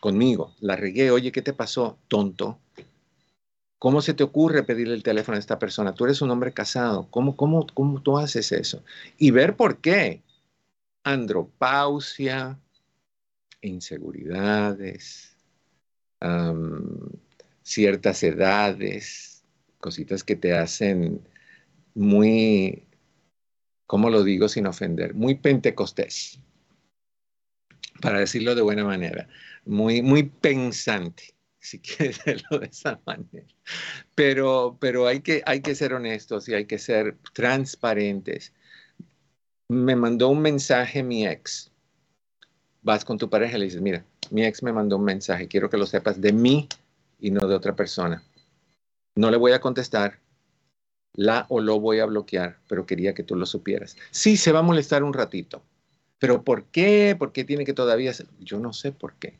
conmigo, 0.00 0.52
la 0.60 0.76
regué, 0.76 1.10
oye, 1.10 1.32
¿qué 1.32 1.40
te 1.40 1.54
pasó, 1.54 1.96
tonto? 2.08 2.58
¿Cómo 3.78 4.02
se 4.02 4.12
te 4.12 4.24
ocurre 4.24 4.64
pedirle 4.64 4.94
el 4.94 5.02
teléfono 5.02 5.36
a 5.36 5.38
esta 5.38 5.58
persona? 5.58 5.94
Tú 5.94 6.04
eres 6.04 6.20
un 6.20 6.30
hombre 6.30 6.52
casado, 6.52 7.06
¿cómo, 7.10 7.36
cómo, 7.36 7.66
cómo 7.72 8.02
tú 8.02 8.18
haces 8.18 8.52
eso? 8.52 8.82
Y 9.18 9.30
ver 9.30 9.56
por 9.56 9.78
qué. 9.78 10.22
Andropausia, 11.04 12.58
inseguridades, 13.60 15.36
ciertas 17.62 18.22
edades, 18.22 19.44
cositas 19.78 20.24
que 20.24 20.36
te 20.36 20.54
hacen 20.54 21.20
muy, 21.94 22.84
¿cómo 23.94 24.10
lo 24.10 24.24
digo 24.24 24.48
sin 24.48 24.66
ofender? 24.66 25.14
Muy 25.14 25.36
pentecostés, 25.36 26.40
para 28.00 28.18
decirlo 28.18 28.56
de 28.56 28.62
buena 28.62 28.82
manera 28.82 29.28
muy, 29.64 30.02
muy 30.02 30.24
pensante, 30.24 31.32
si 31.60 31.78
quieres 31.80 32.18
verlo 32.24 32.58
de 32.58 32.66
esa 32.66 33.00
manera. 33.06 33.46
Pero, 34.16 34.76
pero 34.80 35.06
hay, 35.06 35.20
que, 35.20 35.44
hay 35.46 35.60
que 35.60 35.76
ser 35.76 35.94
honestos 35.94 36.48
y 36.48 36.54
hay 36.54 36.64
que 36.64 36.80
ser 36.80 37.16
transparentes. 37.34 38.52
Me 39.68 39.94
mandó 39.94 40.28
un 40.28 40.42
mensaje 40.42 41.04
mi 41.04 41.24
ex. 41.24 41.70
Vas 42.82 43.04
con 43.04 43.16
tu 43.16 43.30
pareja 43.30 43.56
y 43.56 43.60
le 43.60 43.66
dices, 43.66 43.80
mira, 43.80 44.04
mi 44.32 44.44
ex 44.44 44.60
me 44.64 44.72
mandó 44.72 44.96
un 44.96 45.04
mensaje, 45.04 45.46
quiero 45.46 45.70
que 45.70 45.78
lo 45.78 45.86
sepas 45.86 46.20
de 46.20 46.32
mí 46.32 46.68
y 47.20 47.30
no 47.30 47.46
de 47.46 47.54
otra 47.54 47.76
persona. 47.76 48.24
No 49.14 49.30
le 49.30 49.36
voy 49.36 49.52
a 49.52 49.60
contestar, 49.60 50.18
la 51.14 51.46
o 51.48 51.60
lo 51.60 51.80
voy 51.80 52.00
a 52.00 52.06
bloquear, 52.06 52.58
pero 52.68 52.86
quería 52.86 53.14
que 53.14 53.22
tú 53.22 53.36
lo 53.36 53.46
supieras. 53.46 53.96
Sí, 54.10 54.36
se 54.36 54.52
va 54.52 54.60
a 54.60 54.62
molestar 54.62 55.02
un 55.02 55.12
ratito, 55.12 55.62
pero 56.18 56.42
¿por 56.44 56.64
qué? 56.66 57.16
¿Por 57.18 57.32
qué 57.32 57.44
tiene 57.44 57.64
que 57.64 57.72
todavía 57.72 58.12
ser? 58.12 58.26
Yo 58.40 58.58
no 58.58 58.72
sé 58.72 58.92
por 58.92 59.14
qué 59.14 59.38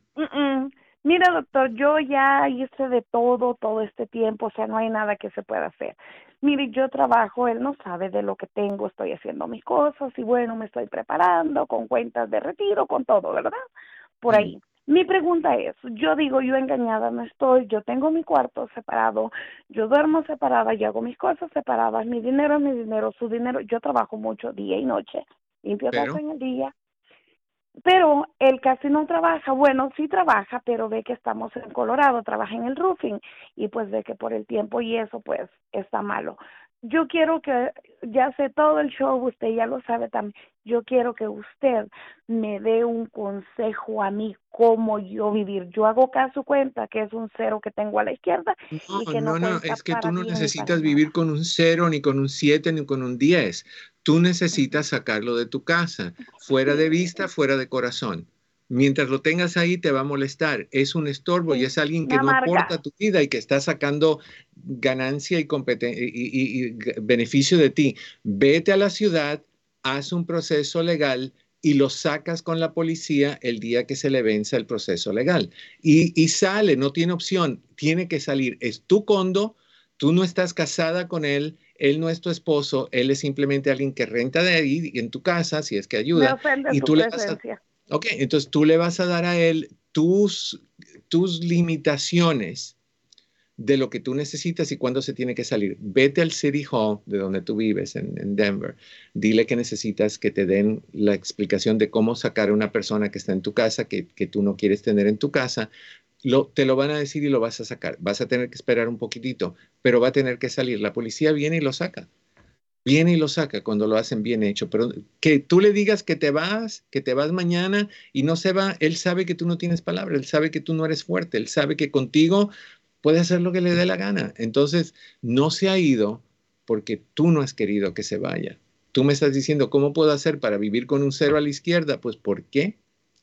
Mira, 1.07 1.31
doctor, 1.31 1.69
yo 1.73 1.99
ya 1.99 2.49
hice 2.49 2.89
de 2.89 3.01
todo 3.01 3.53
todo 3.53 3.79
este 3.79 4.07
tiempo, 4.07 4.47
o 4.47 4.51
sea, 4.51 4.67
no 4.67 4.75
hay 4.75 4.89
nada 4.89 5.15
que 5.15 5.29
se 5.29 5.41
pueda 5.41 5.67
hacer. 5.67 5.95
Mire, 6.41 6.69
yo 6.69 6.89
trabajo, 6.89 7.47
él 7.47 7.61
no 7.61 7.77
sabe 7.81 8.09
de 8.09 8.21
lo 8.23 8.35
que 8.35 8.47
tengo, 8.47 8.87
estoy 8.87 9.13
haciendo 9.13 9.47
mis 9.47 9.63
cosas 9.63 10.11
y 10.17 10.23
bueno, 10.23 10.57
me 10.57 10.65
estoy 10.65 10.87
preparando 10.87 11.65
con 11.65 11.87
cuentas 11.87 12.29
de 12.29 12.41
retiro, 12.41 12.87
con 12.87 13.05
todo, 13.05 13.31
¿verdad? 13.31 13.53
Por 14.19 14.35
ahí. 14.35 14.59
Mi 14.85 15.05
pregunta 15.05 15.55
es, 15.55 15.77
yo 15.81 16.17
digo, 16.17 16.41
yo 16.41 16.57
engañada 16.57 17.09
no 17.09 17.23
estoy, 17.23 17.67
yo 17.67 17.81
tengo 17.83 18.11
mi 18.11 18.25
cuarto 18.25 18.67
separado, 18.75 19.31
yo 19.69 19.87
duermo 19.87 20.23
separada, 20.23 20.73
yo 20.73 20.87
hago 20.87 21.01
mis 21.01 21.17
cosas 21.17 21.49
separadas, 21.53 22.05
mi 22.05 22.19
dinero 22.19 22.57
es 22.57 22.61
mi 22.61 22.73
dinero, 22.73 23.13
su 23.17 23.29
dinero, 23.29 23.61
yo 23.61 23.79
trabajo 23.79 24.17
mucho 24.17 24.51
día 24.51 24.77
y 24.77 24.83
noche, 24.83 25.25
limpio 25.63 25.89
casa 25.89 26.19
en 26.19 26.31
el 26.31 26.39
día, 26.39 26.75
pero 27.83 28.25
él 28.39 28.59
casi 28.61 28.89
no 28.89 29.05
trabaja, 29.05 29.51
bueno, 29.51 29.91
sí 29.95 30.07
trabaja, 30.07 30.61
pero 30.65 30.89
ve 30.89 31.03
que 31.03 31.13
estamos 31.13 31.55
en 31.55 31.71
Colorado, 31.71 32.23
trabaja 32.23 32.55
en 32.55 32.65
el 32.65 32.75
roofing 32.75 33.19
y 33.55 33.67
pues 33.67 33.89
ve 33.89 34.03
que 34.03 34.15
por 34.15 34.33
el 34.33 34.45
tiempo 34.45 34.81
y 34.81 34.97
eso 34.97 35.19
pues 35.21 35.49
está 35.71 36.01
malo. 36.01 36.37
Yo 36.83 37.07
quiero 37.07 37.41
que, 37.41 37.71
ya 38.03 38.31
sé 38.37 38.51
todo 38.51 38.79
el 38.79 38.89
show, 38.89 39.15
usted 39.25 39.49
ya 39.49 39.65
lo 39.65 39.81
sabe 39.81 40.09
también, 40.09 40.35
yo 40.63 40.83
quiero 40.83 41.15
que 41.15 41.27
usted 41.27 41.87
me 42.27 42.59
dé 42.59 42.85
un 42.85 43.07
consejo 43.07 44.03
a 44.03 44.11
mí 44.11 44.35
cómo 44.49 44.99
yo 44.99 45.31
vivir. 45.31 45.69
Yo 45.69 45.85
hago 45.85 46.11
caso 46.11 46.43
cuenta 46.43 46.87
que 46.87 47.01
es 47.01 47.13
un 47.13 47.29
cero 47.35 47.59
que 47.63 47.71
tengo 47.71 47.99
a 47.99 48.03
la 48.03 48.11
izquierda. 48.11 48.55
No, 48.89 49.01
y 49.01 49.05
que 49.05 49.21
no, 49.21 49.39
no, 49.39 49.57
es 49.57 49.81
que 49.81 49.95
tú 50.01 50.11
no 50.11 50.23
necesitas 50.23 50.81
vivir 50.81 51.11
con 51.11 51.29
un 51.29 51.43
cero, 51.43 51.89
ni 51.89 52.01
con 52.01 52.19
un 52.19 52.29
siete, 52.29 52.71
ni 52.71 52.85
con 52.85 53.01
un 53.01 53.17
diez. 53.17 53.65
Tú 54.07 54.21
necesitas 54.21 54.87
sacarlo 54.87 55.35
de 55.35 55.47
tu 55.47 55.65
casa, 55.65 56.13
fuera 56.39 56.77
de 56.77 56.87
vista, 56.87 57.27
fuera 57.27 57.57
de 57.57 57.67
corazón. 57.67 58.25
Mientras 58.69 59.09
lo 59.09 59.21
tengas 59.21 59.57
ahí 59.57 59.77
te 59.77 59.91
va 59.91 59.99
a 59.99 60.05
molestar. 60.05 60.69
Es 60.71 60.95
un 60.95 61.09
estorbo 61.09 61.55
y 61.55 61.65
es 61.65 61.77
alguien 61.77 62.07
que 62.07 62.15
no 62.15 62.29
aporta 62.29 62.81
tu 62.81 62.93
vida 62.97 63.21
y 63.21 63.27
que 63.27 63.37
está 63.37 63.59
sacando 63.59 64.21
ganancia 64.55 65.41
y, 65.41 65.45
y, 65.45 66.77
beneficio 67.01 67.57
de 67.57 67.69
ti. 67.69 67.97
Vete 68.23 68.71
a 68.71 68.77
la 68.77 68.89
ciudad, 68.89 69.43
haz 69.83 70.13
un 70.13 70.25
proceso 70.25 70.83
legal 70.83 71.33
y 71.61 71.73
lo 71.73 71.89
sacas 71.89 72.41
con 72.41 72.61
la 72.61 72.71
policía 72.71 73.37
el 73.41 73.59
día 73.59 73.85
que 73.87 73.97
se 73.97 74.09
le 74.09 74.21
venza 74.21 74.55
el 74.55 74.67
proceso 74.67 75.11
legal. 75.11 75.49
Y, 75.81 76.13
y 76.15 76.29
sale, 76.29 76.77
no 76.77 76.93
tiene 76.93 77.11
opción, 77.11 77.61
tiene 77.75 78.07
que 78.07 78.21
salir. 78.21 78.57
Es 78.61 78.83
tu 78.83 79.03
condo, 79.03 79.57
tú 79.97 80.13
no 80.13 80.23
estás 80.23 80.53
casada 80.53 81.09
con 81.09 81.25
él 81.25 81.57
él 81.79 81.99
no 81.99 82.09
es 82.09 82.21
tu 82.21 82.29
esposo, 82.29 82.89
él 82.91 83.11
es 83.11 83.19
simplemente 83.19 83.71
alguien 83.71 83.93
que 83.93 84.05
renta 84.05 84.43
de 84.43 84.55
ahí 84.55 84.91
en 84.95 85.09
tu 85.09 85.21
casa, 85.21 85.63
si 85.63 85.77
es 85.77 85.87
que 85.87 85.97
ayuda. 85.97 86.39
y 86.71 86.81
tú 86.81 86.95
le 86.95 87.07
vas 87.07 87.25
a, 87.27 87.39
ok, 87.89 88.05
entonces 88.11 88.49
tú 88.49 88.65
le 88.65 88.77
vas 88.77 88.99
a 88.99 89.05
dar 89.05 89.25
a 89.25 89.37
él 89.37 89.69
tus, 89.91 90.61
tus 91.07 91.39
limitaciones 91.39 92.77
de 93.57 93.75
lo 93.75 93.89
que 93.89 93.99
tú 93.99 94.13
necesitas 94.13 94.71
y 94.71 94.77
cuándo 94.77 95.01
se 95.01 95.13
tiene 95.13 95.33
que 95.33 95.43
salir. 95.43 95.77
Vete 95.79 96.21
al 96.21 96.31
City 96.31 96.63
Hall 96.69 96.99
de 97.07 97.17
donde 97.17 97.41
tú 97.41 97.55
vives, 97.55 97.95
en, 97.95 98.35
Denver. 98.35 98.75
Dile 99.15 99.47
que 99.47 99.55
necesitas 99.55 100.19
que 100.19 100.29
te 100.29 100.45
den 100.45 100.83
la 100.93 101.15
explicación 101.15 101.79
de 101.79 101.89
cómo 101.89 102.15
sacar 102.15 102.49
a 102.49 102.53
una 102.53 102.71
persona 102.71 103.09
que 103.09 103.17
está 103.17 103.33
en 103.33 103.41
tu 103.41 103.53
casa, 103.53 103.85
que, 103.85 104.07
que 104.07 104.27
tú 104.27 104.43
no 104.43 104.55
quieres 104.55 104.83
tener 104.83 105.07
en 105.07 105.17
tu 105.17 105.31
casa, 105.31 105.71
te 106.53 106.65
lo 106.65 106.75
van 106.75 106.91
a 106.91 106.97
decir 106.97 107.23
y 107.23 107.29
lo 107.29 107.39
vas 107.39 107.59
a 107.59 107.65
sacar. 107.65 107.97
Vas 107.99 108.21
a 108.21 108.27
tener 108.27 108.49
que 108.49 108.55
esperar 108.55 108.87
un 108.87 108.97
poquitito, 108.97 109.55
pero 109.81 109.99
va 109.99 110.09
a 110.09 110.11
tener 110.11 110.39
que 110.39 110.49
salir. 110.49 110.81
La 110.81 110.93
policía 110.93 111.31
viene 111.31 111.57
y 111.57 111.61
lo 111.61 111.73
saca. 111.73 112.07
Viene 112.85 113.13
y 113.13 113.17
lo 113.17 113.27
saca 113.27 113.63
cuando 113.63 113.85
lo 113.85 113.97
hacen 113.97 114.23
bien 114.23 114.43
hecho. 114.43 114.69
Pero 114.69 114.91
que 115.19 115.39
tú 115.39 115.59
le 115.59 115.73
digas 115.73 116.03
que 116.03 116.15
te 116.15 116.31
vas, 116.31 116.85
que 116.89 117.01
te 117.01 117.13
vas 117.13 117.31
mañana 117.31 117.89
y 118.13 118.23
no 118.23 118.35
se 118.35 118.53
va, 118.53 118.77
él 118.79 118.95
sabe 118.95 119.25
que 119.25 119.35
tú 119.35 119.45
no 119.45 119.57
tienes 119.57 119.81
palabra, 119.81 120.15
él 120.15 120.25
sabe 120.25 120.51
que 120.51 120.61
tú 120.61 120.73
no 120.73 120.85
eres 120.85 121.03
fuerte, 121.03 121.37
él 121.37 121.47
sabe 121.47 121.75
que 121.75 121.91
contigo 121.91 122.49
puede 123.01 123.19
hacer 123.19 123.41
lo 123.41 123.51
que 123.51 123.61
le 123.61 123.75
dé 123.75 123.85
la 123.85 123.97
gana. 123.97 124.33
Entonces, 124.37 124.93
no 125.21 125.51
se 125.51 125.69
ha 125.69 125.77
ido 125.77 126.23
porque 126.65 127.01
tú 127.13 127.31
no 127.31 127.41
has 127.41 127.53
querido 127.53 127.93
que 127.93 128.03
se 128.03 128.17
vaya. 128.17 128.59
Tú 128.91 129.03
me 129.03 129.13
estás 129.13 129.33
diciendo, 129.33 129.69
¿cómo 129.69 129.93
puedo 129.93 130.11
hacer 130.11 130.39
para 130.39 130.57
vivir 130.57 130.87
con 130.87 131.03
un 131.03 131.11
cero 131.11 131.37
a 131.37 131.41
la 131.41 131.49
izquierda? 131.49 132.01
Pues, 132.01 132.17
¿por 132.17 132.43
qué? 132.43 132.77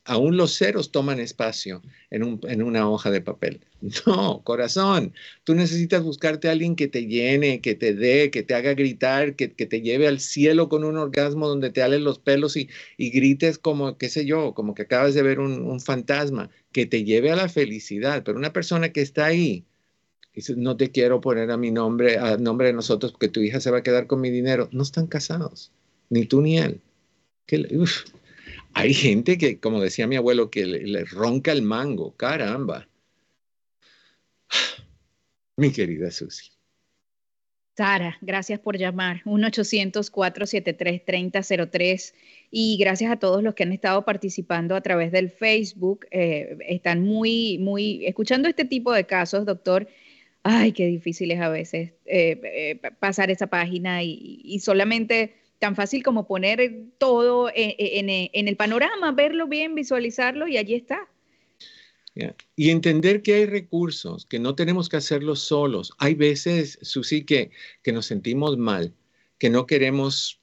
Aún 0.05 0.37
los 0.37 0.57
ceros 0.57 0.93
toman 0.93 1.19
espacio 1.19 1.83
en, 2.11 2.63
una 2.63 2.89
hoja 2.89 3.11
de 3.11 3.21
papel. 3.21 3.61
No, 4.07 4.43
corazón, 4.45 5.13
tú 5.45 5.55
necesitas 5.55 6.03
buscarte 6.03 6.49
a 6.49 6.53
alguien 6.53 6.75
que 6.75 6.89
te 6.89 7.07
llene, 7.07 7.61
que 7.61 7.75
te 7.75 7.95
dé, 7.95 8.31
que 8.31 8.43
te 8.43 8.55
haga 8.55 8.73
gritar, 8.73 9.37
que, 9.37 9.49
te 9.49 9.81
lleve 9.83 10.07
al 10.07 10.21
cielo 10.21 10.71
con 10.71 10.85
un 10.85 10.97
orgasmo 10.97 11.49
donde 11.49 11.69
te 11.71 11.83
alen 11.83 12.03
los 12.03 12.19
pelos 12.19 12.57
y, 12.57 12.69
grites 12.99 13.59
como, 13.59 13.99
qué 13.99 14.09
sé 14.09 14.25
yo, 14.25 14.55
como 14.55 14.75
que 14.75 14.83
acabas 14.83 15.13
de 15.13 15.23
ver 15.23 15.39
un, 15.39 15.81
fantasma, 15.81 16.51
que 16.73 16.87
te 16.87 17.05
lleve 17.05 17.31
a 17.31 17.37
la 17.37 17.49
felicidad. 17.51 18.23
Pero 18.25 18.39
una 18.39 18.55
persona 18.55 18.91
que 18.91 19.03
está 19.03 19.27
ahí, 19.27 19.65
dice, 20.35 20.55
no 20.57 20.79
te 20.79 20.91
quiero 20.91 21.21
poner 21.21 21.51
a 21.51 21.59
mi 21.59 21.71
nombre, 21.71 22.17
a 22.17 22.39
nombre 22.39 22.69
de 22.69 22.73
nosotros, 22.73 23.13
porque 23.13 23.29
tu 23.29 23.41
hija 23.41 23.61
se 23.61 23.71
va 23.71 23.79
a 23.79 23.83
quedar 23.83 24.07
con 24.07 24.21
mi 24.21 24.31
dinero. 24.31 24.69
No 24.73 24.83
están 24.83 25.07
casados, 25.09 25.73
ni 26.09 26.25
tú 26.25 26.41
ni 26.41 26.59
él. 26.59 26.81
Que, 27.47 27.69
hay 28.75 28.93
gente 28.93 29.39
que, 29.39 29.59
como 29.61 29.81
decía 29.81 30.07
mi 30.07 30.17
abuelo, 30.17 30.51
que 30.51 30.67
le, 30.67 31.05
ronca 31.05 31.53
el 31.53 31.63
mango. 31.63 32.15
Caramba. 32.17 32.87
Mi 35.57 35.73
querida 35.73 36.11
Susi. 36.11 36.51
Sara, 37.77 38.19
gracias 38.21 38.61
por 38.61 38.77
llamar. 38.77 39.23
1-800-473-3003. 39.25 42.13
Y 42.51 42.77
gracias 42.79 43.13
a 43.13 43.17
todos 43.17 43.43
los 43.43 43.55
que 43.55 43.63
han 43.63 43.73
estado 43.73 44.05
participando 44.05 44.77
a 44.77 44.81
través 44.81 45.13
del 45.13 45.31
Facebook. 45.31 46.07
Eh, 46.11 46.59
están 46.69 47.03
muy, 47.03 47.59
muy, 47.59 48.05
escuchando 48.07 48.49
este 48.49 48.65
tipo 48.65 48.93
de 48.93 49.07
casos, 49.07 49.47
doctor. 49.47 49.89
Ay, 50.43 50.73
qué 50.73 50.87
difícil 50.87 51.31
es 51.31 51.41
a 51.41 51.49
veces 51.49 51.93
eh, 52.05 52.41
eh, 52.45 52.81
pasar 52.99 53.31
esa 53.31 53.47
página 53.47 54.03
y 54.03 54.59
solamente 54.61 55.33
tan 55.65 55.77
fácil 55.77 56.03
como 56.03 56.27
poner 56.27 56.91
todo 56.99 57.49
en, 57.55 58.11
el 58.49 58.57
panorama, 58.57 59.13
verlo 59.13 59.47
bien, 59.47 59.75
visualizarlo 59.75 60.47
y 60.47 60.59
allí 60.59 60.75
está. 60.75 61.09
Y 62.55 62.69
entender 62.69 63.23
que 63.23 63.33
hay 63.33 63.47
recursos, 63.47 64.27
que 64.27 64.39
no 64.39 64.55
tenemos 64.57 64.91
que 64.91 64.99
hacerlo 64.99 65.37
solos. 65.37 65.95
Hay 65.97 66.17
veces, 66.17 66.79
Susi, 66.83 67.25
que, 67.25 67.51
que 67.83 67.93
nos 67.93 68.05
sentimos 68.05 68.59
mal, 68.59 68.93
que 69.39 69.49
no 69.49 69.67
queremos 69.67 70.39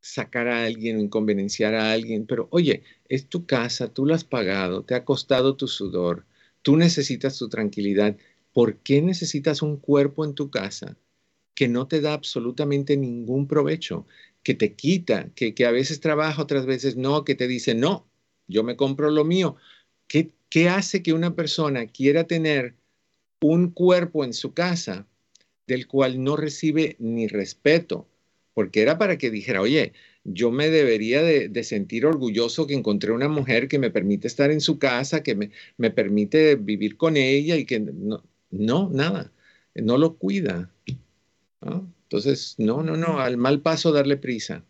sacar 0.00 0.48
a 0.48 0.64
alguien, 0.64 0.98
inconvenienciar 0.98 1.76
a 1.76 1.92
alguien, 1.92 2.26
pero 2.26 2.48
oye, 2.50 2.82
es 3.08 3.28
tu 3.28 3.46
casa, 3.46 3.94
tú 3.94 4.04
la 4.04 4.16
has 4.16 4.24
pagado, 4.24 4.82
te 4.82 4.96
ha 4.96 5.04
costado 5.04 5.54
tu 5.54 5.68
sudor, 5.68 6.26
tú 6.62 6.76
necesitas 6.76 7.38
tu 7.38 7.48
tranquilidad. 7.48 8.16
¿Por 8.52 8.78
qué 8.78 9.00
necesitas 9.00 9.62
un 9.62 9.76
cuerpo 9.76 10.24
en 10.24 10.34
tu 10.34 10.50
casa 10.50 10.96
que 11.54 11.68
no 11.68 11.86
te 11.86 12.00
da 12.00 12.14
absolutamente 12.14 12.96
ningún 12.96 13.46
provecho? 13.46 14.06
Que 14.46 14.54
te 14.54 14.74
quita, 14.74 15.28
que, 15.34 15.66
a 15.66 15.72
veces 15.72 15.98
trabaja, 15.98 16.40
otras 16.40 16.66
veces 16.66 16.94
no, 16.94 17.24
que 17.24 17.34
te 17.34 17.48
dice, 17.48 17.74
no, 17.74 18.06
yo 18.46 18.62
me 18.62 18.76
compro 18.76 19.10
lo 19.10 19.24
mío. 19.24 19.56
¿Qué, 20.06 20.30
¿Qué 20.48 20.68
hace 20.68 21.02
que 21.02 21.12
una 21.12 21.34
persona 21.34 21.88
quiera 21.88 22.28
tener 22.28 22.76
un 23.40 23.72
cuerpo 23.72 24.24
en 24.24 24.32
su 24.32 24.54
casa 24.54 25.08
del 25.66 25.88
cual 25.88 26.22
no 26.22 26.36
recibe 26.36 26.94
ni 27.00 27.26
respeto? 27.26 28.06
Porque 28.54 28.82
era 28.82 28.98
para 28.98 29.18
que 29.18 29.32
dijera, 29.32 29.60
oye, 29.60 29.94
yo 30.22 30.52
me 30.52 30.70
debería 30.70 31.22
de, 31.24 31.64
sentir 31.64 32.06
orgulloso 32.06 32.68
que 32.68 32.74
encontré 32.74 33.10
una 33.10 33.26
mujer 33.26 33.66
que 33.66 33.80
me 33.80 33.90
permite 33.90 34.28
estar 34.28 34.52
en 34.52 34.60
su 34.60 34.78
casa, 34.78 35.24
que 35.24 35.34
me, 35.34 35.50
me 35.76 35.90
permite 35.90 36.54
vivir 36.54 36.96
con 36.96 37.16
ella 37.16 37.56
y 37.56 37.64
que 37.64 37.80
no, 37.80 38.22
no 38.52 38.90
nada, 38.90 39.32
no 39.74 39.98
lo 39.98 40.16
cuida. 40.18 40.70
Entonces, 42.08 42.54
no, 42.58 42.82
no, 42.82 42.96
no, 42.96 43.18
al 43.18 43.36
mal 43.36 43.60
paso 43.60 43.92
darle 43.92 44.16
prisa. 44.16 44.64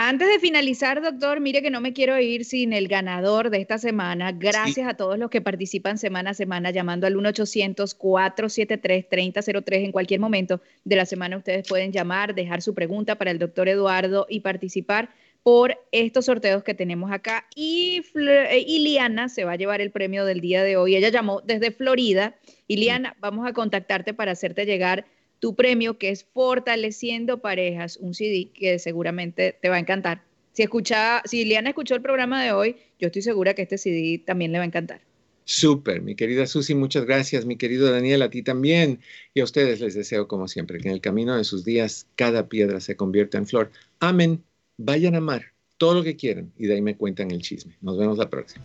Antes 0.00 0.28
de 0.28 0.38
finalizar, 0.38 1.02
doctor, 1.02 1.40
mire 1.40 1.60
que 1.60 1.70
no 1.70 1.80
me 1.80 1.92
quiero 1.92 2.16
ir 2.20 2.44
sin 2.44 2.72
el 2.72 2.86
ganador 2.86 3.50
de 3.50 3.60
esta 3.60 3.78
semana. 3.78 4.30
Gracias 4.30 4.88
a 4.88 4.94
todos 4.94 5.18
los 5.18 5.28
que 5.28 5.40
participan 5.40 5.98
semana 5.98 6.30
a 6.30 6.34
semana 6.34 6.70
llamando 6.70 7.08
al 7.08 7.16
1-800-473-3003. 7.16 9.84
En 9.84 9.90
cualquier 9.90 10.20
momento 10.20 10.60
de 10.84 10.94
la 10.94 11.04
semana 11.04 11.36
ustedes 11.36 11.66
pueden 11.66 11.90
llamar, 11.90 12.36
dejar 12.36 12.62
su 12.62 12.74
pregunta 12.74 13.16
para 13.16 13.32
el 13.32 13.40
doctor 13.40 13.68
Eduardo 13.68 14.24
y 14.28 14.38
participar 14.38 15.12
por 15.42 15.76
estos 15.90 16.26
sorteos 16.26 16.62
que 16.62 16.74
tenemos 16.74 17.10
acá. 17.10 17.48
Y 17.56 18.04
eh, 18.14 18.64
Iliana 18.68 19.28
se 19.28 19.44
va 19.44 19.52
a 19.52 19.56
llevar 19.56 19.80
el 19.80 19.90
premio 19.90 20.24
del 20.24 20.40
día 20.40 20.62
de 20.62 20.76
hoy. 20.76 20.94
Ella 20.94 21.08
llamó 21.08 21.40
desde 21.40 21.72
Florida. 21.72 22.36
Iliana, 22.68 23.16
vamos 23.18 23.48
a 23.48 23.52
contactarte 23.52 24.14
para 24.14 24.30
hacerte 24.30 24.64
llegar 24.64 25.06
tu 25.40 25.54
premio 25.54 25.98
que 25.98 26.10
es 26.10 26.24
Fortaleciendo 26.24 27.40
Parejas, 27.40 27.96
un 27.96 28.14
CD 28.14 28.50
que 28.52 28.78
seguramente 28.78 29.56
te 29.60 29.68
va 29.68 29.76
a 29.76 29.80
encantar. 29.80 30.22
Si, 30.52 30.62
escucha, 30.62 31.22
si 31.24 31.44
Liana 31.44 31.70
escuchó 31.70 31.94
el 31.94 32.02
programa 32.02 32.42
de 32.42 32.52
hoy, 32.52 32.76
yo 32.98 33.06
estoy 33.06 33.22
segura 33.22 33.54
que 33.54 33.62
este 33.62 33.78
CD 33.78 34.18
también 34.18 34.52
le 34.52 34.58
va 34.58 34.64
a 34.64 34.66
encantar. 34.66 35.00
Súper, 35.44 36.02
mi 36.02 36.14
querida 36.14 36.46
Susi, 36.46 36.74
muchas 36.74 37.06
gracias. 37.06 37.46
Mi 37.46 37.56
querido 37.56 37.90
Daniel, 37.90 38.20
a 38.20 38.28
ti 38.28 38.42
también. 38.42 39.00
Y 39.32 39.40
a 39.40 39.44
ustedes 39.44 39.80
les 39.80 39.94
deseo, 39.94 40.28
como 40.28 40.46
siempre, 40.46 40.78
que 40.78 40.88
en 40.88 40.94
el 40.94 41.00
camino 41.00 41.36
de 41.36 41.44
sus 41.44 41.64
días 41.64 42.06
cada 42.16 42.48
piedra 42.48 42.80
se 42.80 42.96
convierta 42.96 43.38
en 43.38 43.46
flor. 43.46 43.70
Amén. 43.98 44.42
Vayan 44.76 45.14
a 45.14 45.18
amar 45.18 45.52
todo 45.78 45.94
lo 45.94 46.02
que 46.02 46.16
quieran 46.16 46.52
y 46.58 46.66
de 46.66 46.74
ahí 46.74 46.82
me 46.82 46.96
cuentan 46.96 47.30
el 47.30 47.40
chisme. 47.40 47.78
Nos 47.80 47.96
vemos 47.96 48.18
la 48.18 48.28
próxima. 48.28 48.64